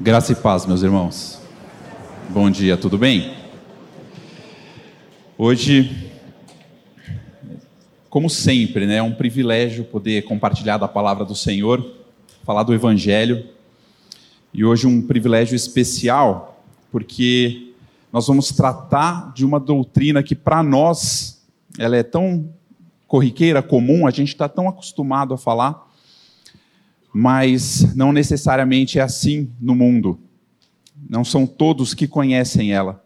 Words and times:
Graça 0.00 0.30
e 0.30 0.36
paz, 0.36 0.64
meus 0.64 0.82
irmãos. 0.82 1.40
Bom 2.30 2.48
dia, 2.48 2.76
tudo 2.76 2.96
bem? 2.96 3.34
Hoje, 5.36 6.12
como 8.08 8.30
sempre, 8.30 8.86
né, 8.86 8.98
é 8.98 9.02
um 9.02 9.12
privilégio 9.12 9.82
poder 9.82 10.22
compartilhar 10.22 10.78
da 10.78 10.86
palavra 10.86 11.24
do 11.24 11.34
Senhor, 11.34 11.84
falar 12.44 12.62
do 12.62 12.72
Evangelho. 12.72 13.44
E 14.54 14.64
hoje 14.64 14.86
um 14.86 15.04
privilégio 15.04 15.56
especial, 15.56 16.62
porque 16.92 17.72
nós 18.12 18.28
vamos 18.28 18.52
tratar 18.52 19.32
de 19.34 19.44
uma 19.44 19.58
doutrina 19.58 20.22
que 20.22 20.36
para 20.36 20.62
nós 20.62 21.44
ela 21.76 21.96
é 21.96 22.04
tão 22.04 22.48
corriqueira, 23.08 23.60
comum, 23.64 24.06
a 24.06 24.12
gente 24.12 24.28
está 24.28 24.48
tão 24.48 24.68
acostumado 24.68 25.34
a 25.34 25.38
falar, 25.38 25.87
mas 27.20 27.96
não 27.96 28.12
necessariamente 28.12 29.00
é 29.00 29.02
assim 29.02 29.50
no 29.60 29.74
mundo. 29.74 30.20
Não 31.10 31.24
são 31.24 31.48
todos 31.48 31.92
que 31.92 32.06
conhecem 32.06 32.72
ela. 32.72 33.04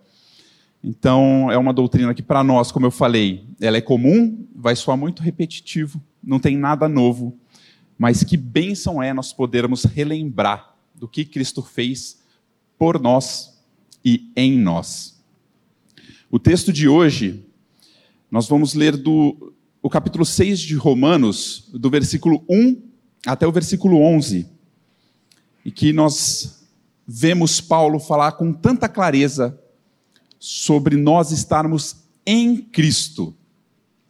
Então, 0.85 1.51
é 1.51 1.57
uma 1.57 1.73
doutrina 1.73 2.13
que, 2.13 2.23
para 2.23 2.45
nós, 2.45 2.71
como 2.71 2.85
eu 2.85 2.91
falei, 2.91 3.47
ela 3.59 3.79
é 3.79 3.81
comum, 3.81 4.47
vai 4.55 4.77
soar 4.77 4.99
muito 4.99 5.23
repetitivo, 5.23 5.99
não 6.23 6.39
tem 6.39 6.59
nada 6.59 6.91
novo, 6.91 7.39
mas 7.97 8.23
que 8.23 8.37
bênção 8.37 9.03
é 9.03 9.15
nós 9.15 9.33
podermos 9.33 9.85
relembrar 9.85 10.77
do 10.95 11.09
que 11.09 11.25
Cristo 11.25 11.63
fez 11.63 12.21
por 12.77 13.01
nós 13.01 13.65
e 14.05 14.31
em 14.37 14.59
nós. 14.59 15.25
O 16.31 16.39
texto 16.39 16.71
de 16.71 16.87
hoje, 16.87 17.47
nós 18.31 18.47
vamos 18.47 18.75
ler 18.75 18.95
do 18.95 19.55
o 19.81 19.89
capítulo 19.89 20.27
6 20.27 20.61
de 20.61 20.75
Romanos, 20.75 21.71
do 21.73 21.89
versículo 21.89 22.45
1 22.47 22.92
até 23.27 23.47
o 23.47 23.53
versículo 23.53 24.01
11, 24.01 24.47
e 25.65 25.71
que 25.71 25.93
nós 25.93 26.67
vemos 27.07 27.61
Paulo 27.61 27.99
falar 27.99 28.33
com 28.33 28.53
tanta 28.53 28.89
clareza 28.89 29.59
sobre 30.39 30.97
nós 30.97 31.31
estarmos 31.31 31.97
em 32.27 32.57
Cristo, 32.57 33.35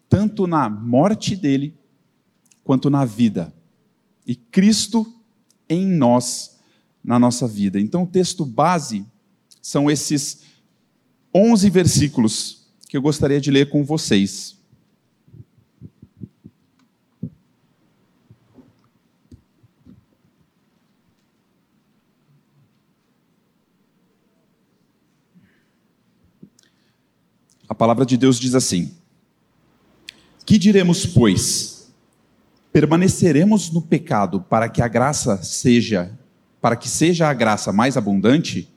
tanto 0.08 0.46
na 0.46 0.68
morte 0.68 1.36
dele 1.36 1.74
quanto 2.64 2.88
na 2.88 3.04
vida, 3.04 3.52
e 4.26 4.34
Cristo 4.34 5.12
em 5.68 5.86
nós, 5.86 6.58
na 7.02 7.18
nossa 7.18 7.46
vida. 7.46 7.80
Então, 7.80 8.04
o 8.04 8.06
texto 8.06 8.44
base 8.44 9.04
são 9.60 9.90
esses 9.90 10.42
11 11.34 11.68
versículos 11.70 12.66
que 12.88 12.96
eu 12.96 13.02
gostaria 13.02 13.40
de 13.40 13.50
ler 13.50 13.70
com 13.70 13.84
vocês. 13.84 14.56
Palavra 27.82 28.06
de 28.06 28.16
Deus 28.16 28.38
diz 28.38 28.54
assim: 28.54 28.92
Que 30.46 30.56
diremos, 30.56 31.04
pois? 31.04 31.92
Permaneceremos 32.72 33.72
no 33.72 33.82
pecado 33.82 34.40
para 34.40 34.68
que 34.68 34.80
a 34.80 34.86
graça 34.86 35.42
seja, 35.42 36.16
para 36.60 36.76
que 36.76 36.88
seja 36.88 37.28
a 37.28 37.34
graça 37.34 37.72
mais 37.72 37.96
abundante? 37.96 38.68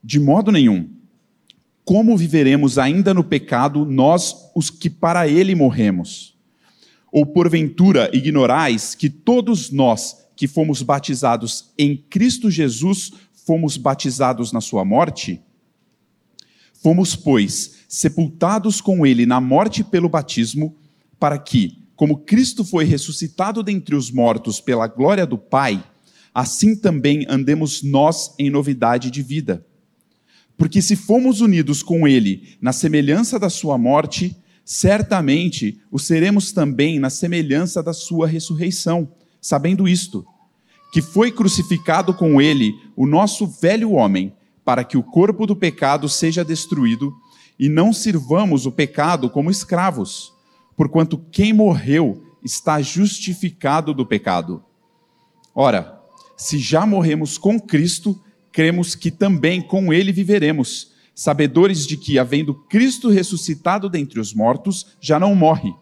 De 0.00 0.20
modo 0.20 0.52
nenhum. 0.52 0.88
Como 1.84 2.16
viveremos 2.16 2.78
ainda 2.78 3.12
no 3.12 3.24
pecado 3.24 3.84
nós, 3.84 4.48
os 4.54 4.70
que 4.70 4.88
para 4.88 5.26
ele 5.26 5.56
morremos? 5.56 6.38
Ou 7.10 7.26
porventura 7.26 8.12
ignorais 8.16 8.94
que 8.94 9.10
todos 9.10 9.72
nós 9.72 10.24
que 10.36 10.46
fomos 10.46 10.82
batizados 10.82 11.72
em 11.76 11.96
Cristo 11.96 12.48
Jesus 12.48 13.10
fomos 13.44 13.76
batizados 13.76 14.52
na 14.52 14.60
sua 14.60 14.84
morte? 14.84 15.42
Fomos, 16.80 17.16
pois, 17.16 17.79
sepultados 17.90 18.80
com 18.80 19.04
ele 19.04 19.26
na 19.26 19.40
morte 19.40 19.82
pelo 19.82 20.08
batismo, 20.08 20.76
para 21.18 21.36
que, 21.36 21.82
como 21.96 22.18
Cristo 22.18 22.64
foi 22.64 22.84
ressuscitado 22.84 23.64
dentre 23.64 23.96
os 23.96 24.12
mortos 24.12 24.60
pela 24.60 24.86
glória 24.86 25.26
do 25.26 25.36
Pai, 25.36 25.82
assim 26.32 26.76
também 26.76 27.26
andemos 27.28 27.82
nós 27.82 28.32
em 28.38 28.48
novidade 28.48 29.10
de 29.10 29.22
vida. 29.22 29.66
Porque 30.56 30.80
se 30.80 30.94
fomos 30.94 31.40
unidos 31.40 31.82
com 31.82 32.06
ele 32.06 32.56
na 32.60 32.72
semelhança 32.72 33.40
da 33.40 33.50
sua 33.50 33.76
morte, 33.76 34.36
certamente 34.64 35.80
o 35.90 35.98
seremos 35.98 36.52
também 36.52 37.00
na 37.00 37.10
semelhança 37.10 37.82
da 37.82 37.92
sua 37.92 38.28
ressurreição, 38.28 39.10
sabendo 39.40 39.88
isto, 39.88 40.24
que 40.92 41.02
foi 41.02 41.32
crucificado 41.32 42.14
com 42.14 42.40
ele 42.40 42.72
o 42.94 43.04
nosso 43.04 43.48
velho 43.48 43.90
homem, 43.90 44.32
para 44.64 44.84
que 44.84 44.96
o 44.96 45.02
corpo 45.02 45.44
do 45.44 45.56
pecado 45.56 46.08
seja 46.08 46.44
destruído 46.44 47.12
e 47.60 47.68
não 47.68 47.92
sirvamos 47.92 48.64
o 48.64 48.72
pecado 48.72 49.28
como 49.28 49.50
escravos, 49.50 50.32
porquanto 50.74 51.18
quem 51.30 51.52
morreu 51.52 52.24
está 52.42 52.80
justificado 52.80 53.92
do 53.92 54.06
pecado. 54.06 54.64
Ora, 55.54 56.00
se 56.38 56.58
já 56.58 56.86
morremos 56.86 57.36
com 57.36 57.60
Cristo, 57.60 58.18
cremos 58.50 58.94
que 58.94 59.10
também 59.10 59.60
com 59.60 59.92
ele 59.92 60.10
viveremos, 60.10 60.92
sabedores 61.14 61.86
de 61.86 61.98
que, 61.98 62.18
havendo 62.18 62.54
Cristo 62.54 63.10
ressuscitado 63.10 63.90
dentre 63.90 64.18
os 64.18 64.32
mortos, 64.32 64.96
já 64.98 65.20
não 65.20 65.34
morre. 65.34 65.74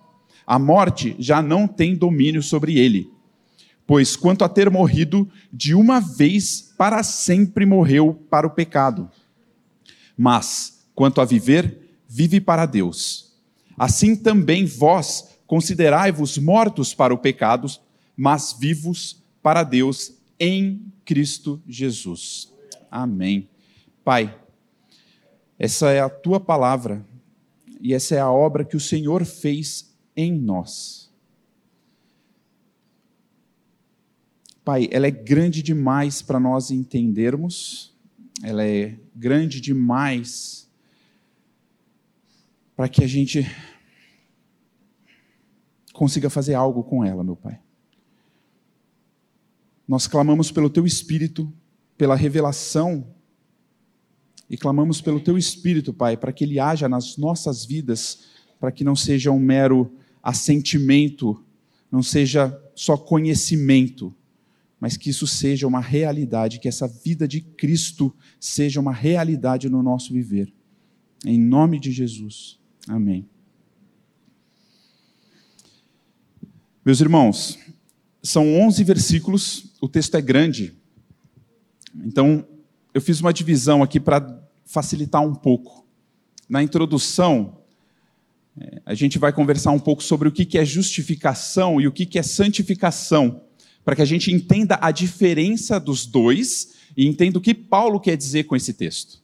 A 0.44 0.58
morte 0.58 1.14
já 1.16 1.40
não 1.40 1.68
tem 1.68 1.94
domínio 1.94 2.42
sobre 2.42 2.76
ele. 2.76 3.08
Pois, 3.86 4.16
quanto 4.16 4.42
a 4.42 4.48
ter 4.48 4.68
morrido, 4.68 5.30
de 5.52 5.76
uma 5.76 6.00
vez 6.00 6.74
para 6.76 7.04
sempre 7.04 7.64
morreu 7.64 8.14
para 8.28 8.48
o 8.48 8.50
pecado. 8.50 9.08
Mas, 10.16 10.77
Quanto 10.98 11.20
a 11.20 11.24
viver, 11.24 11.78
vive 12.08 12.40
para 12.40 12.66
Deus. 12.66 13.32
Assim 13.78 14.16
também 14.16 14.64
vós 14.64 15.38
considerai-vos 15.46 16.36
mortos 16.38 16.92
para 16.92 17.14
o 17.14 17.18
pecado, 17.18 17.68
mas 18.16 18.52
vivos 18.58 19.22
para 19.40 19.62
Deus 19.62 20.14
em 20.40 20.92
Cristo 21.04 21.62
Jesus. 21.68 22.52
Amém. 22.90 23.48
Pai, 24.02 24.36
essa 25.56 25.88
é 25.92 26.00
a 26.00 26.10
tua 26.10 26.40
palavra 26.40 27.06
e 27.80 27.94
essa 27.94 28.16
é 28.16 28.18
a 28.18 28.32
obra 28.32 28.64
que 28.64 28.76
o 28.76 28.80
Senhor 28.80 29.24
fez 29.24 29.94
em 30.16 30.32
nós. 30.32 31.12
Pai, 34.64 34.88
ela 34.90 35.06
é 35.06 35.12
grande 35.12 35.62
demais 35.62 36.22
para 36.22 36.40
nós 36.40 36.72
entendermos, 36.72 37.96
ela 38.42 38.66
é 38.66 38.98
grande 39.14 39.60
demais 39.60 40.66
para 42.78 42.88
que 42.88 43.02
a 43.02 43.08
gente 43.08 43.44
consiga 45.92 46.30
fazer 46.30 46.54
algo 46.54 46.84
com 46.84 47.04
ela, 47.04 47.24
meu 47.24 47.34
Pai. 47.34 47.58
Nós 49.88 50.06
clamamos 50.06 50.52
pelo 50.52 50.70
Teu 50.70 50.86
Espírito, 50.86 51.52
pela 51.96 52.14
revelação, 52.14 53.12
e 54.48 54.56
clamamos 54.56 55.00
pelo 55.00 55.18
Teu 55.18 55.36
Espírito, 55.36 55.92
Pai, 55.92 56.16
para 56.16 56.32
que 56.32 56.44
Ele 56.44 56.60
haja 56.60 56.88
nas 56.88 57.16
nossas 57.16 57.64
vidas, 57.64 58.28
para 58.60 58.70
que 58.70 58.84
não 58.84 58.94
seja 58.94 59.32
um 59.32 59.40
mero 59.40 59.92
assentimento, 60.22 61.44
não 61.90 62.00
seja 62.00 62.56
só 62.76 62.96
conhecimento, 62.96 64.14
mas 64.78 64.96
que 64.96 65.10
isso 65.10 65.26
seja 65.26 65.66
uma 65.66 65.80
realidade, 65.80 66.60
que 66.60 66.68
essa 66.68 66.86
vida 66.86 67.26
de 67.26 67.40
Cristo 67.40 68.14
seja 68.38 68.78
uma 68.78 68.92
realidade 68.92 69.68
no 69.68 69.82
nosso 69.82 70.12
viver. 70.12 70.54
Em 71.26 71.40
nome 71.40 71.80
de 71.80 71.90
Jesus. 71.90 72.57
Amém. 72.88 73.28
Meus 76.82 77.02
irmãos, 77.02 77.58
são 78.22 78.58
11 78.60 78.82
versículos, 78.82 79.74
o 79.78 79.86
texto 79.86 80.14
é 80.14 80.22
grande. 80.22 80.74
Então, 81.94 82.46
eu 82.94 83.00
fiz 83.00 83.20
uma 83.20 83.32
divisão 83.32 83.82
aqui 83.82 84.00
para 84.00 84.42
facilitar 84.64 85.22
um 85.22 85.34
pouco. 85.34 85.86
Na 86.48 86.62
introdução, 86.62 87.58
é, 88.58 88.80
a 88.86 88.94
gente 88.94 89.18
vai 89.18 89.34
conversar 89.34 89.72
um 89.72 89.78
pouco 89.78 90.02
sobre 90.02 90.28
o 90.28 90.32
que 90.32 90.56
é 90.56 90.64
justificação 90.64 91.78
e 91.78 91.86
o 91.86 91.92
que 91.92 92.18
é 92.18 92.22
santificação, 92.22 93.42
para 93.84 93.96
que 93.96 94.02
a 94.02 94.06
gente 94.06 94.32
entenda 94.32 94.78
a 94.80 94.90
diferença 94.90 95.78
dos 95.78 96.06
dois 96.06 96.74
e 96.96 97.06
entenda 97.06 97.38
o 97.38 97.42
que 97.42 97.52
Paulo 97.52 98.00
quer 98.00 98.16
dizer 98.16 98.44
com 98.44 98.56
esse 98.56 98.72
texto. 98.72 99.22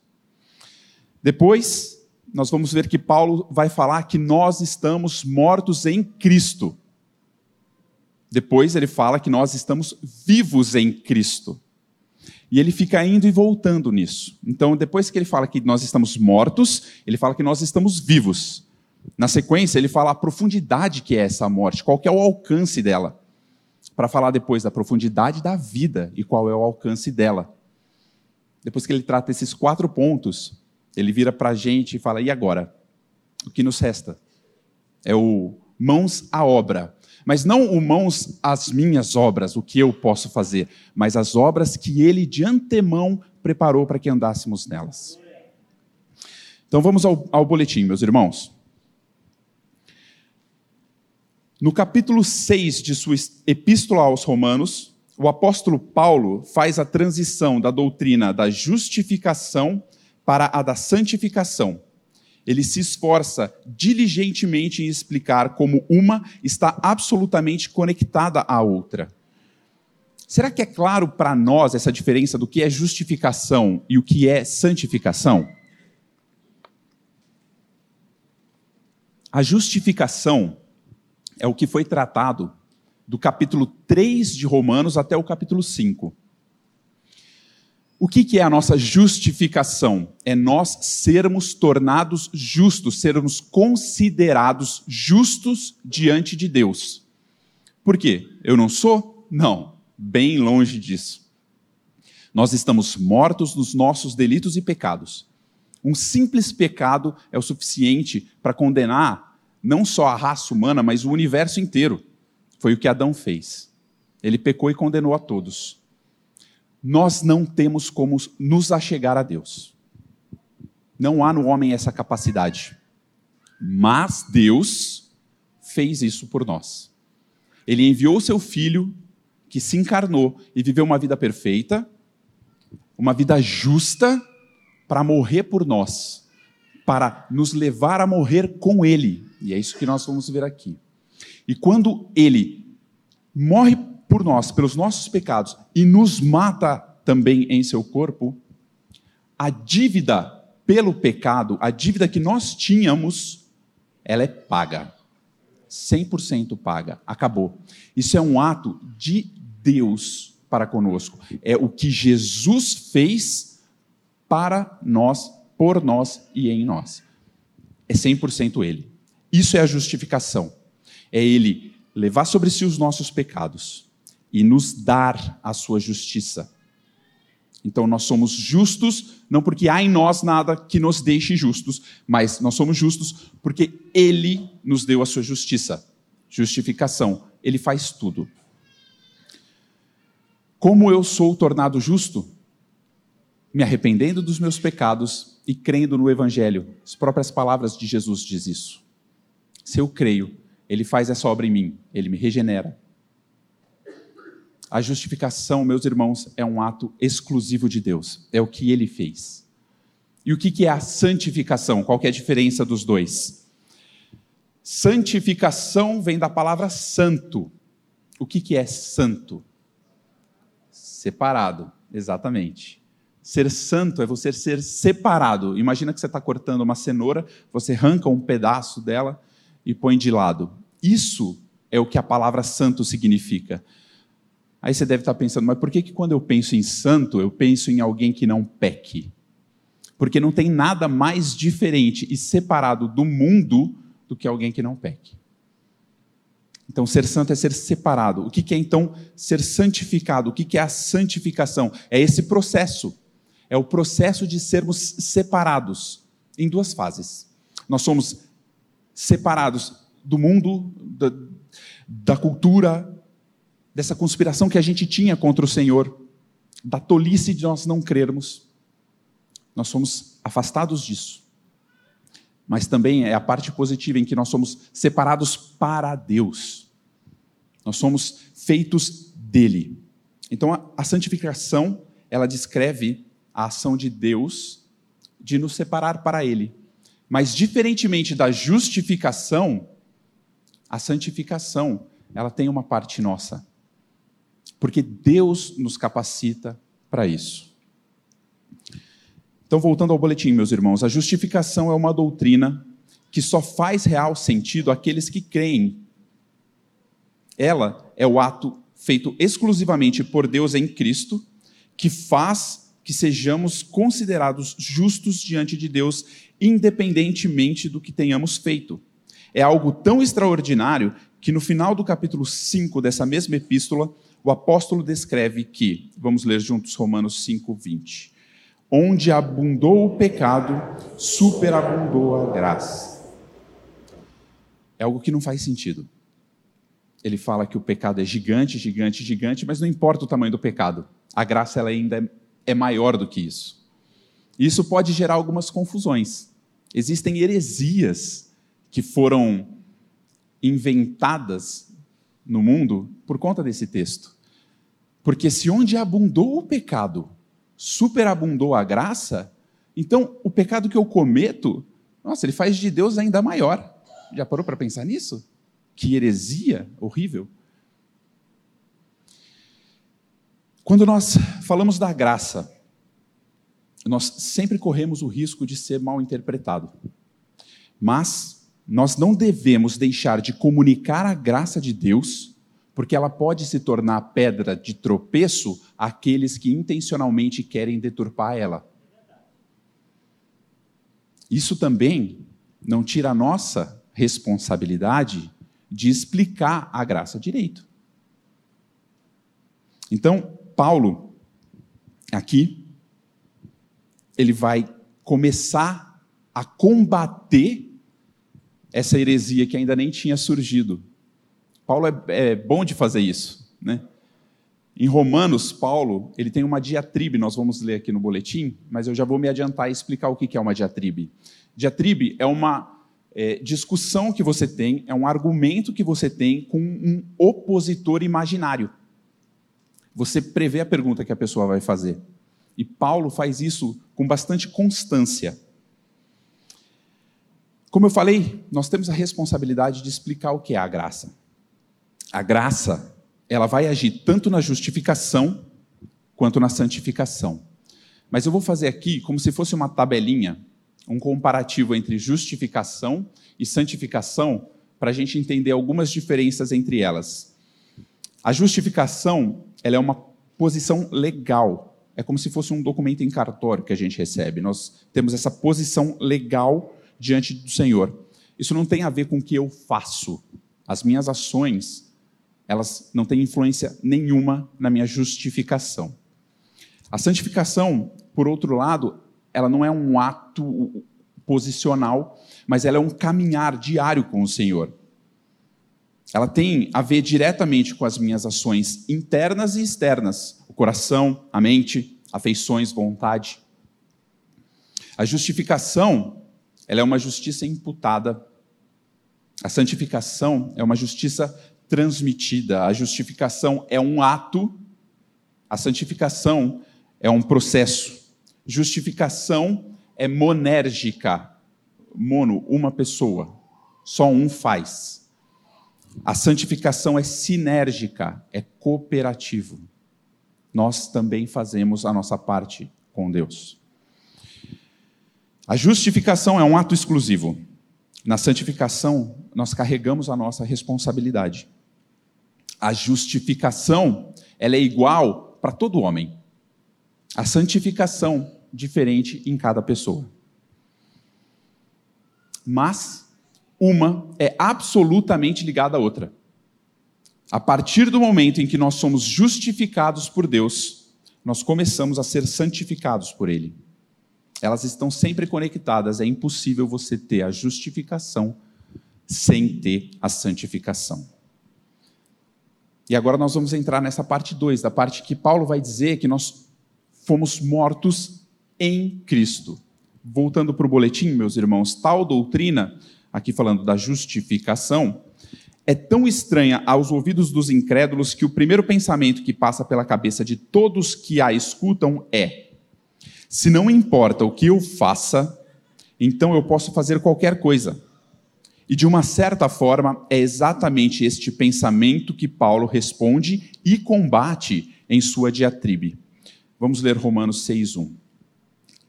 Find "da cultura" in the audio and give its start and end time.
261.87-262.94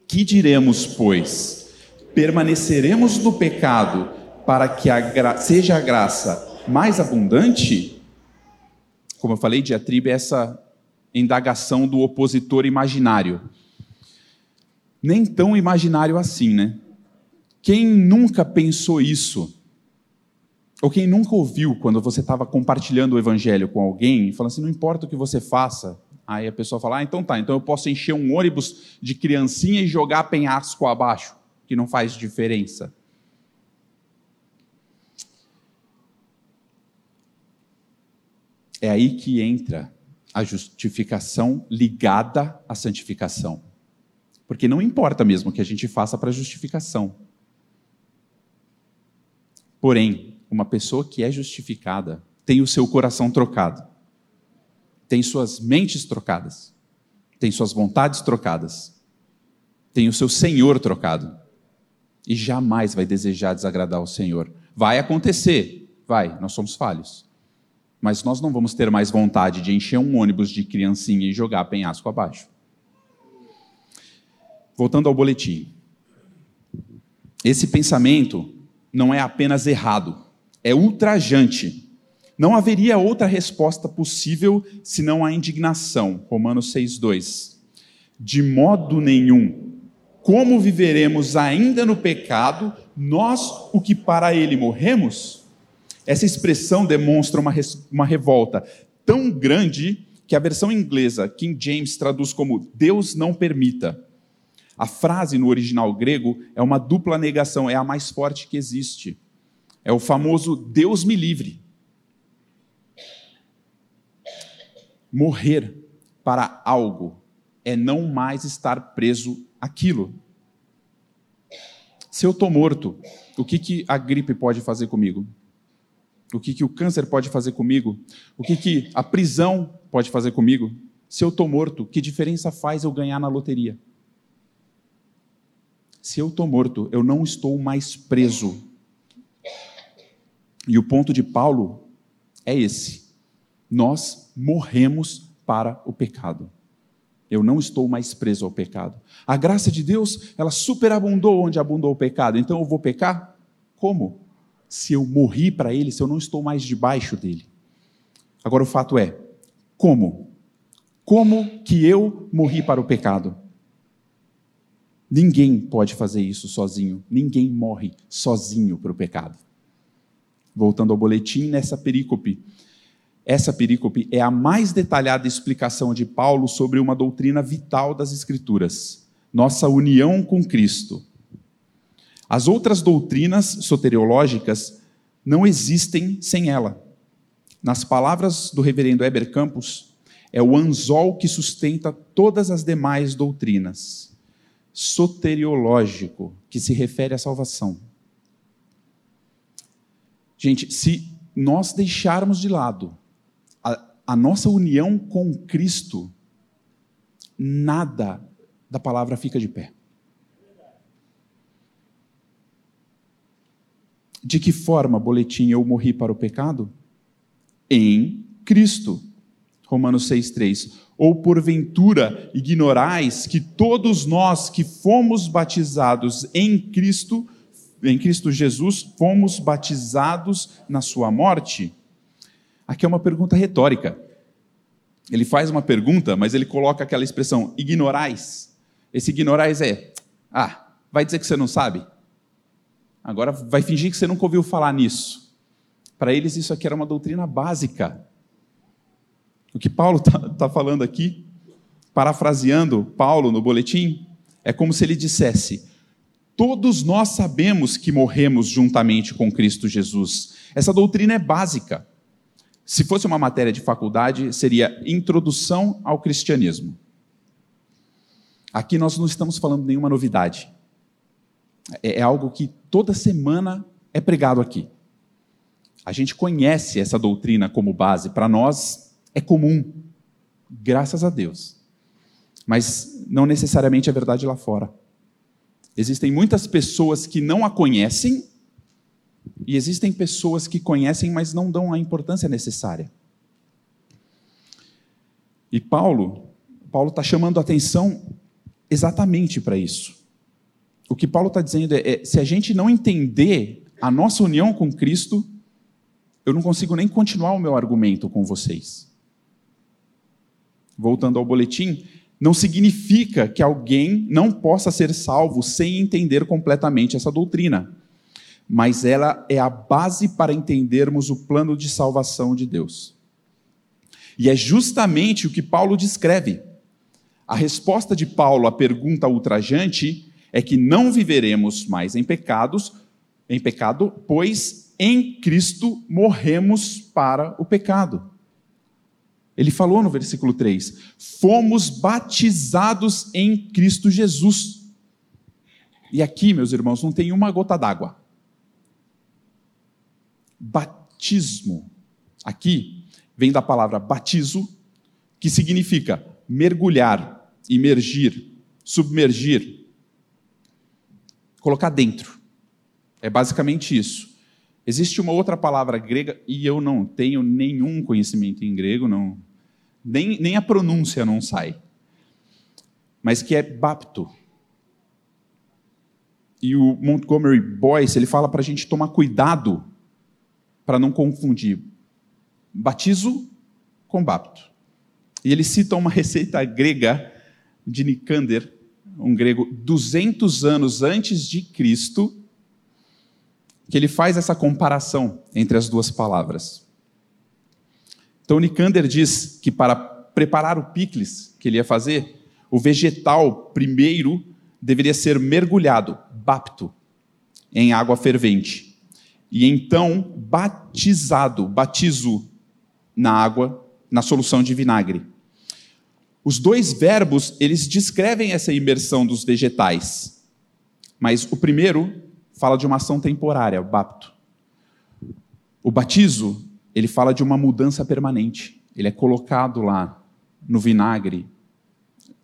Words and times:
Que 0.08 0.24
diremos, 0.24 0.86
pois? 0.86 1.68
Permaneceremos 2.14 3.18
no 3.18 3.34
pecado 3.34 4.10
para 4.46 4.68
que 4.68 4.88
a 4.88 5.36
seja 5.36 5.76
a 5.76 5.80
graça 5.80 6.60
mais 6.66 6.98
abundante, 6.98 8.00
como 9.18 9.34
eu 9.34 9.38
falei, 9.38 9.60
diatribe 9.60 10.10
é 10.10 10.12
essa 10.12 10.62
indagação 11.14 11.86
do 11.86 12.00
opositor 12.00 12.64
imaginário. 12.64 13.40
Nem 15.02 15.24
tão 15.24 15.56
imaginário 15.56 16.16
assim, 16.16 16.54
né? 16.54 16.78
Quem 17.62 17.86
nunca 17.86 18.44
pensou 18.44 19.00
isso? 19.00 19.55
Ou 20.82 20.90
quem 20.90 21.06
nunca 21.06 21.34
ouviu 21.34 21.76
quando 21.76 22.00
você 22.00 22.20
estava 22.20 22.44
compartilhando 22.44 23.14
o 23.14 23.18
evangelho 23.18 23.68
com 23.68 23.80
alguém, 23.80 24.32
falando 24.32 24.52
assim: 24.52 24.62
não 24.62 24.68
importa 24.68 25.06
o 25.06 25.08
que 25.08 25.16
você 25.16 25.40
faça, 25.40 25.98
Aí 26.26 26.48
a 26.48 26.52
pessoa 26.52 26.80
fala: 26.80 26.98
ah, 26.98 27.02
então 27.02 27.22
tá, 27.22 27.38
então 27.38 27.54
eu 27.54 27.60
posso 27.60 27.88
encher 27.88 28.12
um 28.12 28.34
ônibus 28.34 28.98
de 29.00 29.14
criancinha 29.14 29.80
e 29.80 29.86
jogar 29.86 30.24
penhasco 30.24 30.86
abaixo, 30.86 31.36
que 31.66 31.76
não 31.76 31.86
faz 31.86 32.14
diferença. 32.14 32.92
É 38.80 38.90
aí 38.90 39.16
que 39.16 39.40
entra 39.40 39.92
a 40.34 40.42
justificação 40.42 41.64
ligada 41.70 42.60
à 42.68 42.74
santificação. 42.74 43.62
Porque 44.46 44.68
não 44.68 44.82
importa 44.82 45.24
mesmo 45.24 45.50
o 45.50 45.52
que 45.52 45.60
a 45.60 45.64
gente 45.64 45.88
faça 45.88 46.18
para 46.18 46.30
justificação. 46.30 47.16
Porém, 49.80 50.25
uma 50.50 50.64
pessoa 50.64 51.04
que 51.04 51.22
é 51.22 51.30
justificada 51.30 52.22
tem 52.44 52.60
o 52.60 52.66
seu 52.66 52.86
coração 52.86 53.30
trocado, 53.30 53.82
tem 55.08 55.22
suas 55.22 55.58
mentes 55.58 56.04
trocadas, 56.04 56.74
tem 57.38 57.50
suas 57.50 57.72
vontades 57.72 58.20
trocadas, 58.20 59.00
tem 59.92 60.08
o 60.08 60.12
seu 60.12 60.28
Senhor 60.28 60.78
trocado. 60.78 61.36
E 62.26 62.34
jamais 62.34 62.94
vai 62.94 63.06
desejar 63.06 63.54
desagradar 63.54 64.02
o 64.02 64.06
Senhor. 64.06 64.52
Vai 64.74 64.98
acontecer, 64.98 65.96
vai, 66.06 66.38
nós 66.40 66.52
somos 66.52 66.74
falhos. 66.74 67.24
Mas 68.00 68.22
nós 68.24 68.40
não 68.40 68.52
vamos 68.52 68.74
ter 68.74 68.90
mais 68.90 69.10
vontade 69.10 69.62
de 69.62 69.72
encher 69.72 69.98
um 69.98 70.18
ônibus 70.18 70.50
de 70.50 70.64
criancinha 70.64 71.28
e 71.28 71.32
jogar 71.32 71.64
penhasco 71.66 72.08
abaixo. 72.08 72.48
Voltando 74.76 75.08
ao 75.08 75.14
boletim. 75.14 75.72
Esse 77.44 77.68
pensamento 77.68 78.52
não 78.92 79.14
é 79.14 79.20
apenas 79.20 79.66
errado, 79.66 80.25
é 80.66 80.74
ultrajante. 80.74 81.88
Não 82.36 82.56
haveria 82.56 82.98
outra 82.98 83.24
resposta 83.24 83.88
possível 83.88 84.66
senão 84.82 85.24
a 85.24 85.32
indignação. 85.32 86.26
Romanos 86.28 86.72
6:2. 86.72 87.60
De 88.18 88.42
modo 88.42 89.00
nenhum. 89.00 89.74
Como 90.22 90.58
viveremos 90.58 91.36
ainda 91.36 91.86
no 91.86 91.94
pecado, 91.94 92.72
nós 92.96 93.48
o 93.72 93.80
que 93.80 93.94
para 93.94 94.34
ele 94.34 94.56
morremos? 94.56 95.44
Essa 96.04 96.26
expressão 96.26 96.84
demonstra 96.84 97.40
uma, 97.40 97.54
uma 97.92 98.04
revolta 98.04 98.64
tão 99.04 99.30
grande 99.30 100.04
que 100.26 100.34
a 100.34 100.40
versão 100.40 100.72
inglesa, 100.72 101.28
King 101.28 101.56
James, 101.64 101.96
traduz 101.96 102.32
como 102.32 102.68
Deus 102.74 103.14
não 103.14 103.32
permita. 103.32 104.04
A 104.76 104.88
frase 104.88 105.38
no 105.38 105.46
original 105.46 105.94
grego 105.94 106.36
é 106.56 106.60
uma 106.60 106.76
dupla 106.76 107.16
negação, 107.16 107.70
é 107.70 107.76
a 107.76 107.84
mais 107.84 108.10
forte 108.10 108.48
que 108.48 108.56
existe. 108.56 109.16
É 109.86 109.92
o 109.92 110.00
famoso 110.00 110.56
Deus 110.56 111.04
me 111.04 111.14
livre. 111.14 111.62
Morrer 115.12 115.76
para 116.24 116.60
algo 116.64 117.22
é 117.64 117.76
não 117.76 118.08
mais 118.08 118.42
estar 118.42 118.94
preso 118.96 119.46
àquilo. 119.60 120.12
Se 122.10 122.26
eu 122.26 122.32
estou 122.32 122.50
morto, 122.50 122.98
o 123.38 123.44
que, 123.44 123.60
que 123.60 123.84
a 123.86 123.96
gripe 123.96 124.34
pode 124.34 124.60
fazer 124.60 124.88
comigo? 124.88 125.24
O 126.34 126.40
que, 126.40 126.52
que 126.52 126.64
o 126.64 126.68
câncer 126.68 127.06
pode 127.06 127.28
fazer 127.28 127.52
comigo? 127.52 127.96
O 128.36 128.42
que, 128.42 128.56
que 128.56 128.90
a 128.92 129.04
prisão 129.04 129.78
pode 129.88 130.10
fazer 130.10 130.32
comigo? 130.32 130.74
Se 131.08 131.22
eu 131.22 131.28
estou 131.28 131.46
morto, 131.46 131.86
que 131.86 132.00
diferença 132.00 132.50
faz 132.50 132.82
eu 132.82 132.90
ganhar 132.90 133.20
na 133.20 133.28
loteria? 133.28 133.78
Se 136.02 136.18
eu 136.18 136.26
estou 136.26 136.48
morto, 136.48 136.88
eu 136.90 137.04
não 137.04 137.22
estou 137.22 137.56
mais 137.56 137.94
preso. 137.94 138.65
E 140.66 140.78
o 140.78 140.82
ponto 140.82 141.12
de 141.12 141.22
Paulo 141.22 141.88
é 142.44 142.54
esse: 142.54 143.14
nós 143.70 144.32
morremos 144.36 145.30
para 145.44 145.80
o 145.86 145.92
pecado. 145.92 146.50
Eu 147.30 147.42
não 147.42 147.58
estou 147.58 147.88
mais 147.88 148.14
preso 148.14 148.44
ao 148.44 148.50
pecado. 148.50 149.00
A 149.26 149.36
graça 149.36 149.70
de 149.70 149.82
Deus, 149.82 150.34
ela 150.38 150.50
superabundou 150.50 151.44
onde 151.44 151.58
abundou 151.58 151.92
o 151.92 151.96
pecado. 151.96 152.38
Então 152.38 152.60
eu 152.60 152.64
vou 152.64 152.78
pecar? 152.78 153.36
Como? 153.76 154.20
Se 154.68 154.92
eu 154.92 155.04
morri 155.04 155.50
para 155.50 155.74
ele, 155.74 155.90
se 155.90 156.02
eu 156.02 156.06
não 156.06 156.18
estou 156.18 156.42
mais 156.42 156.62
debaixo 156.62 157.16
dele. 157.16 157.46
Agora 158.44 158.62
o 158.62 158.66
fato 158.66 158.96
é, 158.96 159.18
como? 159.76 160.30
Como 161.04 161.62
que 161.62 161.84
eu 161.84 162.28
morri 162.32 162.62
para 162.62 162.80
o 162.80 162.84
pecado? 162.84 163.36
Ninguém 165.10 165.60
pode 165.60 165.94
fazer 165.94 166.22
isso 166.22 166.48
sozinho. 166.48 167.04
Ninguém 167.10 167.50
morre 167.50 167.92
sozinho 168.08 168.78
para 168.78 168.92
o 168.92 168.94
pecado. 168.94 169.38
Voltando 170.56 170.92
ao 170.92 170.96
boletim, 170.96 171.48
nessa 171.48 171.76
perícope. 171.76 172.42
Essa 173.26 173.52
perícope 173.52 174.08
é 174.10 174.20
a 174.20 174.30
mais 174.30 174.72
detalhada 174.72 175.28
explicação 175.28 175.92
de 175.92 176.06
Paulo 176.06 176.48
sobre 176.48 176.80
uma 176.80 176.96
doutrina 176.96 177.42
vital 177.42 177.94
das 177.94 178.10
Escrituras: 178.12 179.06
nossa 179.30 179.68
união 179.68 180.22
com 180.22 180.42
Cristo. 180.42 181.04
As 182.28 182.48
outras 182.48 182.80
doutrinas 182.80 183.58
soteriológicas 183.60 184.80
não 185.24 185.46
existem 185.46 186.18
sem 186.22 186.48
ela. 186.48 186.82
Nas 187.62 187.84
palavras 187.84 188.50
do 188.50 188.62
reverendo 188.62 189.04
Heber 189.04 189.30
Campos, 189.30 189.94
é 190.32 190.42
o 190.42 190.56
anzol 190.56 191.16
que 191.16 191.28
sustenta 191.28 191.92
todas 191.92 192.50
as 192.50 192.64
demais 192.64 193.14
doutrinas 193.14 194.16
soteriológico, 194.76 196.36
que 196.50 196.60
se 196.60 196.74
refere 196.74 197.14
à 197.14 197.18
salvação. 197.18 197.80
Gente, 200.36 200.72
se 200.72 201.10
nós 201.34 201.72
deixarmos 201.72 202.40
de 202.40 202.48
lado 202.48 202.96
a, 203.62 203.82
a 204.06 204.16
nossa 204.16 204.48
união 204.48 204.98
com 204.98 205.34
Cristo, 205.46 206.12
nada 207.38 208.20
da 208.70 208.78
palavra 208.78 209.16
fica 209.16 209.38
de 209.38 209.48
pé. 209.48 209.72
De 214.22 214.40
que 214.40 214.50
forma, 214.50 214.98
boletim, 214.98 215.50
eu 215.50 215.64
morri 215.64 215.92
para 215.92 216.10
o 216.10 216.16
pecado? 216.16 216.72
Em 217.70 218.24
Cristo. 218.44 219.00
Romanos 219.66 220.08
6,3 220.08 220.86
ou 220.98 221.16
porventura 221.16 222.30
ignorais 222.34 223.26
que 223.26 223.40
todos 223.40 224.06
nós 224.06 224.48
que 224.48 224.64
fomos 224.64 225.28
batizados 225.28 226.26
em 226.32 226.58
Cristo, 226.58 227.26
em 227.88 227.98
Cristo 227.98 228.30
Jesus, 228.30 228.82
fomos 228.98 229.38
batizados 229.38 230.60
na 230.68 230.80
sua 230.80 231.10
morte? 231.10 231.74
Aqui 232.66 232.84
é 232.84 232.88
uma 232.88 232.98
pergunta 232.98 233.36
retórica. 233.36 233.98
Ele 235.10 235.24
faz 235.24 235.50
uma 235.50 235.62
pergunta, 235.62 236.16
mas 236.16 236.34
ele 236.34 236.44
coloca 236.44 236.82
aquela 236.82 237.04
expressão 237.04 237.54
ignorais. 237.56 238.56
Esse 238.92 239.10
ignorais 239.10 239.60
é: 239.60 239.92
ah, 240.32 240.68
vai 240.90 241.04
dizer 241.04 241.18
que 241.18 241.26
você 241.26 241.36
não 241.36 241.46
sabe? 241.46 241.86
Agora 243.04 243.30
vai 243.30 243.62
fingir 243.62 243.90
que 243.90 243.96
você 243.96 244.06
nunca 244.06 244.24
ouviu 244.24 244.42
falar 244.42 244.72
nisso. 244.72 245.32
Para 245.96 246.12
eles, 246.12 246.36
isso 246.36 246.52
aqui 246.52 246.66
era 246.66 246.74
uma 246.74 246.84
doutrina 246.84 247.26
básica. 247.26 248.04
O 249.54 249.58
que 249.58 249.70
Paulo 249.70 249.98
está 249.98 250.18
tá 250.30 250.48
falando 250.50 250.82
aqui, 250.82 251.24
parafraseando 251.94 252.84
Paulo 252.96 253.30
no 253.30 253.40
boletim, 253.40 254.06
é 254.44 254.52
como 254.52 254.72
se 254.72 254.84
ele 254.84 254.96
dissesse: 254.96 255.68
Todos 256.36 256.82
nós 256.82 257.10
sabemos 257.10 257.76
que 257.78 257.90
morremos 257.90 258.46
juntamente 258.46 259.14
com 259.14 259.32
Cristo 259.32 259.66
Jesus. 259.66 260.34
Essa 260.54 260.72
doutrina 260.72 261.14
é 261.14 261.18
básica. 261.18 261.86
Se 262.64 262.84
fosse 262.84 263.06
uma 263.06 263.18
matéria 263.18 263.52
de 263.52 263.60
faculdade, 263.60 264.32
seria 264.34 264.82
Introdução 264.84 265.80
ao 265.82 266.00
Cristianismo. 266.00 266.76
Aqui 268.52 268.76
nós 268.76 268.98
não 268.98 269.06
estamos 269.06 269.38
falando 269.38 269.64
nenhuma 269.64 269.88
novidade. 269.88 270.52
É, 271.82 272.00
é 272.00 272.02
algo 272.02 272.30
que 272.30 272.48
toda 272.70 272.92
semana 272.92 273.64
é 273.94 274.00
pregado 274.00 274.40
aqui. 274.40 274.68
A 275.84 275.92
gente 275.92 276.14
conhece 276.14 276.80
essa 276.80 276.98
doutrina 276.98 277.48
como 277.48 277.72
base. 277.72 278.10
Para 278.10 278.28
nós, 278.28 278.94
é 279.14 279.20
comum, 279.20 279.72
graças 280.50 281.02
a 281.04 281.08
Deus. 281.08 281.56
Mas 282.46 283.04
não 283.06 283.24
necessariamente 283.24 283.88
é 283.88 283.92
verdade 283.92 284.26
lá 284.26 284.36
fora. 284.36 284.70
Existem 285.76 286.10
muitas 286.10 286.46
pessoas 286.46 287.06
que 287.06 287.20
não 287.20 287.44
a 287.44 287.50
conhecem, 287.50 288.24
e 289.46 289.56
existem 289.56 289.92
pessoas 289.92 290.46
que 290.46 290.58
conhecem, 290.58 291.10
mas 291.10 291.34
não 291.34 291.50
dão 291.50 291.72
a 291.72 291.78
importância 291.78 292.28
necessária. 292.28 292.90
E 295.50 295.60
Paulo, 295.60 296.30
Paulo 296.70 296.90
está 296.90 297.02
chamando 297.02 297.38
a 297.38 297.40
atenção 297.40 298.02
exatamente 298.70 299.40
para 299.40 299.56
isso. 299.56 299.96
O 300.88 300.96
que 300.96 301.06
Paulo 301.06 301.28
está 301.28 301.42
dizendo 301.42 301.74
é, 301.74 301.80
é: 301.80 302.04
se 302.04 302.18
a 302.18 302.24
gente 302.24 302.54
não 302.54 302.70
entender 302.70 303.64
a 303.80 303.90
nossa 303.90 304.22
união 304.22 304.52
com 304.52 304.72
Cristo, 304.72 305.24
eu 306.24 306.32
não 306.32 306.42
consigo 306.42 306.74
nem 306.74 306.88
continuar 306.88 307.32
o 307.32 307.38
meu 307.38 307.56
argumento 307.56 308.08
com 308.08 308.24
vocês 308.24 308.86
voltando 310.76 311.18
ao 311.18 311.24
boletim, 311.24 311.84
não 312.20 312.32
significa 312.32 313.28
que 313.28 313.42
alguém 313.42 314.06
não 314.08 314.32
possa 314.32 314.70
ser 314.70 314.92
salvo 314.94 315.42
sem 315.42 315.78
entender 315.78 316.24
completamente 316.24 316.96
essa 316.96 317.12
doutrina. 317.12 317.74
Mas 318.48 318.84
ela 318.84 319.26
é 319.28 319.38
a 319.38 319.50
base 319.50 320.10
para 320.10 320.32
entendermos 320.32 321.10
o 321.10 321.16
plano 321.26 321.56
de 321.56 321.68
salvação 321.68 322.34
de 322.34 322.46
Deus. 322.46 322.94
E 324.18 324.30
é 324.30 324.36
justamente 324.36 325.26
o 325.26 325.30
que 325.30 325.42
Paulo 325.42 325.76
descreve. 325.76 326.40
A 327.28 327.34
resposta 327.34 327.94
de 327.94 328.06
Paulo 328.06 328.46
à 328.46 328.52
pergunta 328.52 329.06
ultrajante 329.08 330.10
é 330.32 330.40
que 330.40 330.56
não 330.56 330.92
viveremos 330.92 331.66
mais 331.66 331.94
em 331.96 332.04
pecados, 332.04 332.72
em 333.28 333.40
pecado, 333.40 333.92
pois 334.06 334.74
em 334.78 335.20
Cristo 335.20 335.82
morremos 335.88 336.78
para 336.78 337.34
o 337.38 337.44
pecado. 337.44 338.15
Ele 339.36 339.50
falou 339.50 339.82
no 339.82 339.90
versículo 339.90 340.32
3: 340.32 340.78
fomos 341.20 341.68
batizados 341.68 343.10
em 343.12 343.48
Cristo 343.48 343.90
Jesus. 343.90 344.64
E 345.92 346.02
aqui, 346.02 346.32
meus 346.32 346.52
irmãos, 346.52 346.82
não 346.82 346.90
tem 346.90 347.12
uma 347.12 347.30
gota 347.30 347.56
d'água. 347.56 347.96
Batismo. 350.38 351.70
Aqui 352.24 352.84
vem 353.16 353.30
da 353.30 353.40
palavra 353.40 353.78
batizo, 353.78 354.48
que 355.20 355.30
significa 355.30 356.04
mergulhar, 356.28 357.32
imergir, 357.48 358.32
submergir, 358.64 359.66
colocar 361.40 361.70
dentro. 361.70 362.18
É 363.00 363.08
basicamente 363.08 363.76
isso. 363.76 364.15
Existe 364.66 365.00
uma 365.00 365.12
outra 365.12 365.36
palavra 365.36 365.78
grega, 365.78 366.20
e 366.26 366.44
eu 366.44 366.60
não 366.60 366.84
tenho 366.84 367.22
nenhum 367.22 367.82
conhecimento 367.82 368.44
em 368.44 368.54
grego, 368.54 368.88
não, 368.88 369.16
nem, 369.84 370.20
nem 370.20 370.34
a 370.34 370.42
pronúncia 370.42 371.06
não 371.06 371.20
sai, 371.20 371.56
mas 373.00 373.22
que 373.22 373.36
é 373.36 373.42
bapto. 373.42 374.10
E 376.42 376.56
o 376.56 376.76
Montgomery 376.76 377.40
Boyce 377.40 377.96
ele 377.96 378.06
fala 378.06 378.28
para 378.28 378.40
a 378.40 378.44
gente 378.44 378.66
tomar 378.66 378.88
cuidado 378.88 379.64
para 380.64 380.78
não 380.78 380.90
confundir 380.90 381.60
batizo 382.52 383.30
com 383.86 384.02
bapto. 384.02 384.50
E 385.24 385.30
ele 385.30 385.44
cita 385.44 385.76
uma 385.76 385.90
receita 385.90 386.44
grega 386.44 387.12
de 387.66 387.84
Nicander, 387.84 388.52
um 388.98 389.14
grego 389.14 389.48
200 389.52 390.44
anos 390.44 390.82
antes 390.82 391.28
de 391.28 391.42
Cristo, 391.42 392.16
que 393.68 393.76
ele 393.76 393.88
faz 393.88 394.16
essa 394.16 394.34
comparação 394.34 395.22
entre 395.34 395.56
as 395.56 395.68
duas 395.68 395.90
palavras. 395.90 396.66
Então, 398.24 398.40
Nicander 398.40 398.86
diz 398.86 399.38
que 399.40 399.50
para 399.50 399.76
preparar 399.76 400.58
o 400.58 400.72
picles 400.72 401.34
que 401.38 401.48
ele 401.48 401.56
ia 401.56 401.64
fazer, 401.64 402.16
o 402.50 402.58
vegetal 402.58 403.50
primeiro 403.52 404.24
deveria 404.60 404.94
ser 404.94 405.18
mergulhado, 405.18 405.98
bapto, 406.12 406.72
em 407.52 407.72
água 407.72 407.96
fervente. 407.96 408.76
E 409.30 409.44
então 409.46 410.14
batizado, 410.16 411.46
batizo 411.46 412.28
na 412.94 413.12
água, 413.12 413.64
na 413.90 414.02
solução 414.02 414.42
de 414.42 414.54
vinagre. 414.54 415.02
Os 416.24 416.38
dois 416.38 416.72
verbos, 416.72 417.36
eles 417.38 417.68
descrevem 417.68 418.32
essa 418.32 418.52
imersão 418.52 419.06
dos 419.06 419.24
vegetais. 419.24 420.24
Mas 420.98 421.30
o 421.30 421.36
primeiro 421.36 422.02
fala 422.36 422.56
de 422.56 422.66
uma 422.66 422.76
ação 422.76 423.00
temporária, 423.00 423.60
o 423.60 423.64
bapto. 423.64 424.12
O 425.62 425.70
batizo, 425.70 426.44
ele 426.74 426.86
fala 426.86 427.12
de 427.12 427.22
uma 427.22 427.36
mudança 427.36 427.84
permanente. 427.84 428.62
Ele 428.76 428.88
é 428.88 428.92
colocado 428.92 429.62
lá 429.62 430.02
no 430.46 430.60
vinagre 430.60 431.26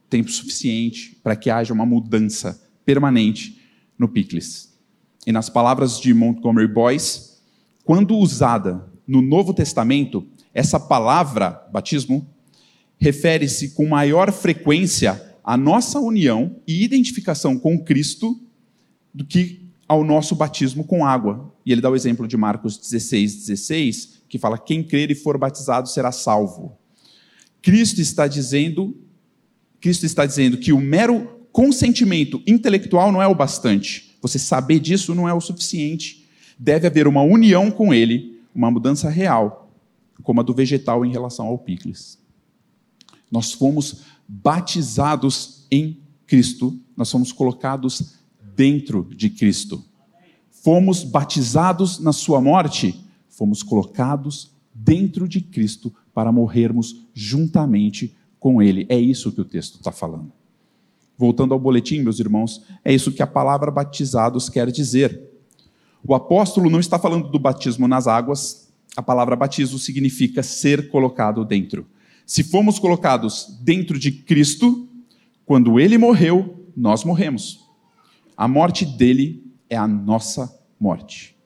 tempo 0.09 0.31
suficiente 0.31 1.19
para 1.23 1.35
que 1.35 1.49
haja 1.49 1.73
uma 1.73 1.87
mudança 1.87 2.63
permanente 2.85 3.59
no 3.99 4.07
picles. 4.07 4.79
E 5.27 5.33
nas 5.33 5.49
palavras 5.49 5.99
de 5.99 6.13
Montgomery 6.13 6.69
Boyce, 6.69 7.39
quando 7.83 8.17
usada 8.19 8.87
no 9.07 9.23
Novo 9.23 9.55
Testamento, 9.55 10.27
essa 10.53 10.79
palavra, 10.79 11.67
batismo, 11.73 12.29
refere-se 12.99 13.71
com 13.71 13.87
maior 13.87 14.31
frequência 14.31 15.37
à 15.43 15.57
nossa 15.57 15.99
união 15.99 16.57
e 16.69 16.85
identificação 16.85 17.59
com 17.59 17.83
Cristo 17.83 18.39
do 19.15 19.25
que 19.25 19.62
ao 19.89 20.05
nosso 20.05 20.35
batismo 20.35 20.85
com 20.85 21.05
água. 21.05 21.53
E 21.65 21.73
ele 21.73 21.81
dá 21.81 21.91
o 21.91 21.97
exemplo 21.97 22.27
de 22.27 22.37
Marcos 22.37 22.79
16, 22.79 23.37
16, 23.47 24.23
que 24.29 24.39
fala: 24.39 24.59
quem 24.59 24.83
crer 24.83 25.11
e 25.11 25.15
for 25.15 25.37
batizado 25.39 25.89
será 25.89 26.13
salvo. 26.13 26.79
Cristo 27.61 28.01
está 28.01 28.27
dizendo, 28.27 28.97
Cristo 29.81 30.05
está 30.05 30.27
dizendo 30.27 30.57
que 30.57 30.73
o 30.73 30.81
mero 30.81 31.47
consentimento 31.53 32.43
intelectual 32.47 33.13
não 33.13 33.23
é 33.23 33.27
o 33.27 33.35
bastante. 33.35 34.17
Você 34.21 34.39
saber 34.39 34.81
disso 34.81 35.15
não 35.15 35.29
é 35.29 35.35
o 35.35 35.41
suficiente. 35.41 36.27
Deve 36.59 36.87
haver 36.87 37.07
uma 37.07 37.23
união 37.23 37.71
com 37.71 37.93
ele, 37.93 38.41
uma 38.55 38.71
mudança 38.71 39.09
real, 39.11 39.71
como 40.23 40.41
a 40.41 40.43
do 40.43 40.55
vegetal 40.55 41.05
em 41.05 41.11
relação 41.11 41.47
ao 41.47 41.59
picles. 41.59 42.19
Nós 43.31 43.53
fomos 43.53 44.03
batizados 44.29 45.67
em 45.71 46.01
Cristo, 46.27 46.79
nós 46.97 47.11
fomos 47.11 47.33
colocados 47.33 48.22
dentro 48.63 49.09
de 49.11 49.29
Cristo. 49.29 49.85
Fomos 50.49 51.03
batizados 51.03 51.99
na 51.99 52.13
sua 52.13 52.41
morte, 52.41 52.95
fomos 53.29 53.61
colocados 53.61 54.53
dentro 54.73 55.27
de 55.27 55.41
Cristo 55.41 55.93
para 56.15 56.31
morrermos 56.31 57.09
juntamente 57.13 58.17
com 58.39 58.63
Ele. 58.63 58.87
É 58.89 58.97
isso 58.97 59.33
que 59.33 59.41
o 59.41 59.45
texto 59.45 59.79
está 59.79 59.91
falando. 59.91 60.31
Voltando 61.19 61.53
ao 61.53 61.59
boletim, 61.59 62.03
meus 62.03 62.21
irmãos, 62.21 62.63
é 62.85 62.95
isso 62.95 63.11
que 63.11 63.21
a 63.21 63.27
palavra 63.27 63.69
batizados 63.69 64.49
quer 64.49 64.71
dizer. 64.71 65.21
O 66.07 66.15
apóstolo 66.15 66.71
não 66.71 66.79
está 66.79 67.01
falando 67.01 67.31
do 67.31 67.41
batismo 67.41 67.89
nas 67.89 68.07
águas, 68.07 68.73
a 68.97 69.03
palavra 69.03 69.35
batismo 69.35 69.77
significa 69.77 70.41
ser 70.41 70.89
colocado 70.89 71.45
dentro. 71.45 71.85
Se 72.25 72.45
fomos 72.45 72.79
colocados 72.79 73.59
dentro 73.61 73.99
de 73.99 74.13
Cristo, 74.13 74.89
quando 75.45 75.81
ele 75.81 75.99
morreu, 75.99 76.65
nós 76.77 77.03
morremos. 77.03 77.62
A 78.37 78.49
morte 78.49 78.85
dele 78.85 79.43
é 79.69 79.77
a 79.77 79.87
nossa 79.87 80.53
morte. 80.79 81.37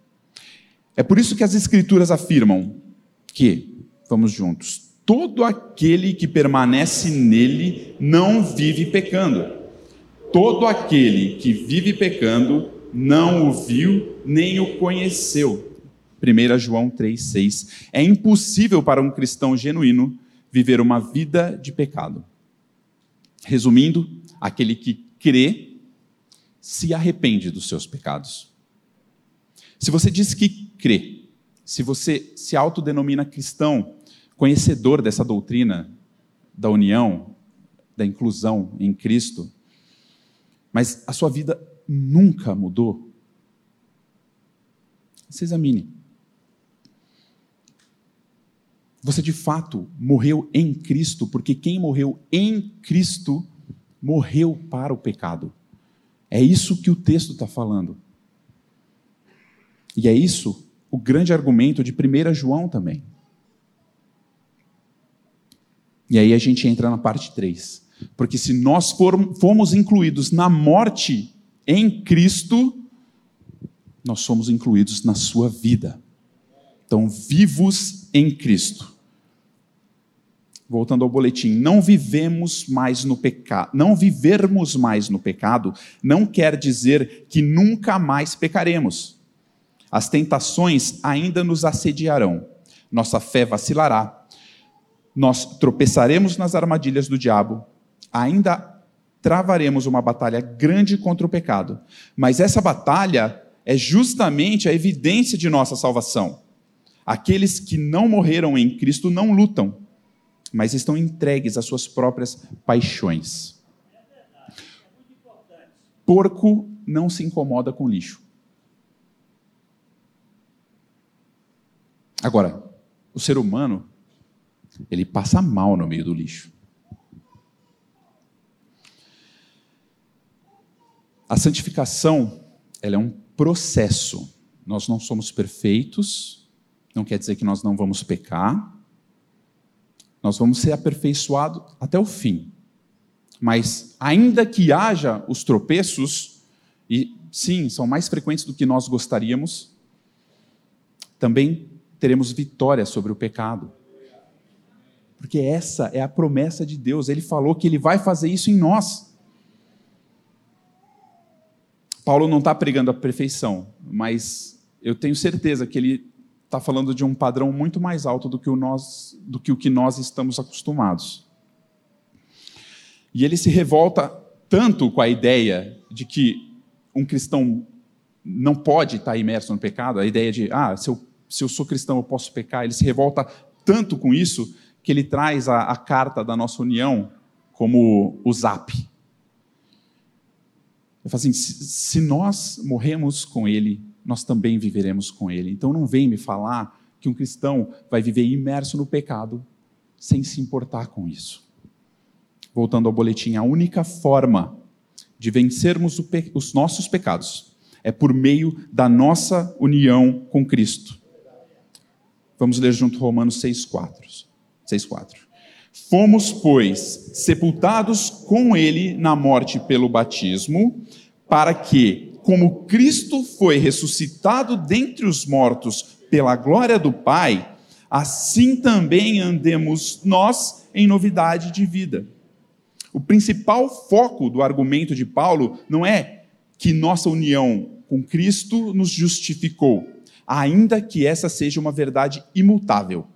É 0.97 1.03
por 1.03 1.19
isso 1.19 1.37
que 1.37 1.45
as 1.45 1.55
Escrituras 1.55 2.11
afirmam 2.11 2.77
que, 3.33 3.85
vamos 4.09 4.33
juntos, 4.33 4.91
todo 5.05 5.45
aquele 5.45 6.15
que 6.15 6.27
permanece 6.27 7.11
nele 7.11 7.95
não 8.01 8.43
vive 8.43 8.87
pecando. 8.87 9.57
Todo 10.33 10.67
aquele 10.67 11.37
que 11.37 11.53
vive 11.53 11.93
pecando 11.93 12.71
não 12.93 13.49
o 13.49 13.53
viu 13.53 14.17
nem 14.25 14.59
o 14.59 14.79
conheceu. 14.79 15.79
1 16.23 16.59
João 16.59 16.91
3,6. 16.91 17.89
É 17.93 18.03
impossível 18.03 18.83
para 18.83 19.03
um 19.03 19.11
cristão 19.11 19.57
genuíno 19.57 20.19
viver 20.51 20.81
uma 20.81 20.99
vida 20.99 21.59
de 21.63 21.73
pecado. 21.73 22.25
Resumindo, 23.45 24.09
aquele 24.41 24.75
que 24.75 25.05
crê 25.19 25.66
se 26.67 26.93
arrepende 26.93 27.49
dos 27.49 27.69
seus 27.69 27.87
pecados. 27.87 28.53
Se 29.79 29.89
você 29.89 30.11
diz 30.11 30.35
que 30.35 30.73
crê, 30.77 31.29
se 31.65 31.81
você 31.81 32.33
se 32.35 32.57
autodenomina 32.57 33.25
cristão, 33.25 33.95
conhecedor 34.37 35.01
dessa 35.01 35.25
doutrina 35.25 35.89
da 36.53 36.69
união, 36.69 37.37
da 37.97 38.05
inclusão 38.05 38.75
em 38.81 38.93
Cristo, 38.93 39.49
mas 40.73 41.05
a 41.07 41.13
sua 41.13 41.31
vida 41.31 41.57
nunca 41.87 42.53
mudou, 42.53 43.13
se 45.31 45.45
examine. 45.45 45.89
Você 49.05 49.23
de 49.23 49.33
fato 49.33 49.89
morreu 49.97 50.51
em 50.53 50.75
Cristo, 50.75 51.29
porque 51.29 51.55
quem 51.55 51.79
morreu 51.79 52.21
em 52.33 52.71
Cristo 52.83 53.47
morreu 54.03 54.59
para 54.69 54.93
o 54.93 54.99
pecado. 54.99 55.55
É 56.31 56.41
isso 56.41 56.81
que 56.81 56.91
o 56.91 56.97
texto 56.97 57.33
está 57.33 57.47
falando. 57.47 57.97
E 59.97 60.09
é 60.09 60.13
isso 60.13 60.69
o 60.91 60.99
grande 60.99 61.33
argumento 61.33 61.83
de 61.83 61.93
1 61.93 62.35
João 62.35 62.69
também. 62.69 63.03
E 66.09 66.19
aí 66.19 66.33
a 66.33 66.39
gente 66.39 66.67
entra 66.67 66.91
na 66.91 66.99
parte 66.99 67.35
3. 67.35 67.85
Porque 68.17 68.37
se 68.39 68.53
nós 68.53 68.93
formos 68.93 69.75
incluídos 69.75 70.31
na 70.31 70.49
morte 70.49 71.35
em 71.67 72.03
Cristo, 72.03 72.85
nós 74.05 74.21
somos 74.21 74.49
incluídos 74.49 75.03
na 75.03 75.15
sua 75.15 75.49
vida. 75.49 76.01
Então, 76.85 77.09
vivos 77.09 78.09
em 78.13 78.31
Cristo 78.35 78.96
voltando 80.69 81.05
ao 81.05 81.09
boletim, 81.09 81.55
não 81.55 81.81
vivemos 81.81 82.67
mais 82.67 83.05
no 83.05 83.17
pecado, 83.17 83.71
não 83.73 83.95
vivermos 83.95 84.75
mais 84.75 85.09
no 85.09 85.19
pecado 85.19 85.73
não 86.03 86.27
quer 86.27 86.57
dizer 86.57 87.27
que 87.29 87.41
nunca 87.41 87.99
mais 87.99 88.35
pecaremos. 88.35 89.21
As 89.91 90.09
tentações 90.09 90.99
ainda 91.03 91.45
nos 91.45 91.65
assediarão. 91.65 92.47
Nossa 92.91 93.21
fé 93.21 93.45
vacilará. 93.45 94.25
Nós 95.15 95.59
tropeçaremos 95.59 96.37
nas 96.37 96.55
armadilhas 96.55 97.09
do 97.09 97.17
diabo. 97.17 97.65
Ainda 98.13 98.75
travaremos 99.23 99.87
uma 99.87 100.03
batalha 100.03 100.41
grande 100.41 100.99
contra 100.99 101.27
o 101.27 101.31
pecado. 101.31 101.79
Mas 102.17 102.41
essa 102.41 102.61
batalha 102.61 103.43
é 103.65 103.77
justamente 103.77 104.69
a 104.69 104.73
evidência 104.73 105.39
de 105.39 105.49
nossa 105.49 105.77
salvação. 105.77 106.41
Aqueles 107.05 107.61
que 107.61 107.79
não 107.79 108.09
morreram 108.09 108.59
em 108.59 108.77
Cristo 108.77 109.11
não 109.11 109.33
lutam 109.33 109.86
mas 110.53 110.75
estão 110.75 110.97
entregues 110.97 111.57
às 111.57 111.65
suas 111.65 111.87
próprias 111.89 112.47
paixões. 112.65 113.63
Porco 116.05 116.71
não 116.87 117.11
se 117.11 117.25
incomoda 117.25 117.73
com 117.73 117.89
lixo. 117.89 118.23
Agora, 122.23 122.63
o 123.13 123.21
ser 123.21 123.39
humano, 123.39 123.89
ele 124.91 125.05
passa 125.05 125.43
mal 125.43 125.77
no 125.77 125.87
meio 125.87 126.05
do 126.05 126.15
lixo. 126.15 126.53
A 131.29 131.37
santificação, 131.37 132.45
ela 132.81 132.95
é 132.95 132.99
um 132.99 133.11
processo. 133.37 134.33
Nós 134.65 134.87
não 134.87 135.01
somos 135.01 135.33
perfeitos, 135.33 136.49
não 136.95 137.05
quer 137.05 137.19
dizer 137.19 137.37
que 137.37 137.45
nós 137.45 137.63
não 137.63 137.77
vamos 137.77 138.03
pecar. 138.03 138.76
Nós 140.27 140.39
vamos 140.39 140.59
ser 140.59 140.73
aperfeiçoados 140.73 141.63
até 141.79 141.97
o 141.97 142.05
fim. 142.05 142.51
Mas, 143.41 143.95
ainda 144.01 144.45
que 144.45 144.73
haja 144.73 145.25
os 145.29 145.45
tropeços, 145.45 146.41
e 146.91 147.15
sim, 147.31 147.69
são 147.69 147.87
mais 147.87 148.09
frequentes 148.09 148.45
do 148.45 148.53
que 148.53 148.67
nós 148.67 148.89
gostaríamos, 148.89 149.71
também 151.17 151.69
teremos 152.01 152.33
vitória 152.33 152.85
sobre 152.85 153.13
o 153.13 153.15
pecado. 153.15 153.71
Porque 155.17 155.39
essa 155.39 155.93
é 155.95 156.01
a 156.01 156.09
promessa 156.09 156.67
de 156.67 156.77
Deus. 156.77 157.09
Ele 157.09 157.21
falou 157.21 157.55
que 157.55 157.69
ele 157.69 157.79
vai 157.79 157.97
fazer 157.97 158.29
isso 158.29 158.51
em 158.51 158.57
nós. 158.57 159.15
Paulo 162.05 162.27
não 162.27 162.39
está 162.39 162.53
pregando 162.53 162.91
a 162.91 162.95
perfeição, 162.95 163.69
mas 163.81 164.61
eu 164.83 164.97
tenho 164.97 165.15
certeza 165.15 165.65
que 165.69 165.79
ele 165.79 166.11
está 166.47 166.61
falando 166.61 166.95
de 166.95 167.05
um 167.05 167.15
padrão 167.15 167.53
muito 167.53 167.81
mais 167.81 168.07
alto 168.07 168.29
do 168.29 168.39
que, 168.39 168.49
o 168.49 168.57
nós, 168.57 169.19
do 169.23 169.39
que 169.39 169.53
o 169.53 169.57
que 169.57 169.69
nós 169.69 169.99
estamos 169.99 170.39
acostumados. 170.39 171.27
E 173.13 173.25
ele 173.25 173.37
se 173.37 173.51
revolta 173.51 174.09
tanto 174.49 174.91
com 174.91 175.01
a 175.01 175.09
ideia 175.09 175.77
de 175.91 176.05
que 176.05 176.37
um 176.95 177.05
cristão 177.05 177.67
não 178.25 178.55
pode 178.55 178.97
estar 178.97 179.17
imerso 179.17 179.53
no 179.53 179.59
pecado, 179.59 179.99
a 179.99 180.07
ideia 180.07 180.33
de, 180.33 180.49
ah, 180.53 180.77
se 180.77 180.89
eu, 180.89 181.01
se 181.29 181.45
eu 181.45 181.49
sou 181.49 181.67
cristão 181.67 181.97
eu 181.97 182.03
posso 182.03 182.33
pecar, 182.33 182.65
ele 182.65 182.73
se 182.73 182.85
revolta 182.85 183.25
tanto 183.65 183.97
com 183.97 184.15
isso 184.15 184.55
que 184.83 184.93
ele 184.93 185.05
traz 185.05 185.49
a, 185.49 185.63
a 185.63 185.77
carta 185.77 186.25
da 186.25 186.37
nossa 186.37 186.63
união 186.63 187.11
como 187.53 188.21
o 188.25 188.33
zap. 188.33 188.73
Ele 188.73 188.87
fala 191.11 191.21
assim: 191.21 191.33
se 191.33 192.01
nós 192.01 192.61
morremos 192.65 193.25
com 193.25 193.47
ele, 193.47 193.81
nós 194.07 194.25
também 194.25 194.59
viveremos 194.59 195.11
com 195.11 195.31
ele. 195.31 195.51
Então 195.51 195.73
não 195.73 195.85
vem 195.85 196.09
me 196.09 196.17
falar 196.17 196.81
que 197.01 197.09
um 197.09 197.15
cristão 197.15 197.75
vai 197.91 198.01
viver 198.01 198.25
imerso 198.25 198.77
no 198.77 198.87
pecado 198.87 199.45
sem 199.99 200.23
se 200.23 200.41
importar 200.41 200.87
com 200.87 201.09
isso. 201.09 201.45
Voltando 202.55 202.87
ao 202.87 202.93
boletim, 202.93 203.35
a 203.35 203.43
única 203.43 203.85
forma 203.85 204.57
de 205.19 205.31
vencermos 205.31 206.01
os 206.33 206.55
nossos 206.55 206.89
pecados 206.89 207.57
é 207.83 207.93
por 207.93 208.15
meio 208.15 208.57
da 208.73 208.89
nossa 208.89 209.55
união 209.61 210.27
com 210.31 210.45
Cristo. 210.45 210.99
Vamos 212.39 212.59
ler 212.59 212.73
junto 212.73 212.99
Romanos 212.99 213.41
6,4. 213.43 214.27
6,4. 214.71 215.27
Fomos, 215.89 216.33
pois, 216.33 216.79
sepultados 217.15 218.11
com 218.11 218.57
ele 218.57 218.95
na 218.97 219.15
morte 219.15 219.61
pelo 219.61 219.89
batismo, 219.89 220.83
para 221.29 221.53
que, 221.53 222.16
como 222.27 222.65
Cristo 222.65 223.23
foi 223.23 223.57
ressuscitado 223.57 224.57
dentre 224.57 225.07
os 225.07 225.25
mortos 225.25 225.97
pela 226.11 226.35
glória 226.35 226.77
do 226.77 226.93
Pai, 226.93 227.55
assim 227.89 228.57
também 228.57 229.21
andemos 229.21 230.01
nós 230.05 230.67
em 230.75 230.89
novidade 230.89 231.53
de 231.53 231.65
vida. 231.65 232.05
O 232.93 232.99
principal 232.99 233.69
foco 233.89 234.29
do 234.29 234.43
argumento 234.43 234.93
de 234.93 235.07
Paulo 235.07 235.61
não 235.69 235.87
é 235.87 236.25
que 236.59 236.73
nossa 236.73 237.09
união 237.09 237.71
com 237.89 238.03
Cristo 238.03 238.75
nos 238.75 238.91
justificou, 238.91 239.87
ainda 240.27 240.83
que 240.83 241.07
essa 241.07 241.29
seja 241.29 241.61
uma 241.61 241.71
verdade 241.71 242.25
imutável. 242.35 243.07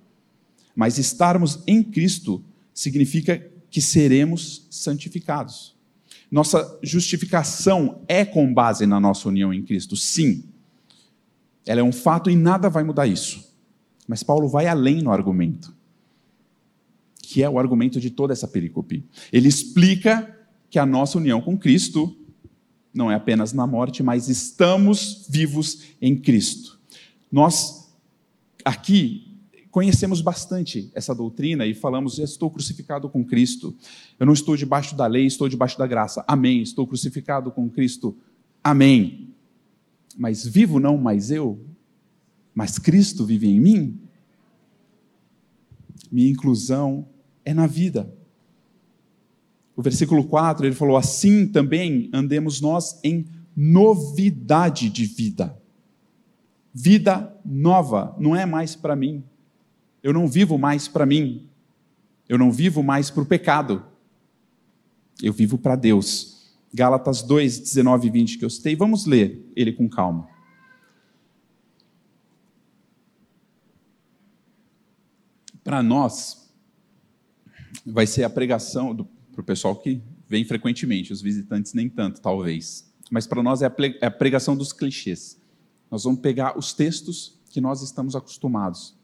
Mas 0.72 0.98
estarmos 0.98 1.64
em 1.66 1.82
Cristo 1.82 2.44
significa 2.72 3.44
que 3.68 3.80
seremos 3.80 4.68
santificados. 4.70 5.79
Nossa 6.30 6.78
justificação 6.82 8.02
é 8.06 8.24
com 8.24 8.52
base 8.52 8.86
na 8.86 9.00
nossa 9.00 9.28
união 9.28 9.52
em 9.52 9.62
Cristo, 9.62 9.96
sim. 9.96 10.44
Ela 11.66 11.80
é 11.80 11.84
um 11.84 11.92
fato 11.92 12.30
e 12.30 12.36
nada 12.36 12.70
vai 12.70 12.84
mudar 12.84 13.06
isso. 13.06 13.50
Mas 14.06 14.22
Paulo 14.22 14.48
vai 14.48 14.66
além 14.66 15.02
no 15.02 15.10
argumento, 15.10 15.74
que 17.22 17.42
é 17.42 17.50
o 17.50 17.58
argumento 17.58 18.00
de 18.00 18.10
toda 18.10 18.32
essa 18.32 18.48
pericope. 18.48 19.04
Ele 19.32 19.48
explica 19.48 20.36
que 20.68 20.78
a 20.78 20.86
nossa 20.86 21.18
união 21.18 21.40
com 21.40 21.58
Cristo 21.58 22.16
não 22.92 23.10
é 23.10 23.14
apenas 23.14 23.52
na 23.52 23.66
morte, 23.66 24.02
mas 24.02 24.28
estamos 24.28 25.26
vivos 25.28 25.82
em 26.00 26.16
Cristo. 26.16 26.80
Nós, 27.30 27.92
aqui, 28.64 29.29
conhecemos 29.70 30.20
bastante 30.20 30.90
essa 30.94 31.14
doutrina 31.14 31.66
e 31.66 31.74
falamos: 31.74 32.18
estou 32.18 32.50
crucificado 32.50 33.08
com 33.08 33.24
Cristo. 33.24 33.74
Eu 34.18 34.26
não 34.26 34.32
estou 34.32 34.56
debaixo 34.56 34.94
da 34.94 35.06
lei, 35.06 35.26
estou 35.26 35.48
debaixo 35.48 35.78
da 35.78 35.86
graça. 35.86 36.24
Amém. 36.26 36.62
Estou 36.62 36.86
crucificado 36.86 37.50
com 37.50 37.68
Cristo. 37.68 38.16
Amém. 38.62 39.28
Mas 40.16 40.46
vivo 40.46 40.80
não 40.80 40.98
mais 40.98 41.30
eu, 41.30 41.58
mas 42.54 42.78
Cristo 42.78 43.24
vive 43.24 43.48
em 43.48 43.60
mim. 43.60 44.00
Minha 46.10 46.30
inclusão 46.30 47.06
é 47.44 47.54
na 47.54 47.66
vida. 47.66 48.12
O 49.76 49.82
versículo 49.82 50.24
4, 50.24 50.66
ele 50.66 50.74
falou: 50.74 50.96
Assim 50.96 51.46
também 51.46 52.10
andemos 52.12 52.60
nós 52.60 52.98
em 53.04 53.24
novidade 53.56 54.90
de 54.90 55.06
vida. 55.06 55.56
Vida 56.72 57.34
nova, 57.44 58.14
não 58.18 58.34
é 58.36 58.46
mais 58.46 58.76
para 58.76 58.94
mim, 58.94 59.24
eu 60.02 60.12
não 60.12 60.26
vivo 60.26 60.58
mais 60.58 60.88
para 60.88 61.04
mim. 61.04 61.48
Eu 62.28 62.38
não 62.38 62.50
vivo 62.50 62.82
mais 62.82 63.10
para 63.10 63.22
o 63.22 63.26
pecado. 63.26 63.84
Eu 65.22 65.32
vivo 65.32 65.58
para 65.58 65.76
Deus. 65.76 66.54
Gálatas 66.72 67.22
2, 67.22 67.58
19 67.58 68.06
e 68.06 68.10
20 68.10 68.38
que 68.38 68.44
eu 68.44 68.50
citei. 68.50 68.74
Vamos 68.76 69.04
ler 69.04 69.50
ele 69.54 69.72
com 69.72 69.88
calma. 69.88 70.28
Para 75.62 75.82
nós, 75.82 76.50
vai 77.84 78.06
ser 78.06 78.24
a 78.24 78.30
pregação 78.30 78.96
para 79.32 79.40
o 79.40 79.44
pessoal 79.44 79.76
que 79.76 80.00
vem 80.26 80.44
frequentemente, 80.44 81.12
os 81.12 81.20
visitantes 81.20 81.74
nem 81.74 81.88
tanto, 81.88 82.20
talvez. 82.20 82.90
Mas 83.10 83.26
para 83.26 83.42
nós 83.42 83.60
é 83.60 83.70
é 84.00 84.06
a 84.06 84.10
pregação 84.10 84.56
dos 84.56 84.72
clichês. 84.72 85.38
Nós 85.90 86.04
vamos 86.04 86.20
pegar 86.20 86.56
os 86.56 86.72
textos 86.72 87.38
que 87.50 87.60
nós 87.60 87.82
estamos 87.82 88.14
acostumados 88.14 88.99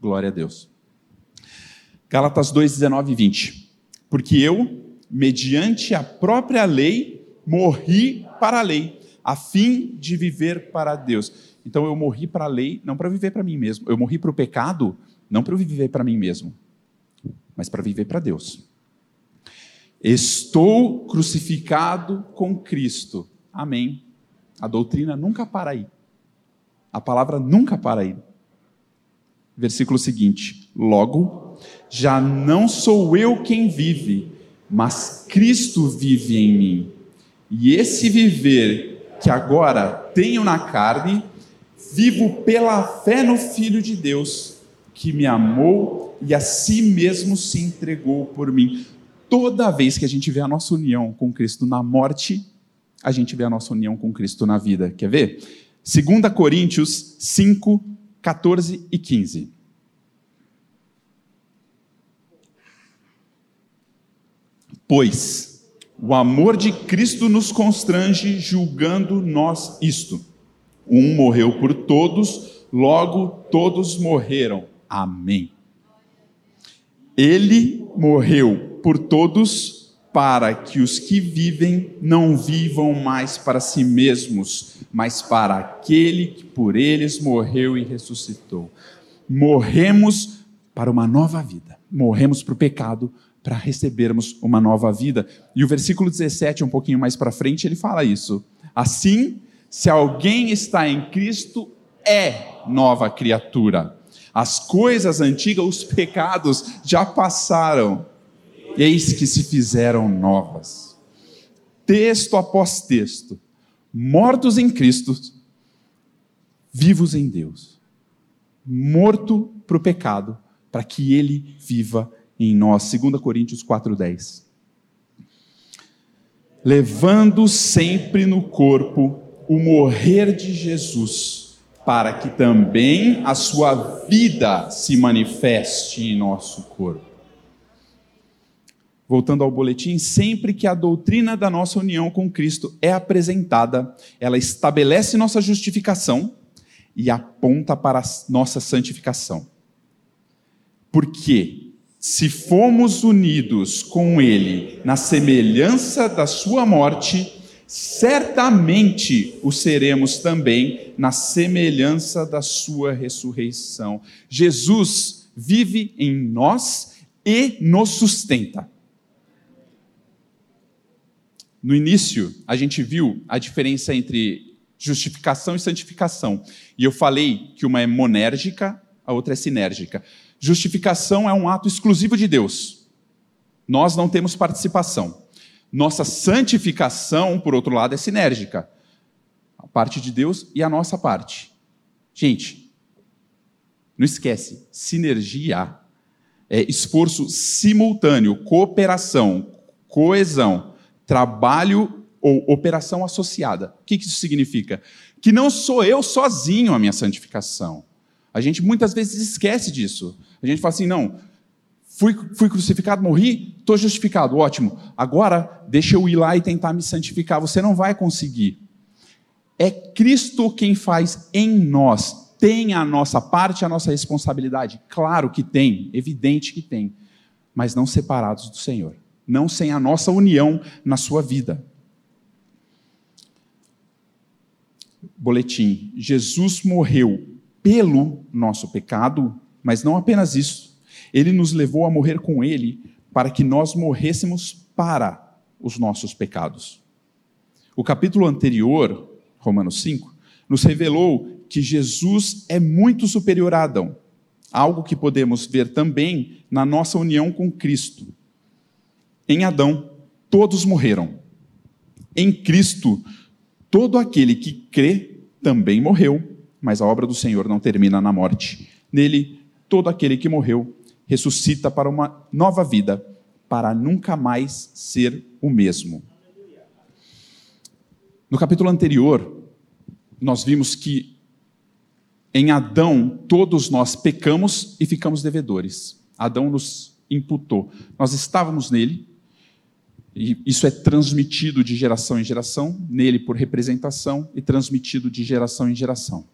Glória 0.00 0.30
a 0.30 0.32
Deus. 0.32 0.70
Gálatas 2.08 2.50
2, 2.50 2.72
19 2.72 3.12
e 3.12 3.14
20. 3.14 3.70
Porque 4.08 4.38
eu, 4.38 4.96
mediante 5.10 5.94
a 5.94 6.02
própria 6.02 6.64
lei, 6.64 7.36
morri 7.46 8.26
para 8.40 8.60
a 8.60 8.62
lei, 8.62 8.98
a 9.22 9.36
fim 9.36 9.94
de 9.98 10.16
viver 10.16 10.72
para 10.72 10.96
Deus. 10.96 11.58
Então 11.64 11.84
eu 11.84 11.94
morri 11.94 12.26
para 12.26 12.46
a 12.46 12.48
lei, 12.48 12.80
não 12.82 12.96
para 12.96 13.10
viver 13.10 13.30
para 13.30 13.42
mim 13.42 13.58
mesmo. 13.58 13.90
Eu 13.90 13.98
morri 13.98 14.18
para 14.18 14.30
o 14.30 14.34
pecado, 14.34 14.96
não 15.28 15.42
para 15.42 15.54
viver 15.54 15.90
para 15.90 16.02
mim 16.02 16.16
mesmo, 16.16 16.54
mas 17.54 17.68
para 17.68 17.82
viver 17.82 18.06
para 18.06 18.18
Deus. 18.18 18.68
Estou 20.02 21.06
crucificado 21.06 22.24
com 22.34 22.56
Cristo. 22.56 23.28
Amém. 23.52 24.02
A 24.58 24.66
doutrina 24.66 25.14
nunca 25.14 25.44
para 25.44 25.72
aí. 25.72 25.86
A 26.90 27.00
palavra 27.00 27.38
nunca 27.38 27.76
para 27.76 28.00
aí 28.00 28.16
versículo 29.60 29.98
seguinte: 29.98 30.70
Logo, 30.74 31.58
já 31.90 32.20
não 32.20 32.66
sou 32.66 33.16
eu 33.16 33.42
quem 33.42 33.68
vive, 33.68 34.32
mas 34.68 35.26
Cristo 35.28 35.88
vive 35.88 36.36
em 36.38 36.58
mim. 36.58 36.90
E 37.50 37.74
esse 37.74 38.08
viver 38.08 39.16
que 39.20 39.28
agora 39.28 39.88
tenho 40.14 40.42
na 40.42 40.58
carne, 40.58 41.22
vivo 41.92 42.42
pela 42.42 42.82
fé 42.82 43.22
no 43.22 43.36
Filho 43.36 43.82
de 43.82 43.94
Deus, 43.94 44.56
que 44.94 45.12
me 45.12 45.26
amou 45.26 46.16
e 46.22 46.34
a 46.34 46.40
si 46.40 46.80
mesmo 46.80 47.36
se 47.36 47.60
entregou 47.60 48.26
por 48.26 48.50
mim. 48.50 48.86
Toda 49.28 49.70
vez 49.70 49.98
que 49.98 50.04
a 50.04 50.08
gente 50.08 50.30
vê 50.30 50.40
a 50.40 50.48
nossa 50.48 50.74
união 50.74 51.12
com 51.12 51.32
Cristo 51.32 51.66
na 51.66 51.82
morte, 51.82 52.44
a 53.02 53.12
gente 53.12 53.36
vê 53.36 53.44
a 53.44 53.50
nossa 53.50 53.72
união 53.72 53.96
com 53.96 54.12
Cristo 54.12 54.46
na 54.46 54.58
vida. 54.58 54.90
Quer 54.90 55.08
ver? 55.08 55.42
2 55.84 56.32
Coríntios 56.34 57.16
5, 57.18 57.82
14 58.22 58.86
e 58.90 58.98
15. 58.98 59.52
Pois 64.86 65.50
o 66.02 66.14
amor 66.14 66.56
de 66.56 66.72
Cristo 66.72 67.28
nos 67.28 67.52
constrange, 67.52 68.40
julgando 68.40 69.20
nós 69.20 69.78
isto. 69.82 70.24
Um 70.86 71.14
morreu 71.14 71.58
por 71.60 71.74
todos, 71.74 72.64
logo 72.72 73.44
todos 73.50 73.98
morreram. 73.98 74.64
Amém. 74.88 75.52
Ele 77.16 77.86
morreu 77.96 78.80
por 78.82 78.96
todos 78.96 79.89
para 80.12 80.54
que 80.54 80.80
os 80.80 80.98
que 80.98 81.20
vivem 81.20 81.96
não 82.00 82.36
vivam 82.36 82.92
mais 82.94 83.38
para 83.38 83.60
si 83.60 83.84
mesmos, 83.84 84.76
mas 84.92 85.22
para 85.22 85.56
aquele 85.58 86.28
que 86.28 86.44
por 86.44 86.74
eles 86.74 87.20
morreu 87.20 87.78
e 87.78 87.84
ressuscitou. 87.84 88.70
Morremos 89.28 90.40
para 90.74 90.90
uma 90.90 91.06
nova 91.06 91.42
vida. 91.42 91.78
Morremos 91.90 92.42
para 92.42 92.54
o 92.54 92.56
pecado 92.56 93.12
para 93.42 93.56
recebermos 93.56 94.36
uma 94.42 94.60
nova 94.60 94.92
vida. 94.92 95.26
E 95.54 95.64
o 95.64 95.68
versículo 95.68 96.10
17, 96.10 96.64
um 96.64 96.68
pouquinho 96.68 96.98
mais 96.98 97.16
para 97.16 97.32
frente, 97.32 97.66
ele 97.66 97.76
fala 97.76 98.04
isso. 98.04 98.44
Assim, 98.74 99.40
se 99.68 99.88
alguém 99.88 100.50
está 100.50 100.88
em 100.88 101.10
Cristo, 101.10 101.70
é 102.04 102.62
nova 102.66 103.08
criatura. 103.08 103.96
As 104.32 104.58
coisas 104.58 105.20
antigas, 105.20 105.64
os 105.64 105.84
pecados 105.84 106.80
já 106.84 107.04
passaram, 107.04 108.06
eis 108.80 109.12
que 109.12 109.26
se 109.26 109.44
fizeram 109.44 110.08
novas. 110.08 110.98
Texto 111.84 112.36
após 112.36 112.80
texto, 112.82 113.38
mortos 113.92 114.56
em 114.56 114.70
Cristo, 114.70 115.14
vivos 116.72 117.14
em 117.14 117.28
Deus. 117.28 117.78
Morto 118.64 119.52
para 119.66 119.76
o 119.76 119.80
pecado, 119.80 120.38
para 120.72 120.82
que 120.82 121.14
ele 121.14 121.56
viva 121.58 122.10
em 122.38 122.54
nós. 122.54 122.90
2 122.90 123.20
Coríntios 123.20 123.62
4,10. 123.62 124.44
Levando 126.64 127.46
sempre 127.48 128.24
no 128.24 128.42
corpo 128.42 129.20
o 129.46 129.58
morrer 129.58 130.34
de 130.34 130.54
Jesus, 130.54 131.58
para 131.84 132.14
que 132.14 132.30
também 132.30 133.22
a 133.24 133.34
sua 133.34 133.74
vida 134.08 134.70
se 134.70 134.96
manifeste 134.96 136.04
em 136.04 136.16
nosso 136.16 136.62
corpo. 136.62 137.09
Voltando 139.10 139.42
ao 139.42 139.50
boletim, 139.50 139.98
sempre 139.98 140.54
que 140.54 140.68
a 140.68 140.72
doutrina 140.72 141.36
da 141.36 141.50
nossa 141.50 141.80
união 141.80 142.08
com 142.08 142.30
Cristo 142.30 142.78
é 142.80 142.92
apresentada, 142.92 143.92
ela 144.20 144.38
estabelece 144.38 145.16
nossa 145.16 145.40
justificação 145.40 146.36
e 146.94 147.10
aponta 147.10 147.76
para 147.76 148.00
nossa 148.28 148.60
santificação. 148.60 149.48
Porque 150.92 151.72
se 151.98 152.28
fomos 152.28 153.02
unidos 153.02 153.82
com 153.82 154.22
Ele 154.22 154.78
na 154.84 154.94
semelhança 154.94 156.08
da 156.08 156.24
Sua 156.24 156.64
morte, 156.64 157.42
certamente 157.66 159.40
o 159.42 159.50
seremos 159.50 160.18
também 160.18 160.94
na 160.96 161.10
semelhança 161.10 162.24
da 162.24 162.40
sua 162.40 162.92
ressurreição. 162.92 164.02
Jesus 164.28 165.32
vive 165.36 165.92
em 165.98 166.14
nós 166.14 166.92
e 167.26 167.58
nos 167.60 167.88
sustenta. 167.88 168.68
No 171.62 171.74
início, 171.74 172.34
a 172.46 172.56
gente 172.56 172.82
viu 172.82 173.22
a 173.28 173.38
diferença 173.38 173.94
entre 173.94 174.56
justificação 174.78 175.54
e 175.54 175.60
santificação. 175.60 176.42
E 176.76 176.84
eu 176.84 176.90
falei 176.90 177.52
que 177.56 177.66
uma 177.66 177.80
é 177.80 177.86
monérgica, 177.86 178.80
a 179.04 179.12
outra 179.12 179.34
é 179.34 179.36
sinérgica. 179.36 180.02
Justificação 180.38 181.28
é 181.28 181.32
um 181.34 181.48
ato 181.48 181.68
exclusivo 181.68 182.16
de 182.16 182.26
Deus. 182.26 182.88
Nós 183.68 183.94
não 183.94 184.08
temos 184.08 184.34
participação. 184.34 185.26
Nossa 185.70 186.04
santificação, 186.04 187.38
por 187.38 187.54
outro 187.54 187.74
lado, 187.74 187.94
é 187.94 187.98
sinérgica. 187.98 188.68
A 189.58 189.68
parte 189.68 190.00
de 190.00 190.10
Deus 190.10 190.46
e 190.54 190.62
a 190.62 190.68
nossa 190.68 190.96
parte. 190.96 191.52
Gente, 192.14 192.72
não 193.96 194.04
esquece, 194.06 194.66
sinergia 194.72 195.78
é 196.50 196.62
esforço 196.62 197.28
simultâneo, 197.28 198.42
cooperação, 198.42 199.52
coesão, 199.86 200.74
trabalho 201.10 202.04
ou 202.22 202.44
operação 202.46 203.04
associada. 203.04 203.74
O 203.80 203.84
que 203.84 203.96
isso 203.96 204.20
significa? 204.20 204.80
Que 205.20 205.32
não 205.32 205.50
sou 205.50 205.82
eu 205.82 206.04
sozinho 206.04 206.72
a 206.72 206.78
minha 206.78 206.92
santificação. 206.92 207.82
A 208.32 208.40
gente 208.40 208.62
muitas 208.62 208.94
vezes 208.94 209.20
esquece 209.20 209.72
disso. 209.72 210.16
A 210.40 210.46
gente 210.46 210.60
fala 210.60 210.72
assim, 210.72 210.86
não, 210.86 211.18
Fui, 211.84 212.16
fui 212.34 212.48
crucificado, 212.48 213.02
morri, 213.02 213.56
estou 213.58 213.76
justificado, 213.76 214.36
ótimo. 214.36 214.78
Agora, 214.96 215.64
deixa 215.68 215.96
eu 215.96 216.08
ir 216.08 216.14
lá 216.14 216.36
e 216.36 216.40
tentar 216.40 216.72
me 216.72 216.80
santificar. 216.80 217.40
Você 217.40 217.60
não 217.60 217.74
vai 217.74 217.92
conseguir. 217.94 218.58
É 219.58 219.70
Cristo 219.70 220.50
quem 220.52 220.76
faz 220.76 221.28
em 221.34 221.58
nós. 221.58 222.36
Tem 222.38 222.72
a 222.72 222.84
nossa 222.84 223.20
parte, 223.20 223.64
a 223.64 223.68
nossa 223.68 223.90
responsabilidade? 223.90 224.80
Claro 224.88 225.30
que 225.30 225.42
tem, 225.42 225.90
evidente 225.92 226.54
que 226.54 226.62
tem. 226.62 226.94
Mas 227.52 227.74
não 227.74 227.84
separados 227.84 228.48
do 228.48 228.56
Senhor. 228.56 228.94
Não 229.30 229.48
sem 229.48 229.70
a 229.70 229.78
nossa 229.78 230.10
união 230.10 230.60
na 230.84 230.96
sua 230.96 231.22
vida. 231.22 231.64
Boletim: 235.16 235.92
Jesus 235.96 236.62
morreu 236.62 237.26
pelo 237.62 238.24
nosso 238.32 238.68
pecado, 238.72 239.38
mas 239.62 239.84
não 239.84 239.96
apenas 239.96 240.34
isso 240.34 240.70
ele 241.12 241.32
nos 241.32 241.52
levou 241.52 241.84
a 241.84 241.90
morrer 241.90 242.18
com 242.18 242.42
Ele 242.42 242.80
para 243.12 243.30
que 243.30 243.42
nós 243.42 243.74
morrêssemos 243.74 244.68
para 244.76 245.38
os 245.60 245.78
nossos 245.78 246.14
pecados. 246.14 246.80
O 247.76 247.82
capítulo 247.82 248.26
anterior, 248.26 249.08
Romanos 249.38 249.82
5, 249.82 250.14
nos 250.48 250.62
revelou 250.62 251.44
que 251.48 251.60
Jesus 251.60 252.44
é 252.48 252.60
muito 252.60 253.06
superior 253.06 253.52
a 253.54 253.64
Adão, 253.64 253.96
algo 254.52 254.82
que 254.82 254.94
podemos 254.94 255.46
ver 255.46 255.72
também 255.72 256.44
na 256.50 256.64
nossa 256.64 256.98
união 256.98 257.32
com 257.32 257.50
Cristo. 257.50 258.06
Em 259.30 259.44
Adão, 259.44 259.88
todos 260.28 260.64
morreram. 260.64 261.20
Em 262.16 262.32
Cristo, 262.32 263.00
todo 263.70 263.96
aquele 263.96 264.34
que 264.34 264.52
crê 264.72 265.20
também 265.40 265.80
morreu, 265.80 266.36
mas 266.60 266.82
a 266.82 266.86
obra 266.86 267.06
do 267.06 267.14
Senhor 267.14 267.48
não 267.48 267.60
termina 267.60 268.00
na 268.00 268.12
morte. 268.12 268.68
Nele, 268.92 269.38
todo 269.68 269.88
aquele 269.88 270.16
que 270.16 270.28
morreu 270.28 270.76
ressuscita 271.06 271.70
para 271.70 271.88
uma 271.88 272.26
nova 272.32 272.64
vida, 272.64 273.06
para 273.48 273.72
nunca 273.72 274.16
mais 274.16 274.72
ser 274.74 275.24
o 275.40 275.48
mesmo. 275.48 276.02
No 278.28 278.36
capítulo 278.36 278.68
anterior, 278.68 279.44
nós 280.20 280.42
vimos 280.42 280.74
que 280.74 281.16
em 282.34 282.50
Adão 282.50 283.20
todos 283.28 283.70
nós 283.70 283.94
pecamos 283.94 284.76
e 284.80 284.86
ficamos 284.86 285.22
devedores. 285.22 286.04
Adão 286.18 286.50
nos 286.50 286.98
imputou. 287.08 287.70
Nós 287.96 288.12
estávamos 288.12 288.72
nele, 288.72 289.08
e 290.14 290.40
isso 290.44 290.66
é 290.66 290.70
transmitido 290.70 291.62
de 291.62 291.76
geração 291.76 292.18
em 292.18 292.24
geração, 292.24 292.78
nele 292.88 293.18
por 293.18 293.36
representação 293.36 294.28
e 294.34 294.42
transmitido 294.42 295.10
de 295.10 295.22
geração 295.22 295.70
em 295.70 295.74
geração. 295.74 296.24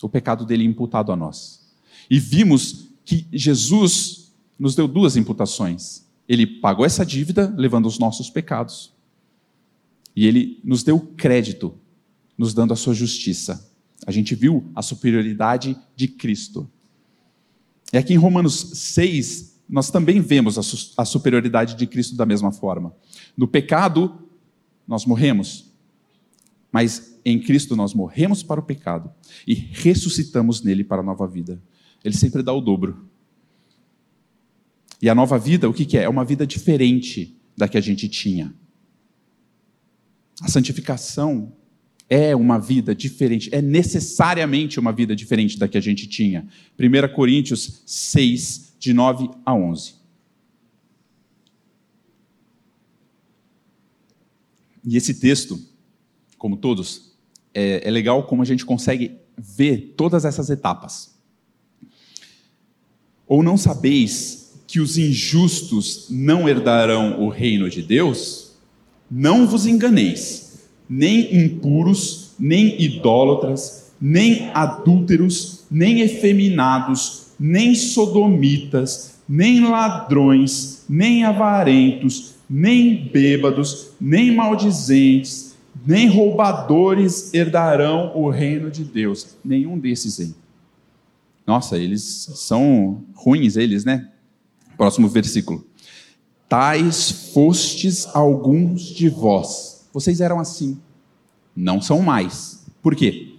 O 0.00 0.08
pecado 0.08 0.44
dele 0.44 0.64
é 0.64 0.66
imputado 0.66 1.12
a 1.12 1.16
nós. 1.16 1.60
E 2.08 2.18
vimos 2.18 2.88
que 3.04 3.26
Jesus 3.32 4.32
nos 4.58 4.74
deu 4.74 4.86
duas 4.86 5.16
imputações. 5.16 6.06
Ele 6.28 6.46
pagou 6.46 6.84
essa 6.84 7.04
dívida 7.04 7.52
levando 7.56 7.86
os 7.86 7.98
nossos 7.98 8.30
pecados. 8.30 8.92
E 10.14 10.26
ele 10.26 10.60
nos 10.62 10.82
deu 10.82 11.00
crédito, 11.00 11.74
nos 12.36 12.54
dando 12.54 12.72
a 12.72 12.76
sua 12.76 12.94
justiça. 12.94 13.68
A 14.06 14.12
gente 14.12 14.34
viu 14.34 14.70
a 14.74 14.82
superioridade 14.82 15.76
de 15.96 16.08
Cristo. 16.08 16.68
E 17.92 17.96
aqui 17.96 18.12
em 18.14 18.18
Romanos 18.18 18.70
6, 18.74 19.51
nós 19.72 19.90
também 19.90 20.20
vemos 20.20 20.58
a, 20.58 20.62
su 20.62 20.92
a 20.98 21.04
superioridade 21.06 21.74
de 21.74 21.86
Cristo 21.86 22.14
da 22.14 22.26
mesma 22.26 22.52
forma. 22.52 22.94
No 23.34 23.48
pecado, 23.48 24.28
nós 24.86 25.06
morremos. 25.06 25.72
Mas 26.70 27.18
em 27.24 27.40
Cristo 27.40 27.74
nós 27.74 27.94
morremos 27.94 28.42
para 28.42 28.60
o 28.60 28.62
pecado 28.62 29.10
e 29.46 29.54
ressuscitamos 29.54 30.62
nele 30.62 30.84
para 30.84 31.00
a 31.00 31.04
nova 31.04 31.26
vida. 31.26 31.58
Ele 32.04 32.14
sempre 32.14 32.42
dá 32.42 32.52
o 32.52 32.60
dobro. 32.60 33.08
E 35.00 35.08
a 35.08 35.14
nova 35.14 35.38
vida, 35.38 35.70
o 35.70 35.72
que, 35.72 35.86
que 35.86 35.96
é? 35.96 36.02
É 36.02 36.08
uma 36.08 36.24
vida 36.24 36.46
diferente 36.46 37.34
da 37.56 37.66
que 37.66 37.78
a 37.78 37.80
gente 37.80 38.10
tinha. 38.10 38.54
A 40.42 40.48
santificação 40.48 41.50
é 42.10 42.36
uma 42.36 42.58
vida 42.58 42.94
diferente, 42.94 43.48
é 43.52 43.62
necessariamente 43.62 44.78
uma 44.78 44.92
vida 44.92 45.16
diferente 45.16 45.58
da 45.58 45.66
que 45.66 45.78
a 45.78 45.80
gente 45.80 46.06
tinha. 46.06 46.46
1 46.78 47.14
Coríntios 47.14 47.82
6, 47.86 48.71
de 48.82 48.92
9 48.92 49.30
a 49.46 49.54
11. 49.54 49.94
E 54.84 54.96
esse 54.96 55.14
texto, 55.14 55.56
como 56.36 56.56
todos, 56.56 57.12
é, 57.54 57.86
é 57.86 57.90
legal 57.92 58.24
como 58.24 58.42
a 58.42 58.44
gente 58.44 58.66
consegue 58.66 59.16
ver 59.38 59.94
todas 59.96 60.24
essas 60.24 60.50
etapas. 60.50 61.14
Ou 63.24 63.40
não 63.40 63.56
sabeis 63.56 64.52
que 64.66 64.80
os 64.80 64.98
injustos 64.98 66.08
não 66.10 66.48
herdarão 66.48 67.22
o 67.22 67.28
reino 67.28 67.70
de 67.70 67.82
Deus? 67.82 68.54
Não 69.08 69.46
vos 69.46 69.64
enganeis, 69.64 70.66
nem 70.88 71.44
impuros, 71.44 72.32
nem 72.36 72.82
idólatras, 72.82 73.92
nem 74.00 74.50
adúlteros, 74.50 75.66
nem 75.70 76.00
efeminados, 76.00 77.22
nem 77.42 77.74
sodomitas, 77.74 79.16
nem 79.28 79.68
ladrões, 79.68 80.84
nem 80.88 81.24
avarentos, 81.24 82.36
nem 82.48 83.08
bêbados, 83.08 83.88
nem 84.00 84.32
maldizentes, 84.32 85.56
nem 85.84 86.08
roubadores 86.08 87.34
herdarão 87.34 88.12
o 88.14 88.30
reino 88.30 88.70
de 88.70 88.84
Deus. 88.84 89.34
Nenhum 89.44 89.76
desses 89.76 90.20
aí. 90.20 90.32
Nossa, 91.44 91.76
eles 91.76 92.30
são 92.36 93.02
ruins, 93.12 93.56
eles, 93.56 93.84
né? 93.84 94.08
Próximo 94.76 95.08
versículo. 95.08 95.66
Tais 96.48 97.32
fostes 97.34 98.06
alguns 98.14 98.82
de 98.82 99.08
vós. 99.08 99.88
Vocês 99.92 100.20
eram 100.20 100.38
assim. 100.38 100.78
Não 101.56 101.82
são 101.82 102.02
mais. 102.02 102.64
Por 102.80 102.94
quê? 102.94 103.34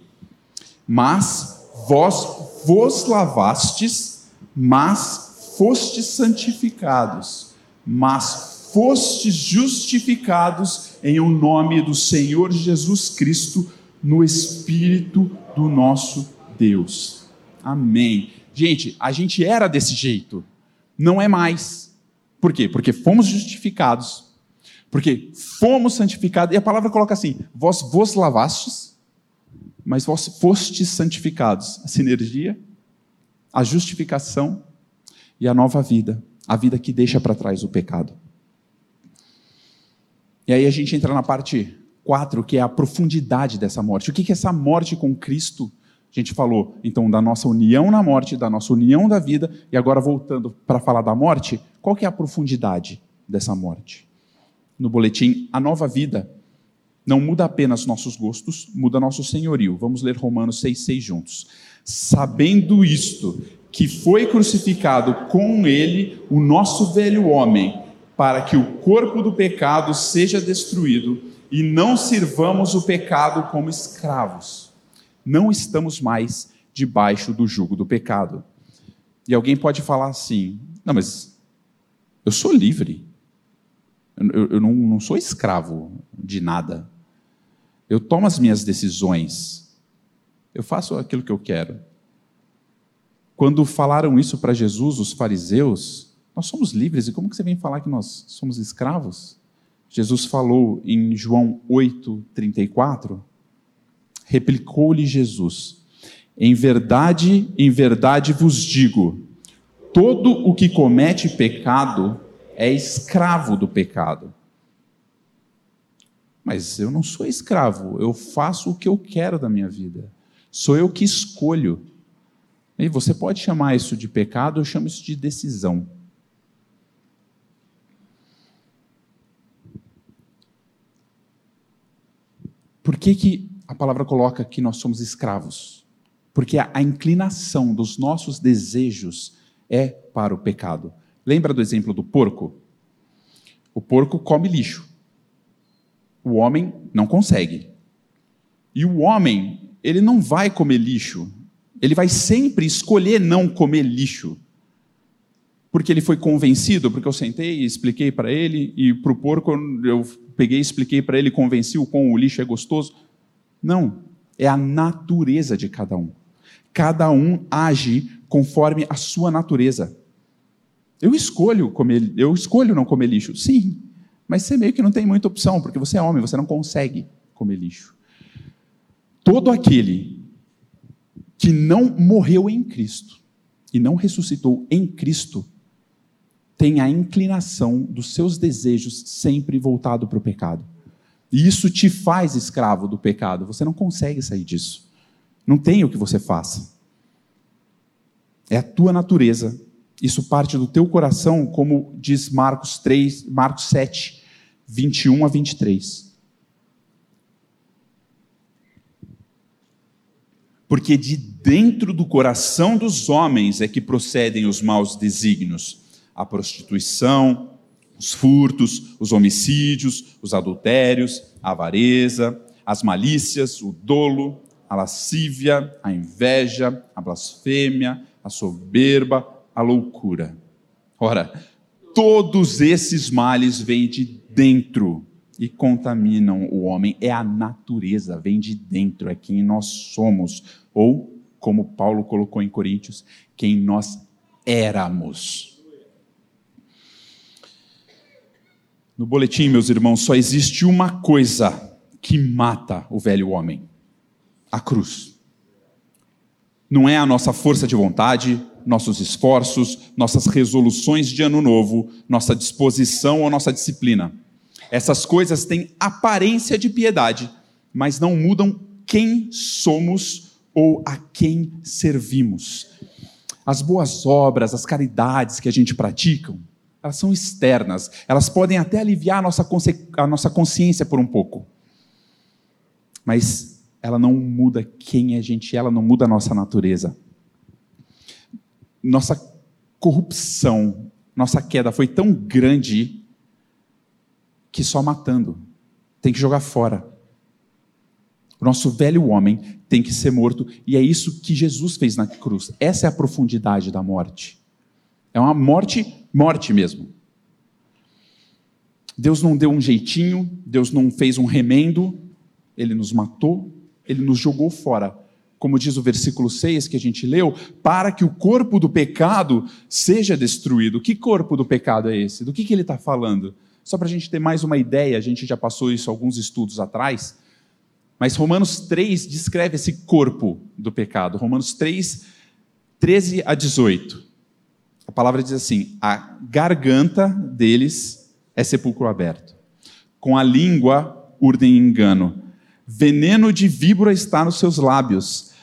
Mas 0.86 1.70
vós 1.88 2.44
vos 2.64 3.06
lavastes, 3.06 4.26
mas 4.54 5.54
fostes 5.56 6.06
santificados, 6.06 7.54
mas 7.86 8.70
fostes 8.72 9.34
justificados 9.34 10.94
em 11.02 11.20
o 11.20 11.28
nome 11.28 11.80
do 11.82 11.94
Senhor 11.94 12.52
Jesus 12.52 13.08
Cristo, 13.10 13.70
no 14.02 14.24
Espírito 14.24 15.30
do 15.54 15.68
nosso 15.68 16.28
Deus. 16.58 17.24
Amém. 17.62 18.32
Gente, 18.52 18.96
a 18.98 19.12
gente 19.12 19.44
era 19.44 19.68
desse 19.68 19.94
jeito, 19.94 20.44
não 20.98 21.22
é 21.22 21.28
mais. 21.28 21.94
Por 22.40 22.52
quê? 22.52 22.68
Porque 22.68 22.92
fomos 22.92 23.26
justificados, 23.26 24.24
porque 24.90 25.32
fomos 25.58 25.94
santificados, 25.94 26.54
e 26.54 26.58
a 26.58 26.62
palavra 26.62 26.90
coloca 26.90 27.14
assim: 27.14 27.38
vós 27.54 27.80
vos 27.80 28.14
lavastes, 28.14 28.83
mas 29.84 30.04
vós 30.04 30.26
fostes 30.26 30.88
santificados. 30.88 31.80
A 31.84 31.88
sinergia, 31.88 32.58
a 33.52 33.62
justificação 33.62 34.62
e 35.38 35.46
a 35.46 35.54
nova 35.54 35.82
vida, 35.82 36.22
a 36.46 36.56
vida 36.56 36.78
que 36.78 36.92
deixa 36.92 37.20
para 37.20 37.34
trás 37.34 37.62
o 37.62 37.68
pecado. 37.68 38.12
E 40.46 40.52
aí 40.52 40.66
a 40.66 40.70
gente 40.70 40.94
entra 40.94 41.12
na 41.12 41.22
parte 41.22 41.78
4, 42.04 42.44
que 42.44 42.56
é 42.56 42.60
a 42.60 42.68
profundidade 42.68 43.58
dessa 43.58 43.82
morte. 43.82 44.10
O 44.10 44.12
que 44.12 44.30
é 44.30 44.32
essa 44.32 44.52
morte 44.52 44.94
com 44.94 45.14
Cristo? 45.14 45.72
A 46.10 46.20
gente 46.20 46.32
falou, 46.32 46.76
então, 46.84 47.10
da 47.10 47.20
nossa 47.20 47.48
união 47.48 47.90
na 47.90 48.02
morte, 48.02 48.36
da 48.36 48.48
nossa 48.48 48.72
união 48.72 49.08
da 49.08 49.18
vida, 49.18 49.50
e 49.72 49.76
agora 49.76 50.00
voltando 50.00 50.54
para 50.66 50.78
falar 50.78 51.02
da 51.02 51.14
morte, 51.14 51.60
qual 51.82 51.96
que 51.96 52.04
é 52.04 52.08
a 52.08 52.12
profundidade 52.12 53.02
dessa 53.28 53.54
morte? 53.54 54.08
No 54.78 54.88
boletim, 54.88 55.48
a 55.52 55.58
nova 55.58 55.88
vida 55.88 56.30
não 57.06 57.20
muda 57.20 57.44
apenas 57.44 57.86
nossos 57.86 58.16
gostos, 58.16 58.68
muda 58.74 59.00
nosso 59.00 59.22
senhorio. 59.22 59.76
Vamos 59.76 60.02
ler 60.02 60.16
Romanos 60.16 60.62
6,6 60.62 61.00
juntos. 61.00 61.46
Sabendo 61.84 62.84
isto, 62.84 63.42
que 63.70 63.86
foi 63.86 64.26
crucificado 64.26 65.28
com 65.28 65.66
ele 65.66 66.22
o 66.30 66.40
nosso 66.40 66.94
velho 66.94 67.28
homem, 67.28 67.82
para 68.16 68.42
que 68.42 68.56
o 68.56 68.78
corpo 68.78 69.22
do 69.22 69.32
pecado 69.32 69.92
seja 69.92 70.40
destruído 70.40 71.20
e 71.50 71.62
não 71.62 71.96
sirvamos 71.96 72.74
o 72.74 72.82
pecado 72.82 73.50
como 73.50 73.68
escravos 73.68 74.74
não 75.24 75.50
estamos 75.50 76.00
mais 76.00 76.52
debaixo 76.72 77.32
do 77.32 77.46
jugo 77.46 77.74
do 77.74 77.86
pecado. 77.86 78.44
E 79.26 79.34
alguém 79.34 79.56
pode 79.56 79.80
falar 79.80 80.08
assim: 80.08 80.60
não, 80.84 80.92
mas 80.92 81.38
eu 82.24 82.32
sou 82.32 82.52
livre. 82.52 83.06
Eu, 84.16 84.46
eu 84.50 84.60
não, 84.60 84.72
não 84.72 85.00
sou 85.00 85.16
escravo 85.16 85.90
de 86.16 86.40
nada. 86.40 86.88
Eu 87.88 88.00
tomo 88.00 88.26
as 88.26 88.38
minhas 88.38 88.64
decisões. 88.64 89.76
Eu 90.54 90.62
faço 90.62 90.96
aquilo 90.96 91.22
que 91.22 91.32
eu 91.32 91.38
quero. 91.38 91.78
Quando 93.36 93.64
falaram 93.64 94.18
isso 94.18 94.38
para 94.38 94.54
Jesus, 94.54 94.98
os 94.98 95.12
fariseus, 95.12 96.14
nós 96.34 96.46
somos 96.46 96.72
livres, 96.72 97.08
e 97.08 97.12
como 97.12 97.28
que 97.28 97.36
você 97.36 97.42
vem 97.42 97.56
falar 97.56 97.80
que 97.80 97.88
nós 97.88 98.24
somos 98.28 98.58
escravos? 98.58 99.38
Jesus 99.88 100.24
falou 100.24 100.80
em 100.84 101.16
João 101.16 101.60
8, 101.68 102.24
34, 102.34 103.22
Replicou-lhe 104.24 105.06
Jesus: 105.06 105.82
Em 106.36 106.54
verdade, 106.54 107.48
em 107.56 107.70
verdade 107.70 108.32
vos 108.32 108.56
digo: 108.56 109.18
todo 109.92 110.30
o 110.30 110.54
que 110.54 110.68
comete 110.68 111.28
pecado 111.28 112.20
é 112.56 112.72
escravo 112.72 113.56
do 113.56 113.68
pecado. 113.68 114.32
Mas 116.44 116.78
eu 116.78 116.90
não 116.90 117.02
sou 117.02 117.26
escravo, 117.26 118.00
eu 118.00 118.12
faço 118.12 118.70
o 118.70 118.76
que 118.76 118.86
eu 118.86 118.98
quero 118.98 119.38
da 119.38 119.48
minha 119.48 119.68
vida. 119.68 120.12
Sou 120.50 120.76
eu 120.76 120.90
que 120.90 121.04
escolho. 121.04 121.84
E 122.78 122.88
você 122.88 123.14
pode 123.14 123.40
chamar 123.40 123.74
isso 123.74 123.96
de 123.96 124.08
pecado, 124.08 124.60
eu 124.60 124.64
chamo 124.64 124.86
isso 124.86 125.02
de 125.02 125.16
decisão. 125.16 125.88
Por 132.82 132.98
que, 132.98 133.14
que 133.14 133.54
a 133.66 133.74
palavra 133.74 134.04
coloca 134.04 134.44
que 134.44 134.60
nós 134.60 134.76
somos 134.76 135.00
escravos, 135.00 135.86
porque 136.32 136.58
a, 136.58 136.82
inclinação 136.82 137.74
dos 137.74 137.98
nossos 137.98 138.38
desejos 138.38 139.36
é 139.68 139.88
para 139.88 140.34
o 140.34 140.38
pecado. 140.38 140.92
Lembra 141.24 141.54
do 141.54 141.62
exemplo 141.62 141.94
do 141.94 142.04
porco? 142.04 142.60
O 143.72 143.80
porco 143.80 144.18
come 144.18 144.48
lixo. 144.48 144.88
O 146.24 146.36
homem 146.36 146.72
não 146.92 147.06
consegue. 147.06 147.68
E 148.74 148.84
o 148.84 149.00
homem, 149.00 149.60
ele 149.82 150.00
não 150.00 150.20
vai 150.20 150.50
comer 150.50 150.78
lixo. 150.78 151.30
Ele 151.80 151.94
vai 151.94 152.08
sempre 152.08 152.64
escolher 152.64 153.20
não 153.20 153.46
comer 153.46 153.82
lixo. 153.82 154.36
Porque 155.70 155.92
ele 155.92 156.00
foi 156.00 156.16
convencido, 156.16 156.90
porque 156.90 157.06
eu 157.06 157.12
sentei 157.12 157.60
e 157.60 157.64
expliquei 157.64 158.10
para 158.10 158.32
ele, 158.32 158.72
e 158.76 158.94
para 158.94 159.12
o 159.12 159.16
porco 159.16 159.52
eu 159.84 160.02
peguei 160.36 160.58
e 160.58 160.62
expliquei 160.62 161.02
para 161.02 161.18
ele, 161.18 161.30
convenci 161.30 161.78
o 161.78 161.86
quão 161.86 162.10
o 162.10 162.16
lixo 162.16 162.40
é 162.40 162.44
gostoso. 162.44 162.94
Não, 163.62 164.04
é 164.38 164.46
a 164.46 164.56
natureza 164.56 165.56
de 165.56 165.68
cada 165.68 165.96
um. 165.96 166.10
Cada 166.72 167.10
um 167.10 167.44
age 167.50 168.10
conforme 168.28 168.86
a 168.88 168.94
sua 168.94 169.30
natureza. 169.30 169.96
Eu 171.00 171.14
escolho 171.14 171.70
comer, 171.70 172.12
eu 172.16 172.32
escolho 172.32 172.74
não 172.74 172.84
comer 172.84 173.06
lixo, 173.06 173.36
sim, 173.36 173.82
mas 174.26 174.42
você 174.42 174.56
meio 174.56 174.72
que 174.72 174.82
não 174.82 174.90
tem 174.90 175.06
muita 175.06 175.28
opção, 175.28 175.60
porque 175.60 175.78
você 175.78 175.98
é 175.98 176.02
homem, 176.02 176.20
você 176.20 176.36
não 176.36 176.46
consegue 176.46 177.06
comer 177.34 177.56
lixo. 177.56 177.94
Todo 179.22 179.50
aquele 179.50 180.22
que 181.36 181.52
não 181.52 181.90
morreu 181.90 182.48
em 182.48 182.62
Cristo 182.62 183.20
e 183.72 183.78
não 183.78 183.94
ressuscitou 183.94 184.66
em 184.70 184.86
Cristo 184.86 185.44
tem 186.56 186.80
a 186.80 186.88
inclinação 186.88 187.82
dos 187.82 188.14
seus 188.14 188.38
desejos 188.38 189.02
sempre 189.06 189.58
voltado 189.58 190.06
para 190.06 190.18
o 190.18 190.20
pecado. 190.20 190.64
E 191.30 191.46
isso 191.46 191.68
te 191.68 191.90
faz 191.90 192.36
escravo 192.36 192.86
do 192.86 192.96
pecado. 192.96 193.44
Você 193.44 193.64
não 193.64 193.72
consegue 193.72 194.22
sair 194.22 194.44
disso. 194.44 194.88
Não 195.46 195.58
tem 195.58 195.82
o 195.82 195.90
que 195.90 195.96
você 195.96 196.18
faça. 196.18 196.72
É 198.48 198.56
a 198.56 198.62
tua 198.62 198.92
natureza. 198.92 199.60
Isso 200.02 200.24
parte 200.24 200.58
do 200.58 200.66
teu 200.66 200.86
coração, 200.86 201.46
como 201.46 201.96
diz 202.00 202.28
Marcos 202.28 202.78
3, 202.78 203.28
Marcos 203.28 203.68
7, 203.68 204.22
21 204.66 205.24
a 205.24 205.28
23. 205.28 206.14
Porque 210.66 210.96
de 210.96 211.16
dentro 211.16 211.92
do 211.92 212.06
coração 212.06 212.76
dos 212.76 213.08
homens 213.08 213.60
é 213.60 213.68
que 213.68 213.80
procedem 213.80 214.46
os 214.46 214.60
maus 214.60 214.96
desígnios, 214.96 215.82
a 216.14 216.24
prostituição, 216.24 217.50
os 217.98 218.12
furtos, 218.12 218.96
os 218.98 219.12
homicídios, 219.12 220.16
os 220.20 220.34
adultérios, 220.34 221.22
a 221.42 221.52
avareza, 221.52 222.40
as 222.66 222.82
malícias, 222.82 223.62
o 223.62 223.72
dolo, 223.72 224.42
a 224.68 224.74
lascívia, 224.74 225.76
a 225.82 225.92
inveja, 225.92 226.84
a 226.96 227.00
blasfêmia, 227.00 228.02
a 228.22 228.30
soberba, 228.30 229.33
a 229.54 229.62
loucura. 229.62 230.36
Ora, 230.98 231.32
todos 231.94 232.60
esses 232.60 233.10
males 233.10 233.60
vêm 233.60 233.88
de 233.88 234.04
dentro 234.28 235.06
e 235.38 235.48
contaminam 235.48 236.48
o 236.50 236.62
homem. 236.64 236.96
É 237.00 237.10
a 237.10 237.22
natureza, 237.22 238.20
vem 238.20 238.40
de 238.40 238.54
dentro, 238.54 239.08
é 239.08 239.14
quem 239.14 239.42
nós 239.42 239.66
somos. 239.94 240.64
Ou, 240.72 241.20
como 241.38 241.72
Paulo 241.72 242.04
colocou 242.04 242.42
em 242.42 242.48
Coríntios, 242.48 243.04
quem 243.36 243.60
nós 243.60 243.98
éramos. 244.44 245.62
No 248.96 249.06
boletim, 249.06 249.48
meus 249.48 249.68
irmãos, 249.68 250.02
só 250.02 250.14
existe 250.14 250.64
uma 250.64 251.00
coisa 251.00 251.78
que 252.00 252.16
mata 252.16 252.86
o 252.88 252.98
velho 252.98 253.30
homem: 253.30 253.68
a 254.50 254.60
cruz. 254.60 255.18
Não 256.70 256.88
é 256.88 256.96
a 256.96 257.06
nossa 257.06 257.32
força 257.32 257.66
de 257.66 257.74
vontade, 257.74 258.40
nossos 258.66 259.00
esforços, 259.00 259.92
nossas 259.96 260.26
resoluções 260.26 261.08
de 261.08 261.22
ano 261.22 261.40
novo, 261.40 261.90
nossa 262.08 262.34
disposição 262.34 263.22
ou 263.22 263.30
nossa 263.30 263.52
disciplina. 263.52 264.12
Essas 264.70 265.04
coisas 265.04 265.44
têm 265.44 265.70
aparência 265.78 266.58
de 266.58 266.68
piedade, 266.68 267.30
mas 267.72 268.00
não 268.00 268.16
mudam 268.16 268.58
quem 268.86 269.30
somos 269.30 270.38
ou 270.54 270.82
a 270.86 270.96
quem 270.96 271.52
servimos. 271.62 272.68
As 273.44 273.60
boas 273.60 274.06
obras, 274.06 274.54
as 274.54 274.64
caridades 274.64 275.40
que 275.40 275.48
a 275.48 275.52
gente 275.52 275.74
pratica, 275.74 276.34
elas 276.82 276.96
são 276.96 277.12
externas. 277.12 277.90
Elas 278.06 278.28
podem 278.28 278.58
até 278.58 278.78
aliviar 278.78 279.18
a 279.18 279.22
nossa, 279.22 279.48
a 279.96 280.06
nossa 280.06 280.30
consciência 280.30 280.84
por 280.84 281.00
um 281.00 281.06
pouco. 281.06 281.46
Mas 283.04 283.62
ela 283.82 283.98
não 283.98 284.14
muda 284.14 284.62
quem 284.62 285.16
a 285.16 285.22
gente 285.22 285.54
é, 285.54 285.58
ela 285.58 285.70
não 285.70 285.82
muda 285.82 286.04
a 286.04 286.08
nossa 286.08 286.34
natureza. 286.34 286.96
Nossa 288.84 289.16
corrupção, 289.80 290.92
nossa 291.16 291.40
queda 291.40 291.72
foi 291.72 291.88
tão 291.88 292.12
grande 292.12 293.02
que 294.52 294.62
só 294.62 294.82
matando 294.82 295.38
tem 296.04 296.12
que 296.12 296.18
jogar 296.18 296.40
fora. 296.40 296.86
O 298.38 298.44
nosso 298.44 298.70
velho 298.70 299.06
homem 299.06 299.58
tem 299.70 299.82
que 299.82 299.90
ser 299.90 300.10
morto, 300.10 300.46
e 300.66 300.76
é 300.76 300.82
isso 300.82 301.22
que 301.22 301.34
Jesus 301.34 301.76
fez 301.76 301.96
na 301.96 302.06
cruz. 302.06 302.52
Essa 302.60 302.86
é 302.86 302.88
a 302.90 302.92
profundidade 302.92 303.70
da 303.70 303.82
morte. 303.82 304.38
É 305.14 305.18
uma 305.18 305.32
morte, 305.32 306.06
morte 306.12 306.52
mesmo. 306.52 306.90
Deus 308.98 309.22
não 309.22 309.34
deu 309.34 309.50
um 309.50 309.60
jeitinho, 309.60 310.30
Deus 310.44 310.70
não 310.70 310.90
fez 310.90 311.16
um 311.16 311.24
remendo, 311.24 311.98
ele 312.54 312.74
nos 312.74 312.92
matou, 312.92 313.50
ele 313.88 314.04
nos 314.04 314.18
jogou 314.18 314.50
fora. 314.50 314.94
Como 315.44 315.58
diz 315.58 315.76
o 315.76 315.82
versículo 315.82 316.30
6 316.30 316.68
que 316.68 316.76
a 316.78 316.80
gente 316.80 317.06
leu, 317.06 317.34
para 317.62 317.92
que 317.92 318.02
o 318.02 318.08
corpo 318.08 318.58
do 318.58 318.66
pecado 318.66 319.44
seja 319.68 320.16
destruído. 320.16 320.80
Que 320.80 320.94
corpo 320.94 321.36
do 321.36 321.44
pecado 321.44 321.90
é 321.90 321.98
esse? 321.98 322.24
Do 322.24 322.32
que, 322.32 322.46
que 322.46 322.54
ele 322.54 322.62
está 322.62 322.78
falando? 322.78 323.34
Só 323.62 323.76
para 323.76 323.86
a 323.86 323.90
gente 323.90 324.08
ter 324.08 324.18
mais 324.18 324.42
uma 324.42 324.56
ideia, 324.56 324.96
a 324.96 325.02
gente 325.02 325.26
já 325.26 325.36
passou 325.36 325.70
isso 325.70 325.90
alguns 325.90 326.16
estudos 326.16 326.58
atrás, 326.58 327.18
mas 327.98 328.16
Romanos 328.16 328.60
3 328.60 329.06
descreve 329.06 329.56
esse 329.56 329.84
corpo 329.84 330.40
do 330.56 330.72
pecado. 330.72 331.18
Romanos 331.18 331.52
3, 331.52 332.06
13 332.80 333.22
a 333.26 333.34
18. 333.34 334.02
A 334.86 334.92
palavra 334.92 335.22
diz 335.22 335.32
assim: 335.32 335.76
a 335.78 336.16
garganta 336.22 337.08
deles 337.08 338.14
é 338.34 338.42
sepulcro 338.42 338.88
aberto, 338.88 339.36
com 340.00 340.16
a 340.16 340.22
língua 340.22 341.06
urdem 341.20 341.58
engano, 341.58 342.18
veneno 342.66 343.30
de 343.30 343.46
víbora 343.46 343.92
está 343.92 344.24
nos 344.24 344.38
seus 344.38 344.56
lábios, 344.56 345.33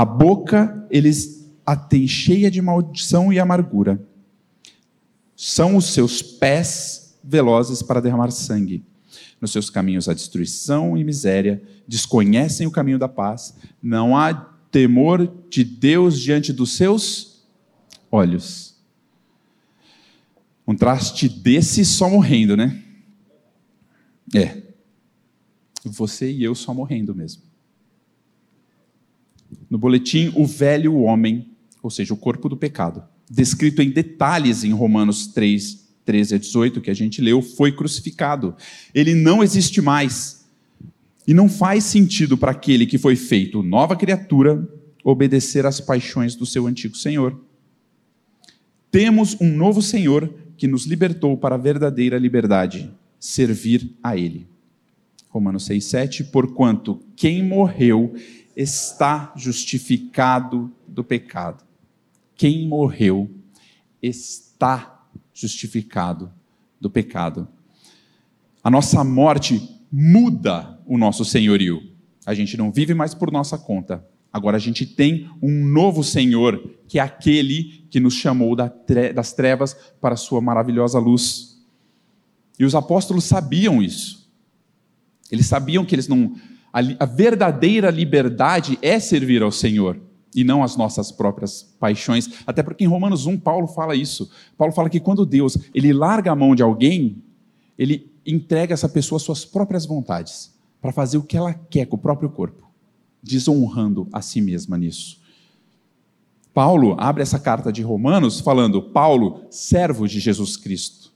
a 0.00 0.04
boca 0.06 0.86
eles 0.90 1.46
a 1.66 1.76
têm 1.76 2.08
cheia 2.08 2.50
de 2.50 2.62
maldição 2.62 3.30
e 3.30 3.38
amargura. 3.38 4.02
São 5.36 5.76
os 5.76 5.92
seus 5.92 6.22
pés 6.22 7.18
velozes 7.22 7.82
para 7.82 8.00
derramar 8.00 8.30
sangue. 8.30 8.82
Nos 9.38 9.52
seus 9.52 9.68
caminhos 9.68 10.08
a 10.08 10.14
destruição 10.14 10.96
e 10.96 11.04
miséria, 11.04 11.62
desconhecem 11.86 12.66
o 12.66 12.70
caminho 12.70 12.98
da 12.98 13.08
paz, 13.08 13.54
não 13.82 14.16
há 14.16 14.32
temor 14.70 15.30
de 15.50 15.62
Deus 15.64 16.18
diante 16.18 16.50
dos 16.50 16.78
seus 16.78 17.46
olhos. 18.10 18.76
Um 20.66 20.74
traste 20.74 21.28
desse 21.28 21.84
só 21.84 22.08
morrendo, 22.08 22.56
né? 22.56 22.82
É. 24.34 24.62
Você 25.84 26.32
e 26.32 26.42
eu 26.42 26.54
só 26.54 26.72
morrendo 26.72 27.14
mesmo. 27.14 27.49
No 29.70 29.78
boletim, 29.78 30.32
o 30.34 30.44
velho 30.44 30.96
homem, 30.96 31.48
ou 31.80 31.90
seja, 31.90 32.12
o 32.12 32.16
corpo 32.16 32.48
do 32.48 32.56
pecado, 32.56 33.04
descrito 33.30 33.80
em 33.80 33.90
detalhes 33.90 34.64
em 34.64 34.72
Romanos 34.72 35.28
3, 35.28 35.88
13 36.04 36.34
a 36.34 36.38
18, 36.38 36.80
que 36.80 36.90
a 36.90 36.94
gente 36.94 37.22
leu, 37.22 37.40
foi 37.40 37.70
crucificado. 37.70 38.56
Ele 38.92 39.14
não 39.14 39.44
existe 39.44 39.80
mais. 39.80 40.44
E 41.26 41.32
não 41.32 41.48
faz 41.48 41.84
sentido 41.84 42.36
para 42.36 42.50
aquele 42.50 42.84
que 42.84 42.98
foi 42.98 43.14
feito 43.14 43.62
nova 43.62 43.94
criatura 43.94 44.68
obedecer 45.04 45.64
às 45.64 45.80
paixões 45.80 46.34
do 46.34 46.44
seu 46.44 46.66
antigo 46.66 46.96
Senhor. 46.96 47.40
Temos 48.90 49.36
um 49.40 49.54
novo 49.54 49.80
Senhor 49.80 50.32
que 50.56 50.66
nos 50.66 50.84
libertou 50.84 51.36
para 51.36 51.54
a 51.54 51.58
verdadeira 51.58 52.18
liberdade, 52.18 52.90
servir 53.18 53.96
a 54.02 54.16
Ele. 54.16 54.48
Romanos 55.28 55.68
6,7: 55.68 56.30
Porquanto 56.30 57.00
quem 57.14 57.42
morreu 57.42 58.14
está 58.56 59.32
justificado 59.36 60.72
do 60.86 61.02
pecado. 61.04 61.64
Quem 62.34 62.66
morreu 62.66 63.30
está 64.02 65.06
justificado 65.32 66.32
do 66.80 66.90
pecado. 66.90 67.48
A 68.62 68.70
nossa 68.70 69.02
morte 69.04 69.80
muda 69.90 70.78
o 70.86 70.98
nosso 70.98 71.24
senhorio. 71.24 71.82
A 72.26 72.34
gente 72.34 72.56
não 72.56 72.70
vive 72.70 72.94
mais 72.94 73.14
por 73.14 73.30
nossa 73.30 73.58
conta. 73.58 74.04
Agora 74.32 74.56
a 74.56 74.60
gente 74.60 74.86
tem 74.86 75.28
um 75.42 75.64
novo 75.64 76.04
Senhor, 76.04 76.76
que 76.86 76.98
é 76.98 77.02
aquele 77.02 77.84
que 77.90 77.98
nos 77.98 78.14
chamou 78.14 78.54
das 78.54 79.32
trevas 79.32 79.74
para 80.00 80.14
a 80.14 80.18
sua 80.18 80.40
maravilhosa 80.40 80.98
luz. 80.98 81.60
E 82.58 82.64
os 82.64 82.74
apóstolos 82.74 83.24
sabiam 83.24 83.82
isso. 83.82 84.30
Eles 85.30 85.46
sabiam 85.46 85.84
que 85.84 85.94
eles 85.94 86.06
não. 86.06 86.36
A, 86.72 87.04
verdadeira 87.04 87.90
liberdade 87.90 88.78
é 88.80 88.98
servir 89.00 89.42
ao 89.42 89.50
Senhor 89.50 90.00
e 90.34 90.44
não 90.44 90.62
as 90.62 90.76
nossas 90.76 91.10
próprias 91.10 91.62
paixões. 91.78 92.28
Até 92.46 92.62
porque 92.62 92.84
em 92.84 92.88
Romanos 92.88 93.26
1 93.26 93.38
Paulo 93.38 93.66
fala 93.66 93.96
isso. 93.96 94.30
Paulo 94.56 94.72
fala 94.72 94.88
que 94.88 95.00
quando 95.00 95.26
Deus 95.26 95.58
ele 95.74 95.92
larga 95.92 96.30
a 96.30 96.36
mão 96.36 96.54
de 96.54 96.62
alguém, 96.62 97.22
ele 97.76 98.10
entrega 98.24 98.74
essa 98.74 98.88
pessoa 98.88 99.16
às 99.16 99.22
suas 99.22 99.44
próprias 99.44 99.84
vontades 99.84 100.54
para 100.80 100.92
fazer 100.92 101.18
o 101.18 101.22
que 101.22 101.36
ela 101.36 101.52
quer 101.52 101.86
com 101.86 101.96
o 101.96 101.98
próprio 101.98 102.30
corpo 102.30 102.70
desonrando 103.22 104.08
a 104.12 104.22
si 104.22 104.40
mesma 104.40 104.78
nisso. 104.78 105.20
Paulo 106.52 106.96
abre 106.98 107.22
essa 107.22 107.38
carta 107.38 107.72
de 107.72 107.82
Romanos 107.82 108.40
falando: 108.40 108.82
Paulo, 108.82 109.44
servo 109.50 110.08
de 110.08 110.18
Jesus 110.18 110.56
Cristo. 110.56 111.12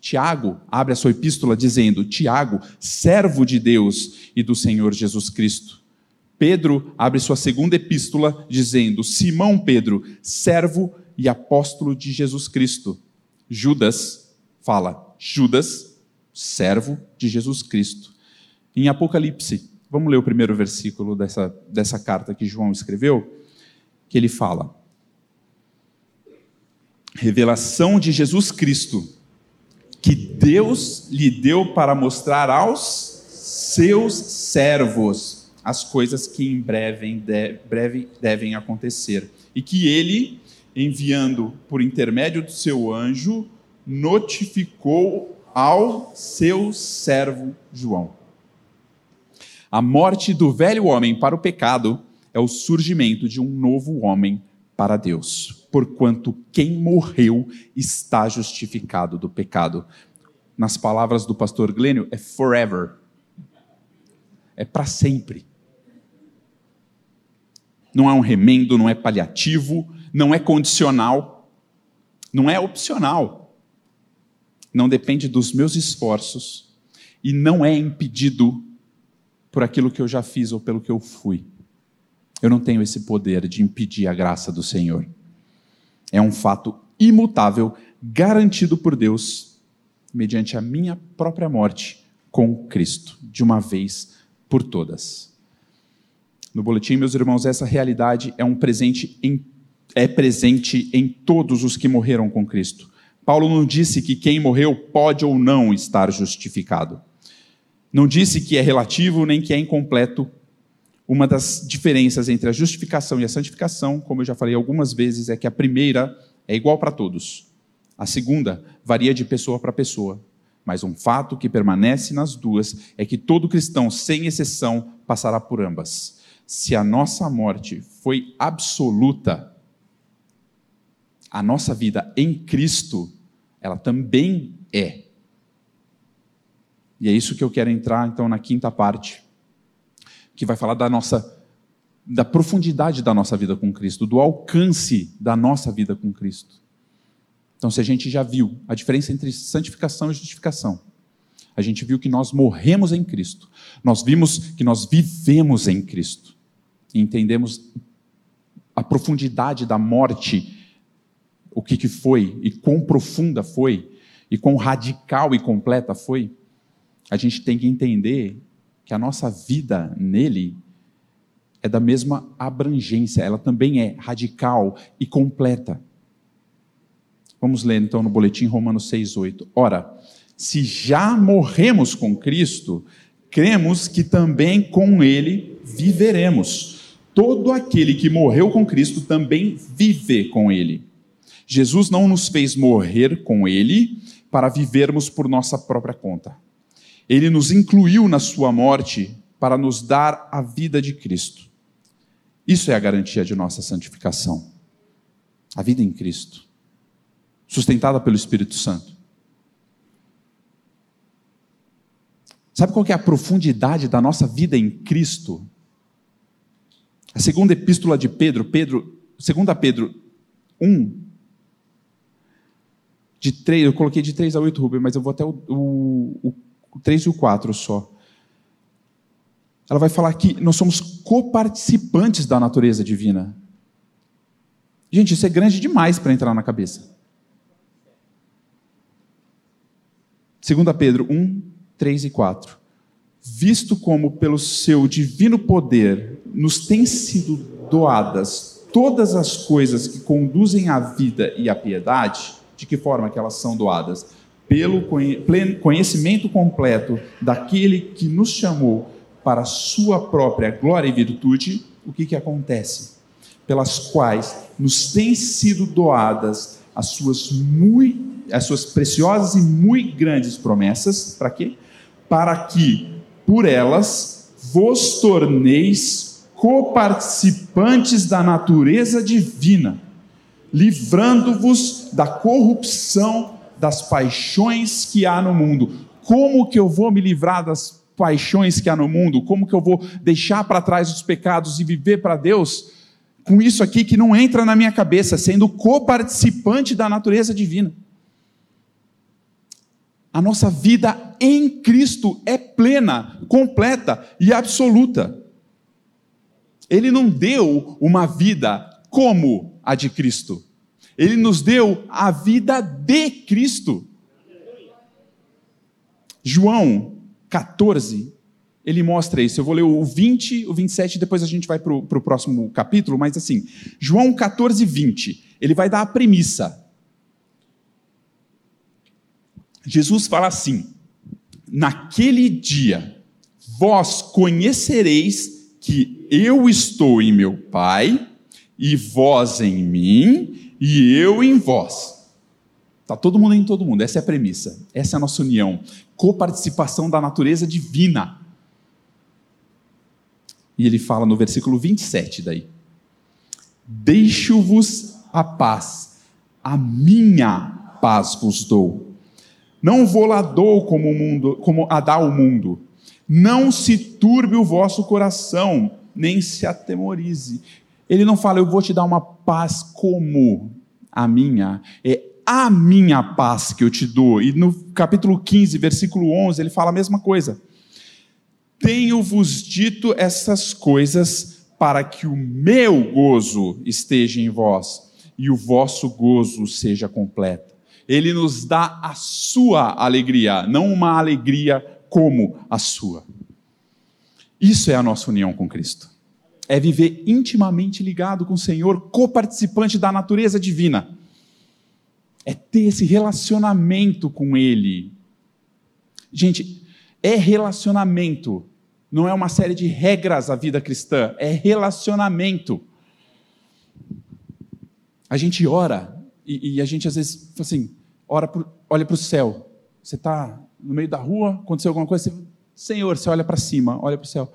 Tiago 0.00 0.60
abre 0.68 0.92
a 0.92 0.96
sua 0.96 1.10
epístola 1.10 1.56
dizendo: 1.56 2.04
Tiago, 2.04 2.60
servo 2.78 3.44
de 3.44 3.58
Deus 3.58 4.30
e 4.34 4.42
do 4.42 4.54
Senhor 4.54 4.94
Jesus 4.94 5.28
Cristo. 5.28 5.82
Pedro 6.38 6.94
abre 6.96 7.18
sua 7.18 7.36
segunda 7.36 7.76
epístola 7.76 8.46
dizendo: 8.48 9.02
Simão 9.02 9.58
Pedro, 9.58 10.02
servo 10.22 10.94
e 11.16 11.28
apóstolo 11.28 11.94
de 11.94 12.12
Jesus 12.12 12.48
Cristo. 12.48 12.98
Judas 13.48 14.36
fala: 14.60 15.14
Judas, 15.18 15.98
servo 16.32 16.98
de 17.16 17.28
Jesus 17.28 17.62
Cristo. 17.62 18.14
Em 18.76 18.88
Apocalipse, 18.88 19.68
Vamos 19.90 20.10
ler 20.10 20.18
o 20.18 20.22
primeiro 20.22 20.54
versículo 20.54 21.16
dessa, 21.16 21.54
dessa 21.68 21.98
carta 21.98 22.34
que 22.34 22.44
João 22.44 22.70
escreveu, 22.70 23.42
que 24.08 24.18
ele 24.18 24.28
fala: 24.28 24.74
Revelação 27.14 27.98
de 27.98 28.12
Jesus 28.12 28.52
Cristo, 28.52 29.17
que 30.00 30.14
Deus 30.14 31.08
lhe 31.10 31.30
deu 31.30 31.72
para 31.74 31.94
mostrar 31.94 32.50
aos 32.50 32.80
seus 33.28 34.14
servos 34.14 35.50
as 35.62 35.84
coisas 35.84 36.26
que 36.26 36.48
em 36.48 36.60
breve, 36.60 37.14
de, 37.14 37.58
breve 37.68 38.08
devem 38.20 38.54
acontecer, 38.54 39.30
e 39.54 39.60
que 39.60 39.86
ele, 39.86 40.40
enviando 40.74 41.52
por 41.68 41.82
intermédio 41.82 42.42
do 42.42 42.50
seu 42.50 42.92
anjo, 42.92 43.46
notificou 43.86 45.36
ao 45.54 46.12
seu 46.14 46.72
servo 46.72 47.54
João. 47.72 48.12
A 49.70 49.82
morte 49.82 50.32
do 50.32 50.52
velho 50.52 50.86
homem 50.86 51.18
para 51.18 51.34
o 51.34 51.38
pecado 51.38 52.00
é 52.32 52.38
o 52.38 52.48
surgimento 52.48 53.28
de 53.28 53.40
um 53.40 53.48
novo 53.48 54.00
homem 54.00 54.40
para 54.76 54.96
Deus, 54.96 55.57
porquanto 55.70 56.36
quem 56.50 56.80
morreu 56.80 57.48
está 57.76 58.28
justificado 58.28 59.18
do 59.18 59.28
pecado. 59.28 59.84
Nas 60.56 60.76
palavras 60.76 61.26
do 61.26 61.34
pastor 61.34 61.72
Glênio, 61.72 62.08
é 62.10 62.16
forever. 62.16 62.96
É 64.56 64.64
para 64.64 64.86
sempre. 64.86 65.46
Não 67.94 68.08
é 68.08 68.12
um 68.12 68.20
remendo, 68.20 68.78
não 68.78 68.88
é 68.88 68.94
paliativo, 68.94 69.88
não 70.12 70.34
é 70.34 70.38
condicional, 70.38 71.50
não 72.32 72.48
é 72.48 72.58
opcional. 72.58 73.56
Não 74.72 74.88
depende 74.88 75.28
dos 75.28 75.52
meus 75.52 75.76
esforços 75.76 76.76
e 77.22 77.32
não 77.32 77.64
é 77.64 77.76
impedido 77.76 78.64
por 79.50 79.62
aquilo 79.62 79.90
que 79.90 80.00
eu 80.00 80.08
já 80.08 80.22
fiz 80.22 80.52
ou 80.52 80.60
pelo 80.60 80.80
que 80.80 80.90
eu 80.90 81.00
fui. 81.00 81.44
Eu 82.40 82.50
não 82.50 82.60
tenho 82.60 82.82
esse 82.82 83.00
poder 83.00 83.48
de 83.48 83.62
impedir 83.62 84.06
a 84.06 84.14
graça 84.14 84.52
do 84.52 84.62
Senhor. 84.62 85.08
É 86.10 86.20
um 86.20 86.32
fato 86.32 86.74
imutável, 86.98 87.74
garantido 88.02 88.76
por 88.76 88.96
Deus, 88.96 89.60
mediante 90.12 90.56
a 90.56 90.60
minha 90.60 90.98
própria 91.16 91.48
morte 91.48 92.04
com 92.30 92.66
Cristo, 92.66 93.18
de 93.22 93.42
uma 93.42 93.60
vez 93.60 94.14
por 94.48 94.62
todas. 94.62 95.32
No 96.54 96.62
boletim, 96.62 96.96
meus 96.96 97.14
irmãos, 97.14 97.44
essa 97.46 97.64
realidade 97.64 98.34
é 98.38 98.44
um 98.44 98.54
presente 98.54 99.18
em, 99.22 99.44
é 99.94 100.08
presente 100.08 100.90
em 100.92 101.08
todos 101.08 101.62
os 101.62 101.76
que 101.76 101.88
morreram 101.88 102.28
com 102.30 102.46
Cristo. 102.46 102.90
Paulo 103.24 103.48
não 103.48 103.64
disse 103.64 104.00
que 104.00 104.16
quem 104.16 104.40
morreu 104.40 104.74
pode 104.74 105.24
ou 105.24 105.38
não 105.38 105.72
estar 105.74 106.10
justificado. 106.10 107.00
Não 107.92 108.06
disse 108.06 108.40
que 108.40 108.56
é 108.56 108.60
relativo 108.60 109.26
nem 109.26 109.40
que 109.40 109.52
é 109.52 109.58
incompleto. 109.58 110.30
Uma 111.08 111.26
das 111.26 111.64
diferenças 111.66 112.28
entre 112.28 112.50
a 112.50 112.52
justificação 112.52 113.18
e 113.18 113.24
a 113.24 113.28
santificação, 113.28 113.98
como 113.98 114.20
eu 114.20 114.26
já 114.26 114.34
falei 114.34 114.54
algumas 114.54 114.92
vezes, 114.92 115.30
é 115.30 115.36
que 115.38 115.46
a 115.46 115.50
primeira 115.50 116.14
é 116.46 116.54
igual 116.54 116.76
para 116.76 116.92
todos. 116.92 117.50
A 117.96 118.04
segunda 118.04 118.62
varia 118.84 119.14
de 119.14 119.24
pessoa 119.24 119.58
para 119.58 119.72
pessoa. 119.72 120.22
Mas 120.66 120.84
um 120.84 120.94
fato 120.94 121.34
que 121.34 121.48
permanece 121.48 122.12
nas 122.12 122.36
duas 122.36 122.92
é 122.98 123.06
que 123.06 123.16
todo 123.16 123.48
cristão, 123.48 123.90
sem 123.90 124.26
exceção, 124.26 124.92
passará 125.06 125.40
por 125.40 125.62
ambas. 125.62 126.18
Se 126.46 126.76
a 126.76 126.84
nossa 126.84 127.30
morte 127.30 127.80
foi 127.80 128.34
absoluta, 128.38 129.56
a 131.30 131.42
nossa 131.42 131.74
vida 131.74 132.12
em 132.18 132.34
Cristo, 132.34 133.10
ela 133.62 133.78
também 133.78 134.54
é. 134.70 135.04
E 137.00 137.08
é 137.08 137.12
isso 137.12 137.34
que 137.34 137.42
eu 137.42 137.50
quero 137.50 137.70
entrar 137.70 138.06
então 138.06 138.28
na 138.28 138.38
quinta 138.38 138.70
parte, 138.70 139.22
que 140.38 140.46
vai 140.46 140.56
falar 140.56 140.74
da 140.74 140.88
nossa 140.88 141.36
da 142.06 142.24
profundidade 142.24 143.02
da 143.02 143.12
nossa 143.12 143.36
vida 143.36 143.56
com 143.56 143.70
Cristo, 143.72 144.06
do 144.06 144.20
alcance 144.20 145.14
da 145.20 145.36
nossa 145.36 145.70
vida 145.70 145.94
com 145.94 146.10
Cristo. 146.10 146.62
Então, 147.56 147.70
se 147.70 147.80
a 147.80 147.82
gente 147.82 148.08
já 148.08 148.22
viu 148.22 148.58
a 148.66 148.74
diferença 148.74 149.12
entre 149.12 149.30
santificação 149.32 150.10
e 150.10 150.14
justificação, 150.14 150.80
a 151.56 151.60
gente 151.60 151.84
viu 151.84 151.98
que 151.98 152.08
nós 152.08 152.32
morremos 152.32 152.92
em 152.92 153.02
Cristo, 153.02 153.50
nós 153.82 154.02
vimos 154.02 154.38
que 154.38 154.62
nós 154.62 154.86
vivemos 154.86 155.66
em 155.66 155.82
Cristo, 155.82 156.36
e 156.94 157.00
entendemos 157.00 157.72
a 158.76 158.82
profundidade 158.82 159.66
da 159.66 159.76
morte 159.76 160.56
o 161.50 161.60
que, 161.60 161.76
que 161.76 161.88
foi 161.88 162.38
e 162.42 162.52
quão 162.52 162.80
profunda 162.80 163.42
foi 163.42 163.90
e 164.30 164.38
quão 164.38 164.54
radical 164.54 165.34
e 165.34 165.40
completa 165.40 165.96
foi, 165.96 166.30
a 167.10 167.16
gente 167.16 167.42
tem 167.42 167.58
que 167.58 167.66
entender 167.66 168.40
que 168.88 168.94
a 168.94 168.98
nossa 168.98 169.30
vida 169.30 169.94
nele 169.98 170.56
é 171.62 171.68
da 171.68 171.78
mesma 171.78 172.26
abrangência, 172.38 173.22
ela 173.22 173.36
também 173.36 173.82
é 173.82 173.94
radical 173.98 174.78
e 174.98 175.04
completa. 175.04 175.78
Vamos 177.38 177.64
ler 177.64 177.82
então 177.82 178.02
no 178.02 178.08
boletim 178.08 178.46
Romanos 178.46 178.88
6:8. 178.90 179.46
Ora, 179.54 179.94
se 180.38 180.64
já 180.64 181.14
morremos 181.14 181.94
com 181.94 182.16
Cristo, 182.16 182.82
cremos 183.30 183.88
que 183.88 184.02
também 184.02 184.62
com 184.62 185.04
ele 185.04 185.60
viveremos. 185.62 186.96
Todo 187.14 187.52
aquele 187.52 187.92
que 187.92 188.08
morreu 188.08 188.50
com 188.50 188.64
Cristo 188.64 189.02
também 189.02 189.58
vive 189.76 190.30
com 190.30 190.50
ele. 190.50 190.82
Jesus 191.46 191.90
não 191.90 192.08
nos 192.08 192.28
fez 192.28 192.56
morrer 192.56 193.22
com 193.22 193.46
Ele 193.46 193.98
para 194.30 194.48
vivermos 194.48 195.08
por 195.10 195.28
nossa 195.28 195.58
própria 195.58 195.94
conta. 195.94 196.36
Ele 197.08 197.30
nos 197.30 197.50
incluiu 197.50 198.06
na 198.08 198.18
Sua 198.18 198.52
morte 198.52 199.16
para 199.40 199.56
nos 199.56 199.82
dar 199.82 200.28
a 200.30 200.42
vida 200.42 200.82
de 200.82 200.92
Cristo. 200.92 201.48
Isso 202.46 202.70
é 202.70 202.74
a 202.74 202.80
garantia 202.80 203.24
de 203.24 203.34
nossa 203.34 203.62
santificação. 203.62 204.52
A 205.56 205.62
vida 205.62 205.82
em 205.82 205.90
Cristo, 205.90 206.44
sustentada 207.46 207.98
pelo 208.00 208.16
Espírito 208.16 208.54
Santo. 208.54 208.96
Sabe 212.52 212.72
qual 212.72 212.84
é 212.88 212.92
a 212.92 212.98
profundidade 212.98 213.86
da 213.86 214.00
nossa 214.00 214.26
vida 214.26 214.56
em 214.56 214.68
Cristo? 214.68 215.48
A 217.14 217.20
segunda 217.20 217.52
epístola 217.52 217.96
de 217.96 218.08
Pedro, 218.08 218.44
Pedro, 218.44 218.98
segunda 219.18 219.54
Pedro 219.54 219.94
1, 220.60 221.08
de 223.20 223.32
3, 223.32 223.64
eu 223.64 223.72
coloquei 223.72 224.02
de 224.02 224.12
3 224.12 224.36
a 224.36 224.40
8, 224.40 224.60
Rubem, 224.60 224.80
mas 224.80 224.94
eu 224.94 225.02
vou 225.02 225.10
até 225.10 225.24
o, 225.24 225.30
o, 225.48 226.20
o 226.28 226.34
3 226.82 227.02
e 227.02 227.08
o 227.08 227.14
4 227.14 227.52
só. 227.54 227.92
Ela 229.70 229.78
vai 229.78 229.88
falar 229.88 230.12
que 230.14 230.40
nós 230.40 230.56
somos 230.56 230.80
coparticipantes 230.80 232.26
da 232.26 232.40
natureza 232.40 232.82
divina. 232.82 233.36
Gente, 234.90 235.14
isso 235.14 235.26
é 235.26 235.28
grande 235.28 235.60
demais 235.60 235.98
para 235.98 236.12
entrar 236.12 236.32
na 236.32 236.42
cabeça. 236.42 236.96
2 240.46 240.76
Pedro 240.76 241.06
1, 241.10 241.42
3 241.76 242.04
e 242.04 242.10
4. 242.10 242.56
Visto 243.22 243.76
como 243.76 244.12
pelo 244.12 244.38
seu 244.38 244.88
divino 244.88 245.38
poder 245.38 246.22
nos 246.26 246.66
têm 246.66 246.86
sido 246.86 247.36
doadas 247.70 248.58
todas 248.72 249.14
as 249.14 249.36
coisas 249.36 249.88
que 249.88 250.00
conduzem 250.00 250.68
à 250.68 250.78
vida 250.78 251.32
e 251.36 251.48
à 251.48 251.54
piedade, 251.54 252.34
de 252.56 252.66
que 252.66 252.76
forma 252.76 253.10
que 253.10 253.18
elas 253.18 253.34
são 253.34 253.56
doadas? 253.56 254.06
Pelo 254.48 254.82
conhecimento 255.60 256.28
completo 256.28 256.98
daquele 257.20 257.80
que 257.80 258.06
nos 258.06 258.30
chamou 258.30 258.90
para 259.22 259.42
a 259.42 259.44
sua 259.44 260.08
própria 260.08 260.50
glória 260.50 260.88
e 260.88 260.92
virtude, 260.92 261.66
o 261.86 261.92
que, 261.92 262.06
que 262.06 262.16
acontece? 262.16 262.92
Pelas 263.46 263.78
quais 263.78 264.34
nos 264.58 264.92
têm 264.92 265.14
sido 265.14 265.66
doadas 265.66 266.60
as 266.74 266.86
suas, 266.88 267.30
muito, 267.30 268.32
as 268.32 268.44
suas 268.44 268.64
preciosas 268.64 269.34
e 269.34 269.44
muito 269.44 269.96
grandes 269.96 270.38
promessas, 270.38 271.16
para 271.18 271.30
quê? 271.30 271.54
Para 272.08 272.36
que, 272.46 272.88
por 273.26 273.44
elas, 273.44 274.32
vos 274.52 275.00
torneis 275.00 276.26
coparticipantes 276.34 278.06
da 278.06 278.22
natureza 278.22 279.02
divina 279.02 279.78
livrando-vos 280.52 281.88
da 281.92 282.06
corrupção 282.06 283.37
das 283.58 283.82
paixões 283.82 284.84
que 284.84 285.04
há 285.04 285.20
no 285.20 285.34
mundo. 285.34 285.86
Como 286.04 286.48
que 286.48 286.58
eu 286.58 286.68
vou 286.68 286.90
me 286.90 287.00
livrar 287.00 287.44
das 287.44 287.82
paixões 287.96 288.60
que 288.60 288.70
há 288.70 288.76
no 288.76 288.88
mundo? 288.88 289.22
Como 289.22 289.46
que 289.46 289.54
eu 289.54 289.60
vou 289.60 289.84
deixar 290.02 290.44
para 290.44 290.62
trás 290.62 290.90
os 290.90 291.02
pecados 291.02 291.58
e 291.58 291.64
viver 291.64 291.98
para 291.98 292.16
Deus? 292.16 292.70
Com 293.24 293.42
isso 293.42 293.62
aqui 293.62 293.84
que 293.84 293.96
não 293.96 294.16
entra 294.16 294.44
na 294.44 294.56
minha 294.56 294.72
cabeça, 294.72 295.18
sendo 295.18 295.48
coparticipante 295.48 296.74
da 296.74 296.88
natureza 296.88 297.34
divina. 297.34 297.72
A 300.12 300.22
nossa 300.22 300.48
vida 300.48 301.16
em 301.20 301.60
Cristo 301.60 302.20
é 302.24 302.38
plena, 302.38 303.20
completa 303.28 304.02
e 304.18 304.32
absoluta. 304.32 305.16
Ele 306.70 306.90
não 306.90 307.08
deu 307.08 307.76
uma 307.80 308.06
vida 308.06 308.68
como 308.88 309.60
a 309.62 309.74
de 309.74 309.90
Cristo. 309.90 310.47
Ele 310.98 311.16
nos 311.16 311.40
deu 311.40 311.84
a 311.88 312.10
vida 312.10 312.60
de 312.60 313.10
Cristo. 313.10 313.86
João 316.24 316.98
14, 317.28 318.12
ele 318.64 318.82
mostra 318.82 319.22
isso. 319.22 319.40
Eu 319.40 319.44
vou 319.44 319.54
ler 319.54 319.62
o 319.62 319.84
20, 319.84 320.46
o 320.46 320.52
27, 320.52 320.98
depois 320.98 321.22
a 321.22 321.26
gente 321.26 321.46
vai 321.46 321.60
para 321.60 321.72
o 321.72 322.00
próximo 322.00 322.50
capítulo, 322.50 322.98
mas 322.98 323.16
assim, 323.16 323.46
João 323.78 324.12
14, 324.12 324.64
20, 324.64 325.36
ele 325.40 325.54
vai 325.54 325.70
dar 325.70 325.82
a 325.82 325.86
premissa. 325.86 326.66
Jesus 329.64 330.08
fala 330.08 330.26
assim: 330.26 330.66
Naquele 331.46 332.28
dia, 332.28 333.00
vós 333.58 334.02
conhecereis 334.02 335.54
que 335.60 336.06
eu 336.10 336.48
estou 336.48 337.00
em 337.00 337.12
meu 337.12 337.36
Pai, 337.36 338.08
e 338.58 338.74
vós 338.74 339.40
em 339.40 339.62
mim, 339.62 340.47
e 340.60 340.94
eu 340.94 341.22
em 341.22 341.38
vós. 341.38 341.98
Está 342.82 342.96
todo 342.96 343.18
mundo 343.18 343.34
em 343.34 343.44
todo 343.44 343.64
mundo, 343.64 343.82
essa 343.82 343.98
é 343.98 344.00
a 344.00 344.04
premissa, 344.04 344.66
essa 344.72 344.96
é 344.96 344.98
a 344.98 345.00
nossa 345.00 345.22
união, 345.22 345.60
coparticipação 345.94 346.88
da 346.88 347.00
natureza 347.00 347.46
divina. 347.46 348.18
E 350.56 350.66
ele 350.66 350.78
fala 350.78 351.04
no 351.04 351.16
versículo 351.16 351.58
27 351.58 352.22
daí: 352.22 352.46
Deixo-vos 353.66 354.96
a 355.12 355.22
paz, 355.22 355.98
a 356.42 356.56
minha 356.56 357.76
paz 357.82 358.14
vos 358.14 358.44
dou. 358.44 358.94
Não 359.62 359.86
vou 359.86 360.06
lá 360.06 360.22
dou 360.22 360.64
como, 360.64 360.90
o 360.90 360.94
mundo, 360.94 361.36
como 361.36 361.66
a 361.70 361.80
dá 361.80 361.98
o 361.98 362.10
mundo. 362.10 362.60
Não 363.08 363.50
se 363.50 363.76
turbe 363.76 364.36
o 364.36 364.44
vosso 364.44 364.84
coração, 364.84 365.72
nem 365.94 366.20
se 366.20 366.46
atemorize. 366.46 367.42
Ele 367.88 368.04
não 368.04 368.16
fala, 368.16 368.38
eu 368.38 368.46
vou 368.46 368.60
te 368.60 368.74
dar 368.74 368.84
uma 368.84 369.00
paz 369.00 369.62
como 369.62 370.52
a 370.92 371.08
minha. 371.08 371.62
É 371.82 372.02
a 372.26 372.50
minha 372.50 373.02
paz 373.02 373.52
que 373.52 373.64
eu 373.64 373.70
te 373.70 373.86
dou. 373.86 374.20
E 374.20 374.32
no 374.32 374.52
capítulo 374.74 375.18
15, 375.18 375.56
versículo 375.56 376.10
11, 376.10 376.42
ele 376.42 376.50
fala 376.50 376.70
a 376.70 376.74
mesma 376.74 377.00
coisa. 377.00 377.40
Tenho-vos 378.58 379.42
dito 379.42 379.94
essas 379.96 380.52
coisas 380.52 381.46
para 381.58 381.82
que 381.82 382.06
o 382.06 382.14
meu 382.14 382.92
gozo 382.92 383.60
esteja 383.64 384.20
em 384.20 384.28
vós 384.28 384.92
e 385.16 385.30
o 385.30 385.36
vosso 385.36 385.88
gozo 385.88 386.46
seja 386.46 386.88
completo. 386.88 387.54
Ele 387.88 388.12
nos 388.12 388.44
dá 388.44 388.78
a 388.82 388.94
sua 388.94 389.72
alegria, 389.82 390.46
não 390.46 390.70
uma 390.70 390.98
alegria 390.98 391.64
como 391.88 392.36
a 392.50 392.58
sua. 392.58 393.04
Isso 394.38 394.70
é 394.70 394.74
a 394.74 394.82
nossa 394.82 395.10
união 395.10 395.32
com 395.32 395.48
Cristo 395.48 395.97
é 396.48 396.58
viver 396.58 397.04
intimamente 397.06 397.82
ligado 397.82 398.24
com 398.24 398.32
o 398.32 398.38
Senhor, 398.38 398.88
coparticipante 398.90 399.78
da 399.78 399.92
natureza 399.92 400.40
divina. 400.40 400.98
É 402.24 402.32
ter 402.32 402.62
esse 402.62 402.86
relacionamento 402.86 404.08
com 404.08 404.34
Ele. 404.34 404.90
Gente, 406.10 406.66
é 407.02 407.14
relacionamento. 407.14 408.46
Não 408.90 409.06
é 409.06 409.12
uma 409.12 409.28
série 409.28 409.54
de 409.54 409.66
regras 409.66 410.30
a 410.30 410.36
vida 410.36 410.58
cristã, 410.58 411.14
é 411.18 411.30
relacionamento. 411.30 412.60
A 415.10 415.18
gente 415.18 415.46
ora 415.46 415.94
e, 416.26 416.54
e 416.54 416.60
a 416.62 416.64
gente 416.64 416.88
às 416.88 416.94
vezes 416.94 417.30
assim, 417.38 417.74
ora 418.08 418.26
pro, 418.26 418.48
olha 418.70 418.86
para 418.86 418.94
o 418.94 418.96
céu. 418.96 419.50
Você 419.82 419.96
está 419.96 420.40
no 420.58 420.74
meio 420.74 420.88
da 420.88 420.96
rua, 420.96 421.34
aconteceu 421.34 421.70
alguma 421.70 421.86
coisa, 421.86 422.10
você, 422.10 422.16
Senhor, 422.54 422.96
você 422.96 423.08
olha 423.10 423.22
para 423.22 423.36
cima, 423.36 423.78
olha 423.82 423.96
para 423.96 424.04
o 424.04 424.08
céu. 424.08 424.32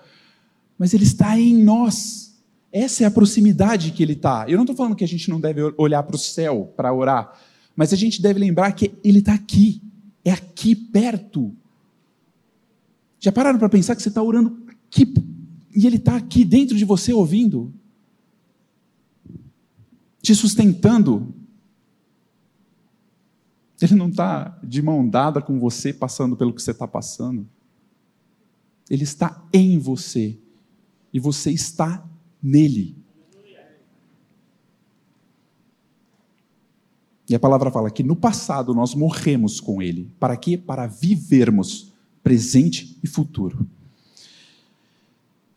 Mas 0.77 0.93
Ele 0.93 1.03
está 1.03 1.39
em 1.39 1.63
nós. 1.63 2.41
Essa 2.71 3.03
é 3.03 3.07
a 3.07 3.11
proximidade 3.11 3.91
que 3.91 4.01
Ele 4.01 4.13
está. 4.13 4.45
Eu 4.47 4.57
não 4.57 4.63
estou 4.63 4.75
falando 4.75 4.95
que 4.95 5.03
a 5.03 5.07
gente 5.07 5.29
não 5.29 5.39
deve 5.39 5.61
olhar 5.77 6.01
para 6.03 6.15
o 6.15 6.19
céu 6.19 6.73
para 6.75 6.93
orar, 6.93 7.39
mas 7.75 7.93
a 7.93 7.95
gente 7.95 8.21
deve 8.21 8.39
lembrar 8.39 8.71
que 8.71 8.91
Ele 9.03 9.19
está 9.19 9.33
aqui, 9.33 9.81
é 10.25 10.31
aqui 10.31 10.75
perto. 10.75 11.55
Já 13.19 13.31
pararam 13.31 13.59
para 13.59 13.69
pensar 13.69 13.95
que 13.95 14.01
você 14.01 14.09
está 14.09 14.21
orando 14.21 14.63
aqui, 14.67 15.13
e 15.75 15.85
Ele 15.87 15.97
está 15.97 16.15
aqui 16.15 16.43
dentro 16.43 16.75
de 16.75 16.83
você 16.83 17.13
ouvindo? 17.13 17.73
Te 20.21 20.33
sustentando. 20.33 21.33
Ele 23.79 23.95
não 23.95 24.09
está 24.09 24.57
de 24.63 24.81
mão 24.81 25.07
dada 25.07 25.41
com 25.41 25.59
você, 25.59 25.93
passando 25.93 26.35
pelo 26.35 26.53
que 26.53 26.61
você 26.61 26.71
está 26.71 26.87
passando. 26.87 27.47
Ele 28.89 29.03
está 29.03 29.43
em 29.53 29.77
você. 29.77 30.37
E 31.13 31.19
você 31.19 31.51
está 31.51 32.03
nele. 32.41 32.95
E 37.29 37.35
a 37.35 37.39
palavra 37.39 37.71
fala 37.71 37.89
que 37.89 38.03
no 38.03 38.15
passado 38.15 38.73
nós 38.73 38.93
morremos 38.93 39.59
com 39.59 39.81
ele. 39.81 40.11
Para 40.19 40.35
quê? 40.35 40.57
Para 40.57 40.87
vivermos 40.87 41.93
presente 42.21 42.97
e 43.03 43.07
futuro. 43.07 43.67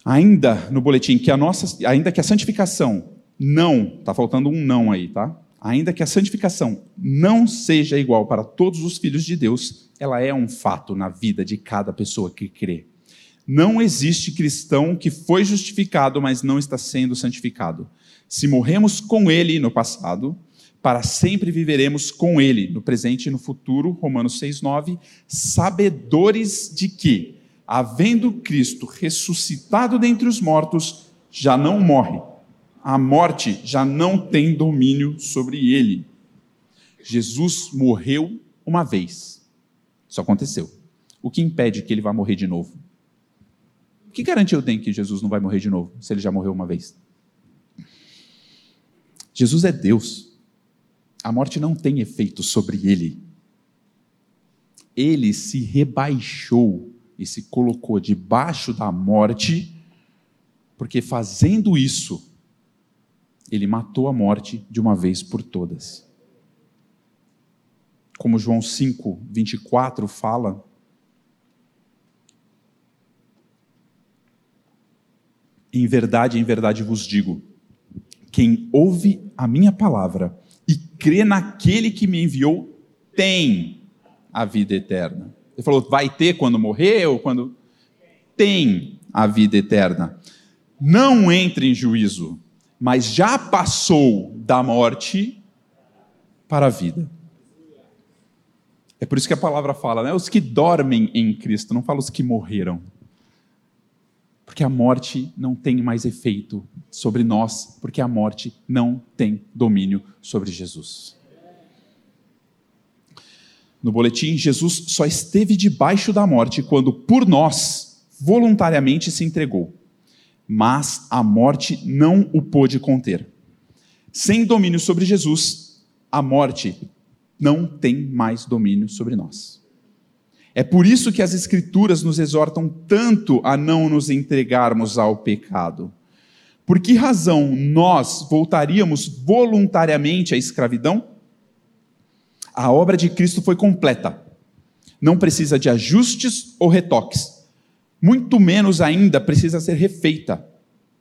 Ainda 0.04 0.70
no 0.70 0.80
boletim 0.80 1.18
que 1.18 1.30
a 1.30 1.36
nossa, 1.36 1.84
ainda 1.86 2.12
que 2.12 2.20
a 2.20 2.24
santificação 2.24 3.12
não, 3.38 3.98
tá 4.04 4.14
faltando 4.14 4.48
um 4.48 4.64
não 4.64 4.92
aí, 4.92 5.08
tá? 5.08 5.38
Ainda 5.60 5.92
que 5.92 6.02
a 6.02 6.06
santificação 6.06 6.84
não 6.96 7.46
seja 7.46 7.98
igual 7.98 8.26
para 8.26 8.44
todos 8.44 8.80
os 8.84 8.98
filhos 8.98 9.24
de 9.24 9.36
Deus, 9.36 9.90
ela 9.98 10.20
é 10.20 10.32
um 10.32 10.48
fato 10.48 10.94
na 10.94 11.08
vida 11.08 11.44
de 11.44 11.56
cada 11.56 11.92
pessoa 11.92 12.30
que 12.30 12.48
crê. 12.48 12.86
Não 13.46 13.80
existe 13.80 14.32
cristão 14.32 14.96
que 14.96 15.10
foi 15.10 15.44
justificado, 15.44 16.20
mas 16.20 16.42
não 16.42 16.58
está 16.58 16.76
sendo 16.76 17.14
santificado. 17.14 17.88
Se 18.28 18.48
morremos 18.48 19.00
com 19.00 19.30
ele 19.30 19.60
no 19.60 19.70
passado, 19.70 20.36
para 20.82 21.02
sempre 21.02 21.50
viveremos 21.50 22.10
com 22.10 22.40
ele, 22.40 22.68
no 22.68 22.82
presente 22.82 23.26
e 23.26 23.30
no 23.30 23.38
futuro, 23.38 23.90
Romanos 23.90 24.40
6,9, 24.40 24.98
sabedores 25.26 26.72
de 26.74 26.88
que, 26.88 27.36
havendo 27.66 28.32
Cristo 28.32 28.86
ressuscitado 28.86 29.98
dentre 29.98 30.26
os 30.26 30.40
mortos, 30.40 31.06
já 31.30 31.56
não 31.56 31.80
morre. 31.80 32.20
A 32.82 32.98
morte 32.98 33.60
já 33.64 33.84
não 33.84 34.18
tem 34.18 34.54
domínio 34.54 35.18
sobre 35.18 35.72
ele. 35.72 36.04
Jesus 37.02 37.70
morreu 37.72 38.40
uma 38.64 38.82
vez. 38.82 39.42
Isso 40.08 40.20
aconteceu. 40.20 40.70
O 41.22 41.30
que 41.30 41.42
impede 41.42 41.82
que 41.82 41.92
ele 41.92 42.00
vá 42.00 42.12
morrer 42.12 42.36
de 42.36 42.46
novo? 42.46 42.85
Que 44.16 44.22
garantia 44.22 44.56
eu 44.56 44.62
tenho 44.62 44.80
que 44.80 44.94
Jesus 44.94 45.20
não 45.20 45.28
vai 45.28 45.40
morrer 45.40 45.58
de 45.58 45.68
novo, 45.68 45.92
se 46.00 46.10
ele 46.10 46.22
já 46.22 46.32
morreu 46.32 46.50
uma 46.50 46.66
vez? 46.66 46.98
Jesus 49.34 49.62
é 49.62 49.70
Deus. 49.70 50.40
A 51.22 51.30
morte 51.30 51.60
não 51.60 51.74
tem 51.74 52.00
efeito 52.00 52.42
sobre 52.42 52.88
ele. 52.88 53.22
Ele 54.96 55.34
se 55.34 55.60
rebaixou 55.60 56.94
e 57.18 57.26
se 57.26 57.42
colocou 57.50 58.00
debaixo 58.00 58.72
da 58.72 58.90
morte, 58.90 59.84
porque 60.78 61.02
fazendo 61.02 61.76
isso, 61.76 62.34
ele 63.52 63.66
matou 63.66 64.08
a 64.08 64.14
morte 64.14 64.66
de 64.70 64.80
uma 64.80 64.96
vez 64.96 65.22
por 65.22 65.42
todas. 65.42 66.10
Como 68.16 68.38
João 68.38 68.62
5, 68.62 69.26
24 69.30 70.08
fala, 70.08 70.66
em 75.82 75.86
verdade, 75.86 76.38
em 76.38 76.44
verdade 76.44 76.82
vos 76.82 77.06
digo: 77.06 77.42
quem 78.30 78.68
ouve 78.72 79.20
a 79.36 79.46
minha 79.46 79.72
palavra 79.72 80.38
e 80.68 80.76
crê 80.76 81.24
naquele 81.24 81.90
que 81.90 82.06
me 82.06 82.22
enviou, 82.22 82.80
tem 83.14 83.82
a 84.32 84.44
vida 84.44 84.74
eterna. 84.74 85.34
Ele 85.56 85.62
falou, 85.62 85.80
vai 85.88 86.10
ter 86.10 86.34
quando 86.34 86.58
morrer 86.58 87.06
ou 87.06 87.18
quando. 87.18 87.56
Tem 88.36 89.00
a 89.12 89.26
vida 89.26 89.56
eterna. 89.56 90.20
Não 90.78 91.32
entre 91.32 91.70
em 91.70 91.74
juízo, 91.74 92.38
mas 92.78 93.06
já 93.06 93.38
passou 93.38 94.34
da 94.36 94.62
morte 94.62 95.42
para 96.46 96.66
a 96.66 96.70
vida. 96.70 97.10
É 99.00 99.06
por 99.06 99.16
isso 99.16 99.26
que 99.26 99.34
a 99.34 99.38
palavra 99.38 99.72
fala, 99.72 100.02
né? 100.02 100.12
Os 100.12 100.28
que 100.28 100.40
dormem 100.40 101.10
em 101.14 101.34
Cristo, 101.34 101.72
não 101.72 101.82
fala 101.82 101.98
os 101.98 102.10
que 102.10 102.22
morreram. 102.22 102.82
Porque 104.46 104.62
a 104.62 104.68
morte 104.68 105.32
não 105.36 105.56
tem 105.56 105.82
mais 105.82 106.04
efeito 106.04 106.66
sobre 106.90 107.24
nós, 107.24 107.76
porque 107.80 108.00
a 108.00 108.06
morte 108.06 108.54
não 108.66 109.02
tem 109.16 109.44
domínio 109.52 110.02
sobre 110.22 110.50
Jesus. 110.52 111.16
No 113.82 113.92
boletim, 113.92 114.36
Jesus 114.36 114.84
só 114.88 115.04
esteve 115.04 115.56
debaixo 115.56 116.12
da 116.12 116.26
morte 116.26 116.62
quando, 116.62 116.92
por 116.92 117.26
nós, 117.26 118.06
voluntariamente 118.20 119.10
se 119.10 119.24
entregou. 119.24 119.74
Mas 120.48 121.06
a 121.10 121.22
morte 121.22 121.84
não 121.84 122.30
o 122.32 122.40
pôde 122.40 122.78
conter. 122.78 123.28
Sem 124.12 124.44
domínio 124.44 124.80
sobre 124.80 125.04
Jesus, 125.04 125.84
a 126.10 126.22
morte 126.22 126.88
não 127.38 127.66
tem 127.66 128.06
mais 128.06 128.46
domínio 128.46 128.88
sobre 128.88 129.14
nós. 129.16 129.65
É 130.58 130.64
por 130.64 130.86
isso 130.86 131.12
que 131.12 131.20
as 131.20 131.34
Escrituras 131.34 132.02
nos 132.02 132.18
exortam 132.18 132.66
tanto 132.66 133.42
a 133.44 133.58
não 133.58 133.90
nos 133.90 134.08
entregarmos 134.08 134.96
ao 134.96 135.18
pecado. 135.18 135.92
Por 136.64 136.80
que 136.80 136.94
razão 136.94 137.54
nós 137.54 138.26
voltaríamos 138.30 139.06
voluntariamente 139.06 140.34
à 140.34 140.38
escravidão? 140.38 141.08
A 142.54 142.72
obra 142.72 142.96
de 142.96 143.10
Cristo 143.10 143.42
foi 143.42 143.54
completa. 143.54 144.18
Não 144.98 145.18
precisa 145.18 145.58
de 145.58 145.68
ajustes 145.68 146.56
ou 146.58 146.70
retoques. 146.70 147.44
Muito 148.00 148.40
menos 148.40 148.80
ainda 148.80 149.20
precisa 149.20 149.60
ser 149.60 149.74
refeita. 149.74 150.42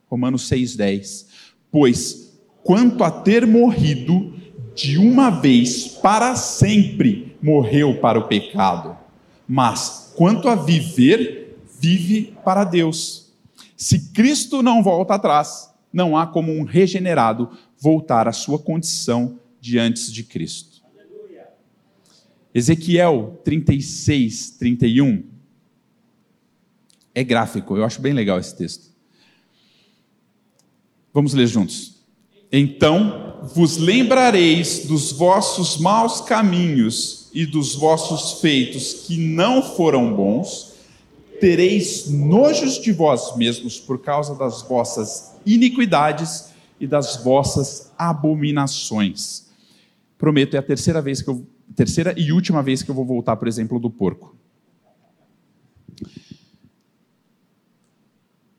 Romanos 0.06 0.50
6,10. 0.50 1.28
Pois, 1.70 2.38
quanto 2.62 3.02
a 3.02 3.10
ter 3.10 3.46
morrido 3.46 4.34
de 4.74 4.98
uma 4.98 5.30
vez 5.30 5.88
para 5.88 6.36
sempre, 6.36 7.34
morreu 7.40 7.98
para 7.98 8.18
o 8.18 8.28
pecado 8.28 9.05
mas 9.46 10.12
quanto 10.16 10.48
a 10.48 10.54
viver, 10.54 11.58
vive 11.80 12.34
para 12.44 12.64
Deus. 12.64 13.32
Se 13.76 14.10
Cristo 14.12 14.62
não 14.62 14.82
volta 14.82 15.14
atrás, 15.14 15.70
não 15.92 16.16
há 16.16 16.26
como 16.26 16.52
um 16.52 16.64
regenerado 16.64 17.50
voltar 17.78 18.26
à 18.26 18.32
sua 18.32 18.58
condição 18.58 19.38
de 19.60 19.78
antes 19.78 20.12
de 20.12 20.22
Cristo. 20.22 20.82
Ezequiel 22.54 23.38
36, 23.44 24.52
31 24.52 25.24
é 27.14 27.24
gráfico, 27.24 27.76
eu 27.76 27.84
acho 27.84 28.00
bem 28.00 28.12
legal 28.12 28.38
esse 28.38 28.54
texto. 28.54 28.94
Vamos 31.12 31.32
ler 31.32 31.46
juntos. 31.46 32.04
Então 32.52 33.40
vos 33.54 33.78
lembrareis 33.78 34.86
dos 34.86 35.12
vossos 35.12 35.78
maus 35.78 36.20
caminhos 36.20 37.15
e 37.36 37.44
dos 37.44 37.74
vossos 37.74 38.40
feitos 38.40 38.94
que 39.06 39.18
não 39.18 39.62
foram 39.62 40.16
bons, 40.16 40.72
tereis 41.38 42.08
nojos 42.08 42.80
de 42.80 42.90
vós 42.92 43.36
mesmos 43.36 43.78
por 43.78 44.00
causa 44.00 44.34
das 44.34 44.62
vossas 44.62 45.34
iniquidades 45.44 46.54
e 46.80 46.86
das 46.86 47.22
vossas 47.22 47.92
abominações. 47.98 49.50
Prometo, 50.16 50.54
é 50.54 50.58
a 50.58 50.62
terceira 50.62 51.02
vez 51.02 51.20
que 51.20 51.28
eu, 51.28 51.46
terceira 51.74 52.18
e 52.18 52.32
última 52.32 52.62
vez 52.62 52.82
que 52.82 52.90
eu 52.90 52.94
vou 52.94 53.04
voltar, 53.04 53.36
por 53.36 53.46
exemplo, 53.46 53.78
do 53.78 53.90
porco. 53.90 54.34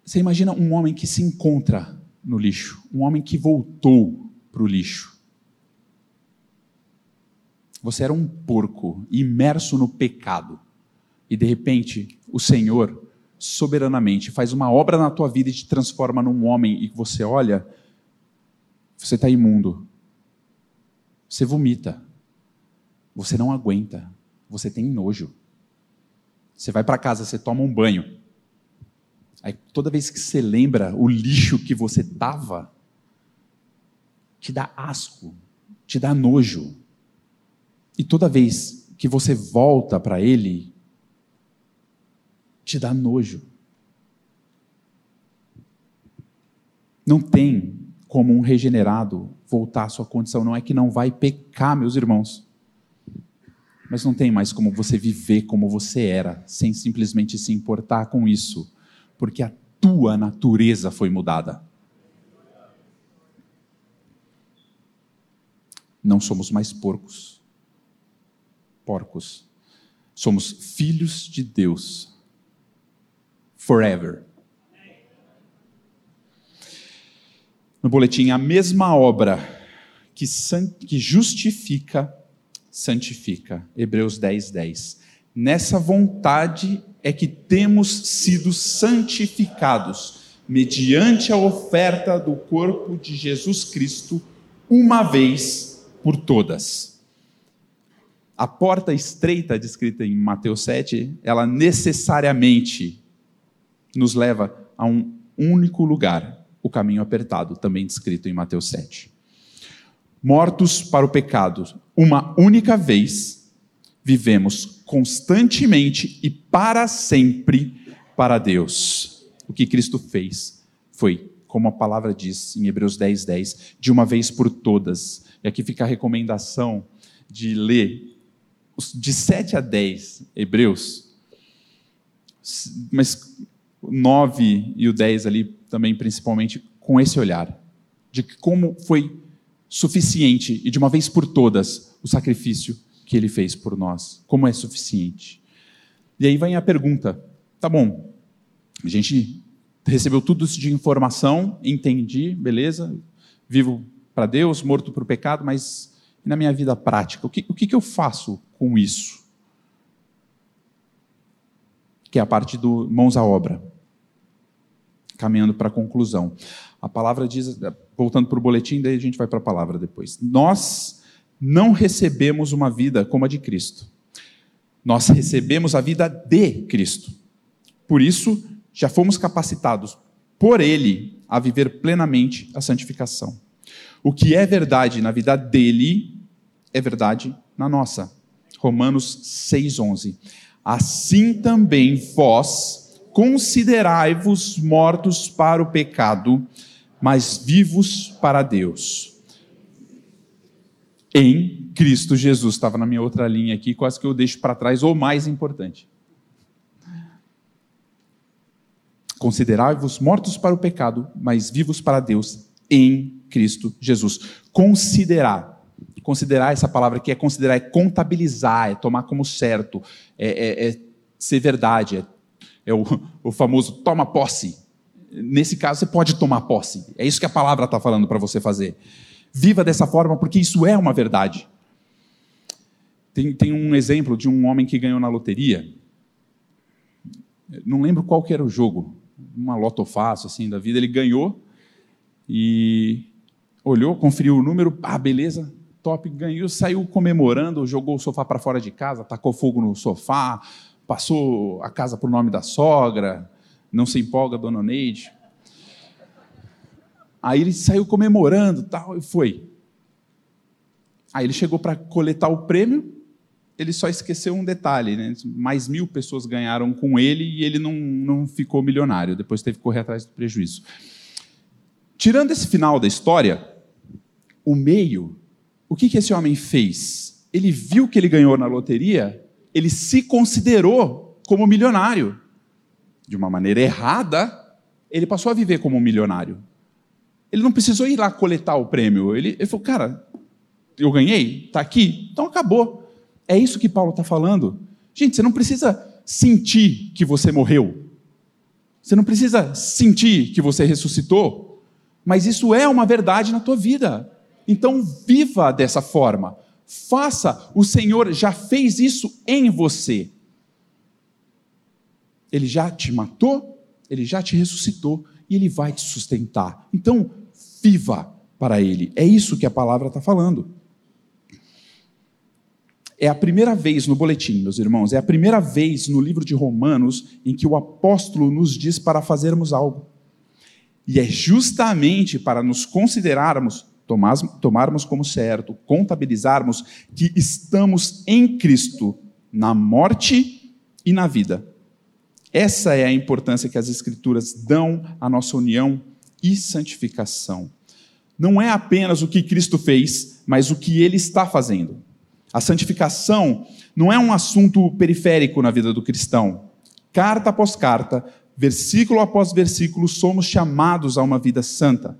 Você 0.06 0.20
imagina 0.20 0.54
um 0.54 0.72
homem 0.74 0.94
que 0.94 1.08
se 1.08 1.24
encontra 1.24 2.00
no 2.24 2.38
lixo, 2.38 2.80
um 2.94 3.02
homem 3.02 3.24
que 3.24 3.40
voltou 3.40 4.30
para 4.52 4.62
o 4.62 4.68
lixo. 4.68 5.17
Você 7.88 8.04
era 8.04 8.12
um 8.12 8.28
porco 8.28 9.08
imerso 9.10 9.78
no 9.78 9.88
pecado. 9.88 10.60
E 11.30 11.38
de 11.38 11.46
repente, 11.46 12.20
o 12.28 12.38
Senhor 12.38 13.02
soberanamente 13.40 14.30
faz 14.30 14.52
uma 14.52 14.70
obra 14.70 14.98
na 14.98 15.10
tua 15.10 15.30
vida 15.30 15.50
e 15.50 15.54
te 15.54 15.66
transforma 15.70 16.22
num 16.22 16.46
homem 16.48 16.84
e 16.84 16.90
você 16.90 17.24
olha, 17.24 17.66
você 18.98 19.16
está 19.16 19.30
imundo. 19.30 19.88
Você 21.30 21.46
vomita. 21.46 22.04
Você 23.16 23.38
não 23.38 23.54
aguenta. 23.54 24.12
Você 24.50 24.70
tem 24.70 24.84
nojo. 24.84 25.34
Você 26.58 26.74
vai 26.74 26.84
para 26.84 26.98
casa, 26.98 27.24
você 27.24 27.40
toma 27.40 27.62
um 27.62 27.74
banho. 27.74 28.20
Aí 29.42 29.54
toda 29.72 29.90
vez 29.90 30.10
que 30.10 30.20
você 30.20 30.42
lembra 30.42 30.94
o 30.94 31.08
lixo 31.08 31.58
que 31.58 31.74
você 31.74 32.04
tava, 32.04 32.70
te 34.42 34.52
dá 34.52 34.74
asco, 34.76 35.34
te 35.86 35.98
dá 35.98 36.14
nojo. 36.14 36.86
E 37.98 38.04
toda 38.04 38.30
vez 38.30 38.94
que 38.98 39.08
você 39.08 39.34
volta 39.34 40.00
para 40.00 40.22
ele, 40.22 40.74
te 42.64 42.78
dá 42.78 42.94
nojo. 42.94 43.42
Não 47.06 47.22
tem 47.22 47.80
como 48.08 48.34
um 48.34 48.42
regenerado 48.42 49.34
voltar 49.48 49.86
à 49.86 49.90
sua 49.90 50.06
condição. 50.06 50.44
Não 50.44 50.56
é 50.56 50.62
que 50.62 50.74
não 50.74 50.92
vai 50.92 51.10
pecar, 51.10 51.76
meus 51.76 51.96
irmãos. 51.96 52.48
Mas 53.90 54.04
não 54.04 54.14
tem 54.14 54.30
mais 54.30 54.52
como 54.52 54.72
você 54.72 54.98
viver 54.98 55.44
como 55.44 55.70
você 55.70 56.08
era, 56.08 56.44
sem 56.46 56.74
simplesmente 56.74 57.38
se 57.38 57.54
importar 57.54 58.08
com 58.08 58.28
isso, 58.28 58.74
porque 59.18 59.42
a 59.42 59.52
tua 59.80 60.18
natureza 60.18 60.92
foi 60.92 61.10
mudada. 61.10 61.64
Não 66.04 66.20
somos 66.20 66.52
mais 66.52 66.74
porcos. 66.74 67.37
Porcos. 68.88 69.46
Somos 70.16 70.50
filhos 70.50 71.28
de 71.28 71.44
Deus. 71.44 72.18
Forever. 73.56 74.28
no 77.88 77.90
boletim 77.90 78.32
a 78.32 78.38
mesma 78.38 78.94
obra 78.94 79.40
que, 80.14 80.26
que 80.86 81.00
justifica, 81.00 82.14
santifica. 82.70 83.66
Hebreus 83.78 84.18
10, 84.18 84.52
10. 84.52 85.00
Nessa 85.34 85.80
vontade 85.80 86.84
é 87.02 87.14
que 87.14 87.28
temos 87.28 88.08
sido 88.08 88.52
santificados, 88.52 90.38
mediante 90.46 91.32
a 91.32 91.38
oferta 91.38 92.18
do 92.18 92.36
corpo 92.36 92.98
de 92.98 93.16
Jesus 93.16 93.64
Cristo, 93.64 94.22
uma 94.70 95.04
vez 95.04 95.88
por 96.04 96.18
todas. 96.18 96.97
A 98.38 98.46
porta 98.46 98.94
estreita 98.94 99.58
descrita 99.58 100.06
em 100.06 100.16
Mateus 100.16 100.64
7, 100.64 101.18
ela 101.24 101.48
necessariamente 101.48 103.04
nos 103.96 104.14
leva 104.14 104.56
a 104.78 104.86
um 104.86 105.18
único 105.36 105.84
lugar, 105.84 106.46
o 106.62 106.70
caminho 106.70 107.02
apertado, 107.02 107.58
também 107.58 107.88
descrito 107.88 108.30
em 108.30 108.34
Mateus 108.34 108.70
7. 108.70 109.12
Mortos 110.22 110.84
para 110.84 111.04
o 111.04 111.10
pecado, 111.10 111.64
uma 111.96 112.40
única 112.40 112.78
vez, 112.78 113.52
vivemos 114.04 114.84
constantemente 114.86 116.20
e 116.22 116.30
para 116.30 116.88
sempre 116.88 117.76
para 118.16 118.38
Deus. 118.38 119.26
O 119.48 119.54
que 119.54 119.66
Cristo 119.66 119.98
fez 119.98 120.64
foi, 120.92 121.32
como 121.48 121.70
a 121.70 121.72
palavra 121.72 122.14
diz 122.14 122.56
em 122.56 122.68
Hebreus 122.68 122.98
10, 122.98 123.26
10, 123.26 123.76
de 123.80 123.92
uma 123.92 124.06
vez 124.06 124.30
por 124.30 124.48
todas. 124.48 125.26
E 125.44 125.48
aqui 125.48 125.64
fica 125.64 125.86
a 125.86 125.88
recomendação 125.88 126.86
de 127.30 127.56
ler 127.56 128.17
de 128.96 129.14
7 129.14 129.56
a 129.56 129.62
10 129.62 130.32
Hebreus, 130.36 131.16
mas 132.92 133.38
o 133.82 133.92
9 133.92 134.74
e 134.76 134.88
o 134.88 134.94
10 134.94 135.26
ali 135.26 135.44
também 135.70 135.96
principalmente 135.96 136.64
com 136.80 137.00
esse 137.00 137.20
olhar 137.20 137.62
de 138.12 138.24
como 138.24 138.76
foi 138.86 139.20
suficiente 139.70 140.62
e 140.64 140.72
de 140.72 140.78
uma 140.78 140.90
vez 140.90 141.10
por 141.10 141.26
todas 141.26 141.98
o 142.02 142.08
sacrifício 142.08 142.78
que 143.06 143.18
ele 143.18 143.28
fez 143.28 143.56
por 143.56 143.78
nós. 143.78 144.24
Como 144.28 144.48
é 144.48 144.54
suficiente? 144.54 145.42
E 146.20 146.26
aí 146.26 146.38
vem 146.38 146.56
a 146.56 146.62
pergunta: 146.62 147.22
tá 147.60 147.68
bom, 147.68 148.14
a 148.84 148.88
gente 148.88 149.44
recebeu 149.86 150.22
tudo 150.22 150.46
isso 150.46 150.60
de 150.60 150.72
informação, 150.72 151.60
entendi, 151.64 152.36
beleza, 152.36 152.98
vivo 153.48 153.86
para 154.14 154.26
Deus, 154.26 154.62
morto 154.62 154.92
para 154.92 155.04
o 155.04 155.06
pecado, 155.06 155.46
mas 155.46 155.94
na 156.28 156.36
minha 156.36 156.54
vida 156.54 156.76
prática, 156.76 157.26
o 157.26 157.30
que, 157.30 157.46
o 157.48 157.54
que 157.54 157.74
eu 157.74 157.82
faço 157.82 158.42
com 158.60 158.78
isso? 158.78 159.26
Que 162.12 162.20
é 162.20 162.22
a 162.22 162.26
parte 162.26 162.58
do 162.58 162.90
mãos 162.90 163.18
à 163.18 163.24
obra 163.24 163.62
caminhando 165.18 165.54
para 165.54 165.68
a 165.68 165.72
conclusão. 165.72 166.34
A 166.82 166.88
palavra 166.88 167.28
diz, 167.28 167.60
voltando 167.98 168.30
para 168.30 168.38
o 168.38 168.42
boletim, 168.42 168.82
daí 168.82 168.96
a 168.96 169.00
gente 169.00 169.18
vai 169.18 169.28
para 169.28 169.40
a 169.40 169.42
palavra 169.42 169.80
depois. 169.80 170.20
Nós 170.22 171.02
não 171.42 171.72
recebemos 171.72 172.54
uma 172.54 172.70
vida 172.70 173.04
como 173.04 173.26
a 173.26 173.28
de 173.28 173.40
Cristo. 173.40 173.88
Nós 174.86 175.08
recebemos 175.08 175.76
a 175.76 175.82
vida 175.82 176.08
de 176.08 176.62
Cristo. 176.64 177.12
Por 177.88 178.02
isso, 178.02 178.44
já 178.72 178.88
fomos 178.88 179.18
capacitados 179.18 179.98
por 180.38 180.62
Ele 180.62 181.20
a 181.28 181.40
viver 181.40 181.82
plenamente 181.82 182.50
a 182.54 182.62
santificação. 182.62 183.40
O 184.04 184.14
que 184.14 184.36
é 184.36 184.46
verdade 184.46 185.02
na 185.02 185.12
vida 185.12 185.36
dele 185.36 186.17
é 186.74 186.82
verdade 186.82 187.36
na 187.58 187.68
nossa. 187.68 188.12
Romanos 188.60 189.22
6,11. 189.52 190.18
Assim 190.64 191.34
também 191.34 191.96
vós 192.16 193.02
considerai-vos 193.14 194.58
mortos 194.58 195.28
para 195.30 195.62
o 195.62 195.72
pecado, 195.72 196.46
mas 197.02 197.38
vivos 197.38 198.10
para 198.22 198.44
Deus. 198.44 199.16
Em 201.14 201.72
Cristo 201.74 202.16
Jesus. 202.16 202.56
Estava 202.56 202.78
na 202.78 202.86
minha 202.86 203.02
outra 203.02 203.28
linha 203.28 203.56
aqui, 203.56 203.74
quase 203.74 204.00
que 204.00 204.06
eu 204.06 204.14
deixo 204.14 204.40
para 204.40 204.56
trás, 204.56 204.84
ou 204.84 204.94
mais 204.94 205.28
importante. 205.28 205.88
Considerai-vos 209.18 210.00
mortos 210.00 210.38
para 210.38 210.54
o 210.54 210.58
pecado, 210.58 211.08
mas 211.16 211.50
vivos 211.50 211.82
para 211.82 212.00
Deus 212.00 212.48
em 212.70 213.22
Cristo 213.30 213.74
Jesus. 213.80 214.20
Considerar. 214.52 215.57
Considerar 216.08 216.54
essa 216.54 216.70
palavra 216.70 217.00
aqui 217.00 217.12
é 217.12 217.16
considerar, 217.16 217.56
é 217.56 217.60
contabilizar, 217.60 218.72
é 218.72 218.76
tomar 218.76 219.04
como 219.04 219.26
certo, 219.26 219.84
é, 220.18 220.30
é, 220.30 220.70
é 220.70 220.80
ser 221.20 221.42
verdade, 221.42 221.98
é 221.98 222.06
é 222.68 222.74
o, 222.74 222.84
o 223.24 223.32
famoso 223.32 223.82
toma 223.82 224.06
posse. 224.06 224.58
Nesse 225.10 225.56
caso, 225.56 225.80
você 225.80 225.86
pode 225.86 226.20
tomar 226.20 226.42
posse. 226.42 226.94
É 226.98 227.08
isso 227.08 227.18
que 227.18 227.26
a 227.26 227.30
palavra 227.30 227.64
está 227.64 227.80
falando 227.80 228.06
para 228.10 228.20
você 228.20 228.42
fazer. 228.42 228.76
Viva 229.34 229.64
dessa 229.64 229.88
forma, 229.88 230.18
porque 230.18 230.38
isso 230.38 230.66
é 230.66 230.78
uma 230.78 230.92
verdade. 230.92 231.48
Tem, 233.14 233.34
tem 233.34 233.54
um 233.54 233.74
exemplo 233.74 234.18
de 234.18 234.28
um 234.28 234.46
homem 234.46 234.66
que 234.66 234.78
ganhou 234.78 235.00
na 235.00 235.08
loteria. 235.08 235.66
Não 237.66 237.82
lembro 237.82 238.04
qual 238.04 238.22
que 238.22 238.34
era 238.34 238.44
o 238.44 238.50
jogo. 238.50 238.94
Uma 239.34 239.56
loto 239.56 239.86
fácil, 239.86 240.28
assim, 240.28 240.50
da 240.50 240.60
vida. 240.60 240.78
Ele 240.78 240.88
ganhou 240.90 241.42
e 242.28 243.06
olhou, 243.64 243.96
conferiu 243.96 244.36
o 244.36 244.44
número. 244.44 244.78
Ah, 244.84 244.98
beleza, 244.98 245.54
top, 245.88 246.10
ganhou. 246.10 246.50
Saiu 246.50 246.86
comemorando, 246.86 247.66
jogou 247.66 247.96
o 247.96 248.00
sofá 248.00 248.26
para 248.26 248.38
fora 248.38 248.60
de 248.60 248.72
casa, 248.72 249.06
tacou 249.06 249.32
fogo 249.32 249.62
no 249.62 249.74
sofá, 249.74 250.42
passou 250.86 251.64
a 251.64 251.70
casa 251.70 251.96
para 251.96 252.08
o 252.08 252.12
nome 252.12 252.30
da 252.30 252.42
sogra, 252.42 253.32
não 253.72 253.86
se 253.86 253.98
empolga, 253.98 254.38
dona 254.38 254.62
Neide. 254.62 255.10
Aí 257.24 257.40
ele 257.40 257.54
saiu 257.54 257.86
comemorando 257.86 258.64
tal, 258.64 258.98
e 258.98 259.02
foi. 259.02 259.50
Aí 261.14 261.26
ele 261.26 261.34
chegou 261.34 261.58
para 261.58 261.74
coletar 261.74 262.28
o 262.28 262.46
prêmio, 262.46 262.94
ele 263.58 263.72
só 263.72 263.88
esqueceu 263.88 264.36
um 264.36 264.44
detalhe, 264.44 264.98
né? 264.98 265.14
mais 265.26 265.70
mil 265.70 265.88
pessoas 265.88 266.26
ganharam 266.26 266.74
com 266.74 267.00
ele 267.00 267.24
e 267.24 267.46
ele 267.46 267.60
não, 267.60 267.72
não 267.72 268.28
ficou 268.28 268.62
milionário, 268.62 269.16
depois 269.16 269.42
teve 269.42 269.58
que 269.58 269.64
correr 269.64 269.80
atrás 269.80 270.06
do 270.06 270.12
prejuízo. 270.12 270.64
Tirando 271.98 272.32
esse 272.32 272.46
final 272.46 272.78
da 272.78 272.88
história, 272.88 273.56
o 274.44 274.54
meio, 274.54 275.18
o 275.70 275.76
que, 275.76 275.90
que 275.90 275.98
esse 275.98 276.14
homem 276.14 276.36
fez? 276.36 277.28
Ele 277.32 277.52
viu 277.52 277.88
que 277.88 278.00
ele 278.00 278.10
ganhou 278.10 278.38
na 278.38 278.46
loteria 278.46 279.24
ele 279.58 279.72
se 279.72 280.04
considerou 280.04 281.20
como 281.28 281.48
milionário. 281.48 282.16
De 283.08 283.18
uma 283.18 283.28
maneira 283.28 283.60
errada, 283.60 284.32
ele 284.92 285.08
passou 285.08 285.32
a 285.32 285.34
viver 285.34 285.58
como 285.58 285.78
um 285.78 285.80
milionário. 285.80 286.38
Ele 287.32 287.42
não 287.42 287.52
precisou 287.52 287.88
ir 287.88 287.98
lá 287.98 288.12
coletar 288.12 288.56
o 288.56 288.68
prêmio. 288.68 289.16
Ele, 289.16 289.30
ele 289.30 289.46
falou, 289.48 289.64
cara, 289.64 290.08
eu 290.78 290.92
ganhei, 290.92 291.46
está 291.46 291.60
aqui, 291.60 292.08
então 292.12 292.26
acabou. 292.26 292.88
É 293.28 293.36
isso 293.36 293.58
que 293.58 293.68
Paulo 293.68 293.90
está 293.90 294.04
falando. 294.04 294.60
Gente, 294.94 295.16
você 295.16 295.24
não 295.24 295.32
precisa 295.32 296.02
sentir 296.06 296.92
que 296.94 297.04
você 297.04 297.32
morreu. 297.32 297.84
Você 298.80 298.96
não 298.96 299.04
precisa 299.04 299.56
sentir 299.56 300.34
que 300.34 300.42
você 300.42 300.66
ressuscitou. 300.66 301.64
Mas 302.06 302.28
isso 302.28 302.54
é 302.54 302.68
uma 302.68 302.86
verdade 302.86 303.32
na 303.32 303.40
tua 303.40 303.56
vida. 303.56 304.08
Então 304.48 304.82
viva 304.84 305.52
dessa 305.52 305.82
forma. 305.82 306.38
Faça, 306.66 307.52
o 307.56 307.64
Senhor 307.64 308.12
já 308.12 308.32
fez 308.32 308.80
isso 308.80 309.22
em 309.26 309.50
você. 309.50 310.10
Ele 312.32 312.46
já 312.46 312.70
te 312.70 312.92
matou, 312.92 313.64
ele 313.90 314.06
já 314.06 314.22
te 314.22 314.36
ressuscitou 314.36 315.06
e 315.30 315.36
ele 315.36 315.50
vai 315.50 315.72
te 315.72 315.82
sustentar. 315.82 316.68
Então, 316.74 317.10
viva 317.62 318.14
para 318.38 318.62
ele. 318.62 318.92
É 318.96 319.04
isso 319.04 319.38
que 319.38 319.46
a 319.46 319.52
palavra 319.52 319.88
está 319.88 320.02
falando. 320.02 320.56
É 323.00 323.08
a 323.08 323.16
primeira 323.16 323.54
vez 323.54 323.86
no 323.86 323.96
boletim, 323.96 324.42
meus 324.42 324.58
irmãos, 324.58 324.92
é 324.92 324.98
a 324.98 325.04
primeira 325.04 325.40
vez 325.40 325.88
no 325.88 326.02
livro 326.02 326.26
de 326.26 326.34
Romanos 326.34 327.20
em 327.24 327.36
que 327.36 327.46
o 327.46 327.56
apóstolo 327.56 328.32
nos 328.32 328.54
diz 328.58 328.80
para 328.80 329.04
fazermos 329.04 329.54
algo. 329.54 329.88
E 330.88 331.00
é 331.00 331.04
justamente 331.04 332.18
para 332.18 332.42
nos 332.42 332.66
considerarmos, 332.66 333.68
tomarmos 333.88 334.84
como 334.84 335.06
certo, 335.06 335.54
contabilizarmos 335.66 336.88
que 336.94 337.12
estamos 337.16 338.04
em 338.06 338.38
Cristo, 338.38 338.98
na 339.32 339.54
morte 339.54 340.54
e 340.86 340.92
na 340.92 341.08
vida. 341.08 341.46
Essa 342.32 342.76
é 342.76 342.84
a 342.86 342.92
importância 342.92 343.50
que 343.50 343.58
as 343.58 343.70
Escrituras 343.70 344.34
dão 344.34 344.84
à 345.00 345.10
nossa 345.10 345.38
união 345.38 345.82
e 346.22 346.36
santificação. 346.36 347.50
Não 348.20 348.42
é 348.42 348.50
apenas 348.50 349.02
o 349.02 349.08
que 349.08 349.24
Cristo 349.24 349.58
fez, 349.58 350.24
mas 350.26 350.52
o 350.52 350.56
que 350.56 350.82
ele 350.82 350.98
está 350.98 351.26
fazendo. 351.26 351.82
A 352.34 352.42
santificação 352.42 353.48
não 353.76 353.94
é 353.94 353.98
um 353.98 354.12
assunto 354.12 354.72
periférico 354.72 355.42
na 355.42 355.52
vida 355.52 355.74
do 355.74 355.82
cristão. 355.82 356.50
Carta 356.92 357.30
após 357.30 357.56
carta, 357.56 358.04
versículo 358.36 359.00
após 359.00 359.32
versículo, 359.32 359.88
somos 359.88 360.26
chamados 360.26 360.98
a 360.98 361.04
uma 361.04 361.20
vida 361.20 361.42
santa. 361.42 361.98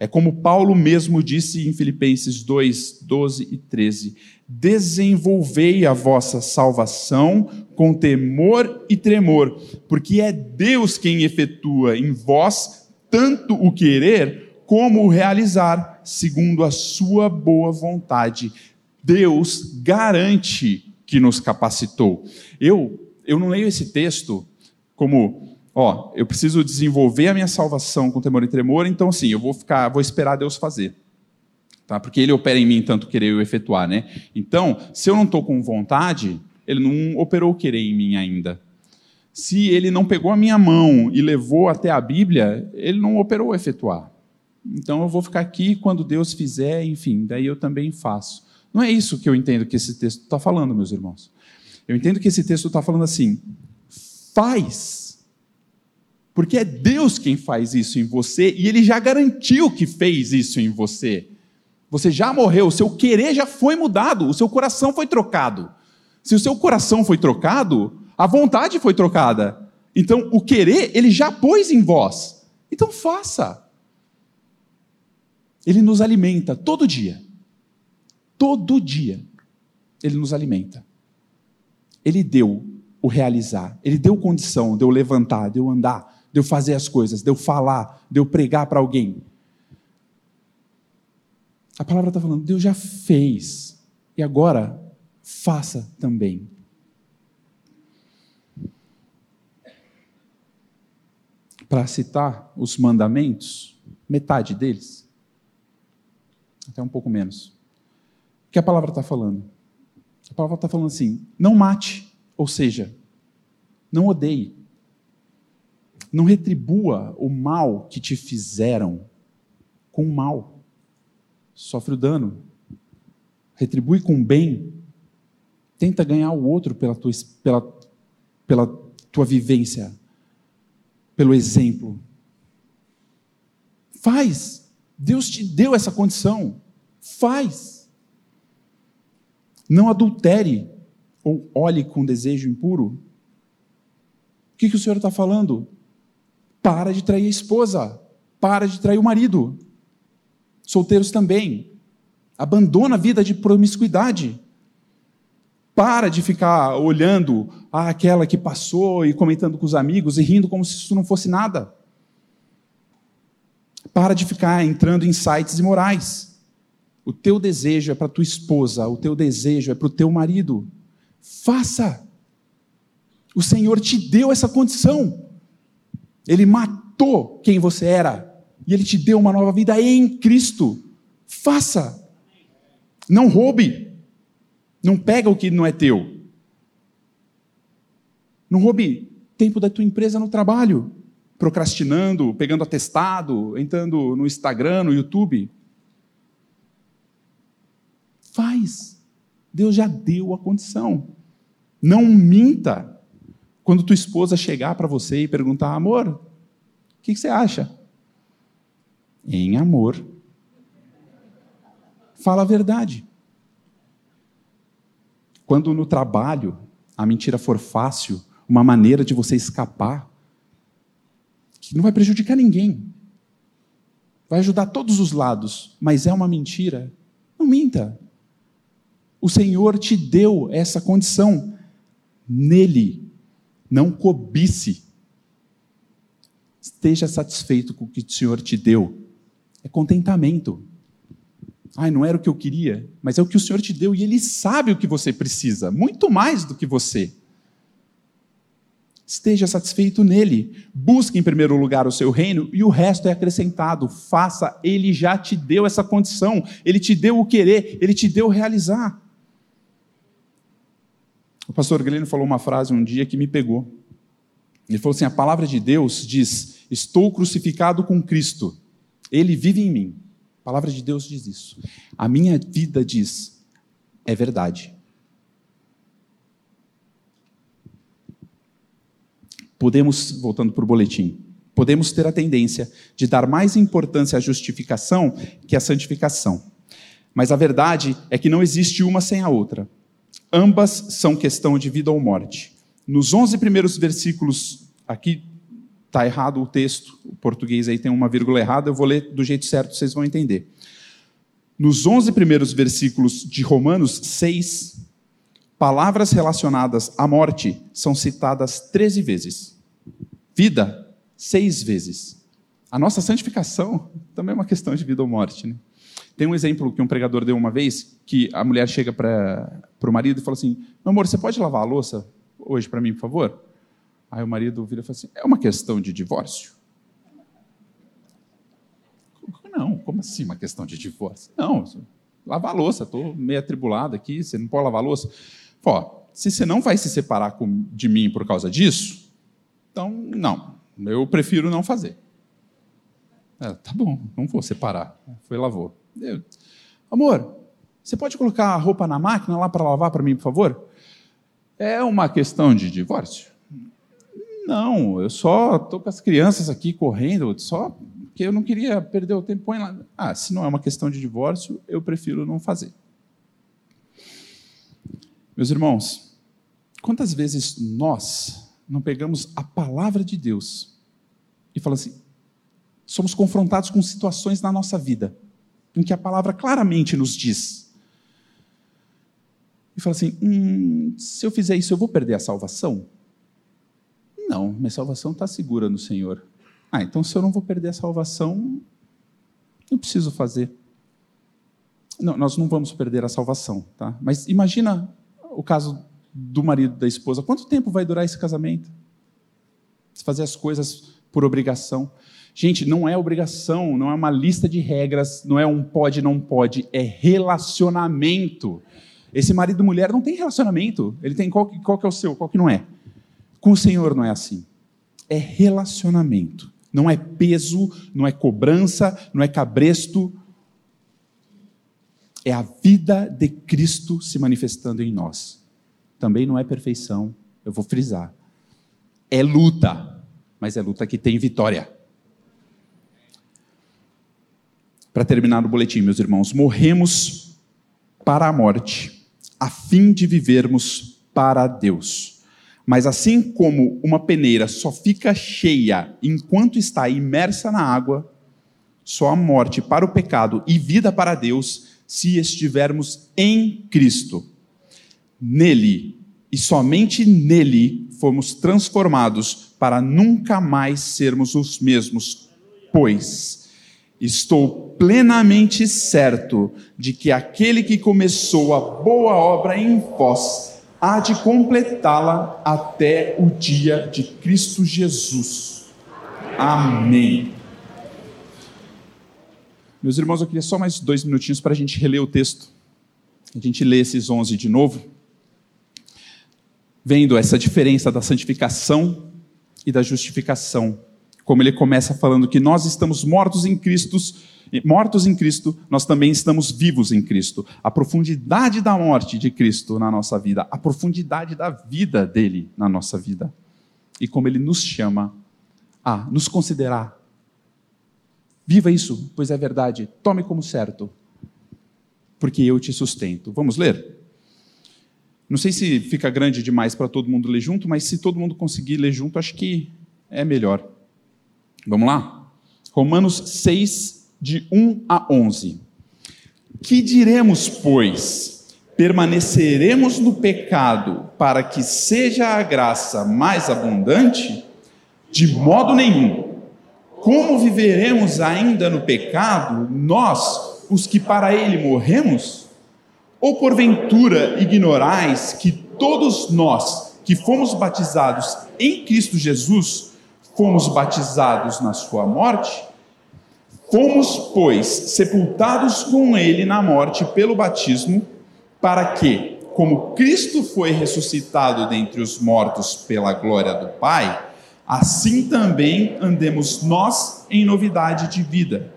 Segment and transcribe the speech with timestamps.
[0.00, 4.14] É como Paulo mesmo disse em Filipenses 2, 12 e 13:
[4.48, 12.88] Desenvolvei a vossa salvação com temor e tremor, porque é Deus quem efetua em vós
[13.10, 18.52] tanto o querer como o realizar, segundo a sua boa vontade.
[19.02, 22.24] Deus garante que nos capacitou.
[22.60, 24.46] Eu, eu não leio esse texto
[24.94, 25.47] como,
[25.80, 29.54] ó, eu preciso desenvolver a minha salvação com temor e tremor, então assim, eu vou
[29.54, 30.92] ficar, vou esperar Deus fazer.
[31.86, 32.00] Tá?
[32.00, 34.10] Porque ele opera em mim tanto querer eu efetuar, né?
[34.34, 38.60] Então, se eu não estou com vontade, ele não operou querer em mim ainda.
[39.32, 43.54] Se ele não pegou a minha mão e levou até a Bíblia, ele não operou
[43.54, 44.10] efetuar.
[44.66, 48.44] Então eu vou ficar aqui quando Deus fizer, enfim, daí eu também faço.
[48.74, 51.30] Não é isso que eu entendo que esse texto está falando, meus irmãos.
[51.86, 53.40] Eu entendo que esse texto está falando assim:
[54.34, 55.07] faz.
[56.38, 60.60] Porque é Deus quem faz isso em você e ele já garantiu que fez isso
[60.60, 61.28] em você.
[61.90, 65.68] Você já morreu, o seu querer já foi mudado, o seu coração foi trocado.
[66.22, 69.68] Se o seu coração foi trocado, a vontade foi trocada.
[69.96, 72.46] Então, o querer, ele já pôs em vós.
[72.70, 73.68] Então, faça.
[75.66, 77.20] Ele nos alimenta todo dia.
[78.38, 79.20] Todo dia.
[80.04, 80.86] Ele nos alimenta.
[82.04, 82.64] Ele deu
[83.02, 83.76] o realizar.
[83.82, 87.30] Ele deu condição de eu levantar, de eu andar, de eu fazer as coisas, de
[87.30, 89.22] eu falar, de eu pregar para alguém.
[91.78, 93.78] A palavra está falando, Deus já fez.
[94.16, 94.82] E agora,
[95.22, 96.48] faça também.
[101.68, 105.08] Para citar os mandamentos, metade deles,
[106.68, 107.48] até um pouco menos.
[108.48, 109.44] O que a palavra está falando?
[110.30, 112.08] A palavra está falando assim: não mate.
[112.36, 112.94] Ou seja,
[113.90, 114.57] não odeie.
[116.12, 119.06] Não retribua o mal que te fizeram
[119.92, 120.62] com o mal.
[121.54, 122.42] Sofre o dano.
[123.54, 124.72] Retribui com bem.
[125.76, 127.78] Tenta ganhar o outro pela tua, pela,
[128.46, 128.66] pela
[129.12, 129.92] tua vivência,
[131.16, 132.00] pelo exemplo.
[134.00, 134.70] Faz.
[134.96, 136.60] Deus te deu essa condição.
[137.00, 137.88] Faz.
[139.68, 140.70] Não adultere
[141.22, 142.98] ou olhe com desejo impuro?
[144.54, 145.68] O que, que o Senhor está falando?
[146.68, 147.98] Para de trair a esposa,
[148.38, 149.58] para de trair o marido.
[150.62, 151.72] Solteiros também.
[152.36, 154.38] Abandona a vida de promiscuidade.
[155.74, 160.46] Para de ficar olhando ah, aquela que passou e comentando com os amigos e rindo
[160.46, 161.74] como se isso não fosse nada.
[163.94, 166.38] Para de ficar entrando em sites imorais.
[167.02, 170.68] O teu desejo é para tua esposa, o teu desejo é para o teu marido.
[171.22, 172.06] Faça.
[173.34, 175.27] O Senhor te deu essa condição.
[176.28, 178.28] Ele matou quem você era
[178.66, 180.84] e ele te deu uma nova vida em Cristo.
[181.26, 182.06] Faça.
[183.08, 183.96] Não roube.
[184.84, 186.18] Não pega o que não é teu.
[188.50, 190.92] Não roube tempo da tua empresa no trabalho,
[191.38, 195.50] procrastinando, pegando atestado, entrando no Instagram, no YouTube.
[198.32, 199.02] Faz.
[199.52, 201.08] Deus já deu a condição.
[201.80, 202.97] Não minta
[203.68, 207.70] quando tua esposa chegar para você e perguntar: amor, o que, que você acha?
[209.26, 210.02] Em amor,
[212.14, 213.06] fala a verdade.
[215.44, 216.58] Quando no trabalho
[216.96, 220.10] a mentira for fácil, uma maneira de você escapar,
[221.60, 222.90] que não vai prejudicar ninguém,
[224.30, 226.90] vai ajudar todos os lados, mas é uma mentira,
[227.38, 228.00] não minta.
[229.20, 231.52] O Senhor te deu essa condição
[232.26, 233.07] nele.
[233.70, 234.82] Não cobice.
[236.60, 239.06] Esteja satisfeito com o que o Senhor te deu.
[239.62, 240.62] É contentamento.
[241.76, 243.94] Ai, não era o que eu queria, mas é o que o Senhor te deu
[243.94, 247.12] e Ele sabe o que você precisa, muito mais do que você.
[249.06, 250.66] Esteja satisfeito nele.
[250.74, 253.88] Busque em primeiro lugar o seu reino e o resto é acrescentado.
[253.88, 258.26] Faça, ele já te deu essa condição, ele te deu o querer, ele te deu
[258.26, 259.00] o realizar.
[261.48, 263.66] O pastor Glênio falou uma frase um dia que me pegou.
[264.68, 268.54] Ele falou assim: a palavra de Deus diz: Estou crucificado com Cristo,
[269.10, 269.96] ele vive em mim.
[270.42, 271.58] A palavra de Deus diz isso.
[271.96, 273.42] A minha vida diz:
[274.04, 274.74] é verdade.
[279.58, 281.18] Podemos, voltando para o boletim,
[281.54, 285.10] podemos ter a tendência de dar mais importância à justificação
[285.46, 286.52] que à santificação.
[287.12, 289.68] Mas a verdade é que não existe uma sem a outra.
[290.32, 292.56] Ambas são questão de vida ou morte.
[292.86, 295.22] Nos 11 primeiros versículos, aqui
[295.86, 299.24] está errado o texto, o português aí tem uma vírgula errada, eu vou ler do
[299.24, 300.52] jeito certo, vocês vão entender.
[301.58, 304.86] Nos 11 primeiros versículos de Romanos 6,
[305.58, 309.58] palavras relacionadas à morte são citadas 13 vezes.
[310.34, 312.24] Vida, seis vezes.
[312.70, 315.48] A nossa santificação também é uma questão de vida ou morte.
[315.48, 315.56] Né?
[316.18, 319.92] Tem um exemplo que um pregador deu uma vez, que a mulher chega para o
[319.92, 323.02] marido e fala assim, meu amor, você pode lavar a louça hoje para mim, por
[323.02, 323.44] favor?
[324.10, 326.54] Aí o marido vira e fala assim, é uma questão de divórcio?
[329.56, 331.30] Não, como assim uma questão de divórcio?
[331.36, 331.62] Não,
[332.26, 335.08] lavar a louça, estou meio atribulado aqui, você não pode lavar a louça.
[335.62, 337.38] Pô, se você não vai se separar
[337.72, 339.12] de mim por causa disso,
[339.70, 341.96] então não, eu prefiro não fazer.
[343.38, 345.00] É, tá bom, não vou separar.
[345.22, 345.76] Foi lavou.
[346.00, 346.22] Eu,
[346.90, 347.36] Amor,
[347.82, 350.68] você pode colocar a roupa na máquina lá para lavar para mim, por favor?
[351.58, 353.30] É uma questão de divórcio?
[354.46, 359.14] Não, eu só estou com as crianças aqui correndo, só porque eu não queria perder
[359.14, 359.44] o tempo.
[359.44, 359.78] Põe lá.
[359.96, 362.72] Ah, se não é uma questão de divórcio, eu prefiro não fazer.
[365.36, 366.18] Meus irmãos,
[366.80, 370.80] quantas vezes nós não pegamos a palavra de Deus
[371.54, 372.02] e falamos assim,
[372.86, 375.16] somos confrontados com situações na nossa vida
[375.76, 377.68] em que a palavra claramente nos diz
[379.78, 382.86] e fala assim: hum, se eu fizer isso, eu vou perder a salvação?
[384.28, 386.26] Não, minha salvação está segura no Senhor.
[386.70, 388.60] Ah, então se eu não vou perder a salvação,
[389.70, 390.50] não preciso fazer.
[392.00, 393.96] Não, nós não vamos perder a salvação, tá?
[394.02, 394.92] Mas imagina
[395.30, 397.22] o caso do marido da esposa.
[397.22, 398.68] Quanto tempo vai durar esse casamento?
[399.94, 401.90] Se fazer as coisas por obrigação.
[402.40, 406.20] Gente, não é obrigação, não é uma lista de regras, não é um pode, não
[406.20, 408.62] pode, é relacionamento.
[409.12, 410.96] Esse marido e mulher não tem relacionamento.
[411.02, 412.64] Ele tem qual, qual que é o seu, qual que não é.
[413.40, 414.46] Com o Senhor não é assim.
[415.08, 416.52] É relacionamento.
[416.72, 420.12] Não é peso, não é cobrança, não é cabresto,
[422.24, 425.44] é a vida de Cristo se manifestando em nós.
[425.98, 427.12] Também não é perfeição,
[427.44, 428.14] eu vou frisar.
[429.10, 430.04] É luta,
[430.38, 431.76] mas é luta que tem vitória.
[434.92, 437.38] Para terminar o boletim, meus irmãos, morremos
[438.04, 439.06] para a morte,
[439.38, 442.20] a fim de vivermos para Deus.
[442.64, 448.12] Mas assim como uma peneira só fica cheia enquanto está imersa na água,
[448.84, 454.24] só a morte para o pecado e vida para Deus se estivermos em Cristo.
[455.20, 455.98] Nele,
[456.30, 462.28] e somente nele, fomos transformados para nunca mais sermos os mesmos,
[462.72, 463.48] pois
[464.00, 471.14] estou plenamente certo de que aquele que começou a boa obra em vós há de
[471.22, 475.66] completá-la até o dia de Cristo Jesus.
[476.38, 477.34] Amém.
[479.82, 482.48] Meus irmãos, eu queria só mais dois minutinhos para a gente reler o texto.
[483.34, 484.82] A gente lê esses 11 de novo.
[486.84, 489.10] Vendo essa diferença da santificação
[489.66, 490.78] e da justificação.
[491.24, 493.98] Como ele começa falando que nós estamos mortos em Cristo,
[494.64, 497.46] mortos em Cristo, nós também estamos vivos em Cristo.
[497.62, 502.68] A profundidade da morte de Cristo na nossa vida, a profundidade da vida dele na
[502.68, 503.32] nossa vida.
[504.00, 505.14] E como ele nos chama
[505.84, 506.98] a nos considerar
[508.50, 509.86] Viva isso, pois é verdade.
[510.02, 510.88] Tome como certo,
[512.18, 513.30] porque eu te sustento.
[513.30, 513.98] Vamos ler?
[515.28, 518.34] Não sei se fica grande demais para todo mundo ler junto, mas se todo mundo
[518.34, 519.70] conseguir ler junto, acho que
[520.08, 520.66] é melhor.
[521.66, 522.32] Vamos lá?
[522.72, 525.60] Romanos 6, de 1 a 11.
[526.62, 528.46] Que diremos, pois?
[528.76, 534.44] Permaneceremos no pecado para que seja a graça mais abundante?
[535.10, 536.34] De modo nenhum.
[537.00, 542.46] Como viveremos ainda no pecado, nós, os que para ele morremos?
[543.20, 549.92] Ou porventura ignorais que todos nós que fomos batizados em Cristo Jesus,
[550.36, 552.67] fomos batizados na sua morte?
[553.70, 558.02] Fomos, pois, sepultados com ele na morte pelo batismo,
[558.62, 564.26] para que, como Cristo foi ressuscitado dentre os mortos pela glória do Pai,
[564.66, 568.72] assim também andemos nós em novidade de vida.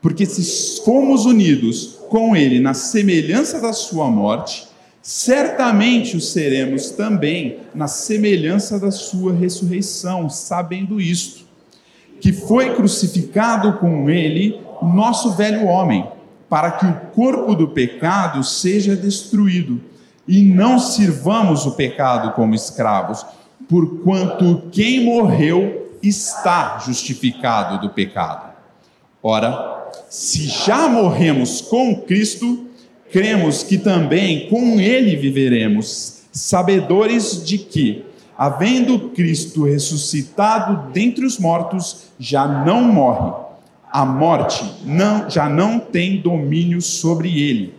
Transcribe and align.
Porque 0.00 0.26
se 0.26 0.82
fomos 0.84 1.24
unidos 1.24 1.98
com 2.10 2.36
Ele 2.36 2.60
na 2.60 2.74
semelhança 2.74 3.58
da 3.60 3.72
Sua 3.72 4.10
morte, 4.10 4.68
certamente 5.00 6.18
o 6.18 6.20
seremos 6.20 6.90
também 6.90 7.60
na 7.74 7.88
semelhança 7.88 8.78
da 8.78 8.90
Sua 8.90 9.32
ressurreição, 9.32 10.28
sabendo 10.28 11.00
isto, 11.00 11.47
que 12.28 12.32
foi 12.34 12.74
crucificado 12.74 13.78
com 13.78 14.10
Ele 14.10 14.60
o 14.82 14.86
nosso 14.86 15.32
velho 15.32 15.64
homem, 15.64 16.06
para 16.46 16.72
que 16.72 16.84
o 16.84 16.92
corpo 17.14 17.54
do 17.54 17.68
pecado 17.68 18.44
seja 18.44 18.94
destruído, 18.94 19.80
e 20.26 20.42
não 20.42 20.78
sirvamos 20.78 21.64
o 21.64 21.70
pecado 21.70 22.32
como 22.32 22.54
escravos, 22.54 23.24
porquanto 23.66 24.64
quem 24.70 25.06
morreu 25.06 25.96
está 26.02 26.78
justificado 26.84 27.80
do 27.80 27.94
pecado. 27.94 28.52
Ora, 29.22 29.88
se 30.10 30.48
já 30.48 30.86
morremos 30.86 31.62
com 31.62 31.96
Cristo, 32.02 32.66
cremos 33.10 33.62
que 33.62 33.78
também 33.78 34.50
com 34.50 34.78
Ele 34.78 35.16
viveremos, 35.16 36.24
sabedores 36.30 37.42
de 37.42 37.56
que, 37.56 38.04
havendo 38.38 39.10
Cristo 39.10 39.64
ressuscitado 39.64 40.92
dentre 40.92 41.26
os 41.26 41.40
mortos, 41.40 42.04
já 42.20 42.46
não 42.46 42.82
morre. 42.84 43.32
A 43.90 44.04
morte 44.04 44.64
não, 44.84 45.28
já 45.28 45.48
não 45.48 45.80
tem 45.80 46.20
domínio 46.20 46.80
sobre 46.80 47.42
ele. 47.42 47.74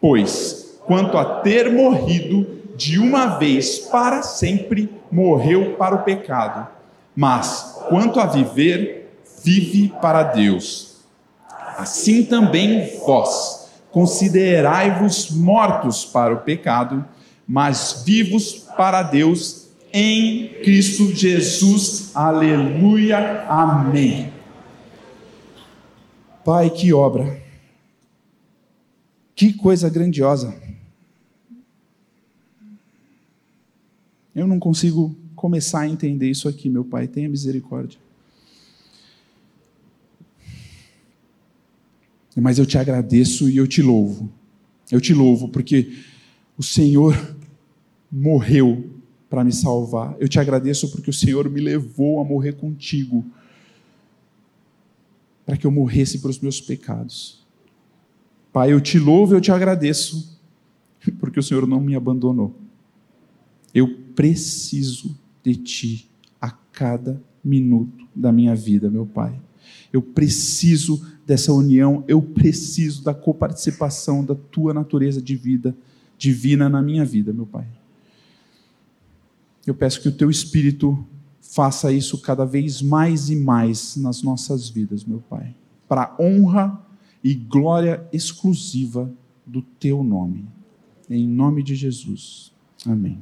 Pois, 0.00 0.78
quanto 0.86 1.18
a 1.18 1.40
ter 1.40 1.72
morrido 1.72 2.46
de 2.76 3.00
uma 3.00 3.38
vez 3.38 3.80
para 3.80 4.22
sempre, 4.22 4.88
morreu 5.10 5.74
para 5.76 5.96
o 5.96 6.04
pecado. 6.04 6.68
Mas, 7.16 7.76
quanto 7.88 8.20
a 8.20 8.26
viver, 8.26 9.12
vive 9.42 9.92
para 10.00 10.22
Deus. 10.22 10.98
Assim 11.76 12.24
também 12.24 12.96
vós, 13.04 13.70
considerai-vos 13.90 15.30
mortos 15.30 16.04
para 16.04 16.32
o 16.32 16.38
pecado, 16.38 17.04
mas 17.48 18.04
vivos 18.06 18.52
para 18.76 19.02
Deus 19.02 19.69
em 19.92 20.48
Cristo 20.62 21.14
Jesus. 21.14 22.14
Aleluia. 22.14 23.42
Amém. 23.48 24.32
Pai, 26.44 26.70
que 26.70 26.92
obra. 26.92 27.40
Que 29.34 29.52
coisa 29.52 29.88
grandiosa. 29.88 30.54
Eu 34.34 34.46
não 34.46 34.58
consigo 34.58 35.16
começar 35.34 35.80
a 35.80 35.88
entender 35.88 36.30
isso 36.30 36.48
aqui, 36.48 36.68
meu 36.68 36.84
Pai. 36.84 37.08
Tenha 37.08 37.28
misericórdia. 37.28 37.98
Mas 42.36 42.58
eu 42.58 42.66
te 42.66 42.78
agradeço 42.78 43.48
e 43.48 43.56
eu 43.56 43.66
te 43.66 43.82
louvo. 43.82 44.30
Eu 44.90 45.00
te 45.00 45.12
louvo 45.12 45.48
porque 45.48 45.92
o 46.56 46.62
Senhor 46.62 47.36
morreu 48.10 48.99
para 49.30 49.44
me 49.44 49.52
salvar. 49.52 50.16
Eu 50.18 50.28
te 50.28 50.40
agradeço 50.40 50.90
porque 50.90 51.08
o 51.08 51.12
Senhor 51.12 51.48
me 51.48 51.60
levou 51.60 52.20
a 52.20 52.24
morrer 52.24 52.54
contigo, 52.54 53.24
para 55.46 55.56
que 55.56 55.64
eu 55.64 55.70
morresse 55.70 56.18
para 56.18 56.30
os 56.30 56.40
meus 56.40 56.60
pecados. 56.60 57.46
Pai, 58.52 58.72
eu 58.72 58.80
te 58.80 58.98
louvo 58.98 59.32
e 59.32 59.36
eu 59.36 59.40
te 59.40 59.52
agradeço, 59.52 60.36
porque 61.20 61.38
o 61.38 61.42
Senhor 61.42 61.66
não 61.66 61.80
me 61.80 61.94
abandonou. 61.94 62.56
Eu 63.72 63.96
preciso 64.16 65.16
de 65.44 65.54
Ti 65.54 66.10
a 66.40 66.50
cada 66.50 67.22
minuto 67.42 68.08
da 68.14 68.32
minha 68.32 68.54
vida, 68.56 68.90
meu 68.90 69.06
Pai. 69.06 69.40
Eu 69.92 70.02
preciso 70.02 71.06
dessa 71.24 71.52
união, 71.52 72.04
eu 72.08 72.20
preciso 72.20 73.04
da 73.04 73.14
coparticipação 73.14 74.24
da 74.24 74.34
Tua 74.34 74.74
natureza 74.74 75.22
de 75.22 75.36
vida 75.36 75.76
divina 76.18 76.68
na 76.68 76.82
minha 76.82 77.04
vida, 77.04 77.32
meu 77.32 77.46
Pai. 77.46 77.66
Eu 79.66 79.74
peço 79.74 80.00
que 80.00 80.08
o 80.08 80.12
Teu 80.12 80.30
Espírito 80.30 81.04
faça 81.40 81.92
isso 81.92 82.18
cada 82.18 82.44
vez 82.44 82.80
mais 82.80 83.28
e 83.28 83.36
mais 83.36 83.96
nas 83.96 84.22
nossas 84.22 84.68
vidas, 84.68 85.04
meu 85.04 85.18
Pai, 85.18 85.54
para 85.88 86.16
honra 86.18 86.80
e 87.22 87.34
glória 87.34 88.06
exclusiva 88.12 89.12
do 89.46 89.60
Teu 89.60 90.02
nome. 90.02 90.46
Em 91.08 91.26
nome 91.26 91.62
de 91.62 91.74
Jesus. 91.74 92.52
Amém. 92.86 93.18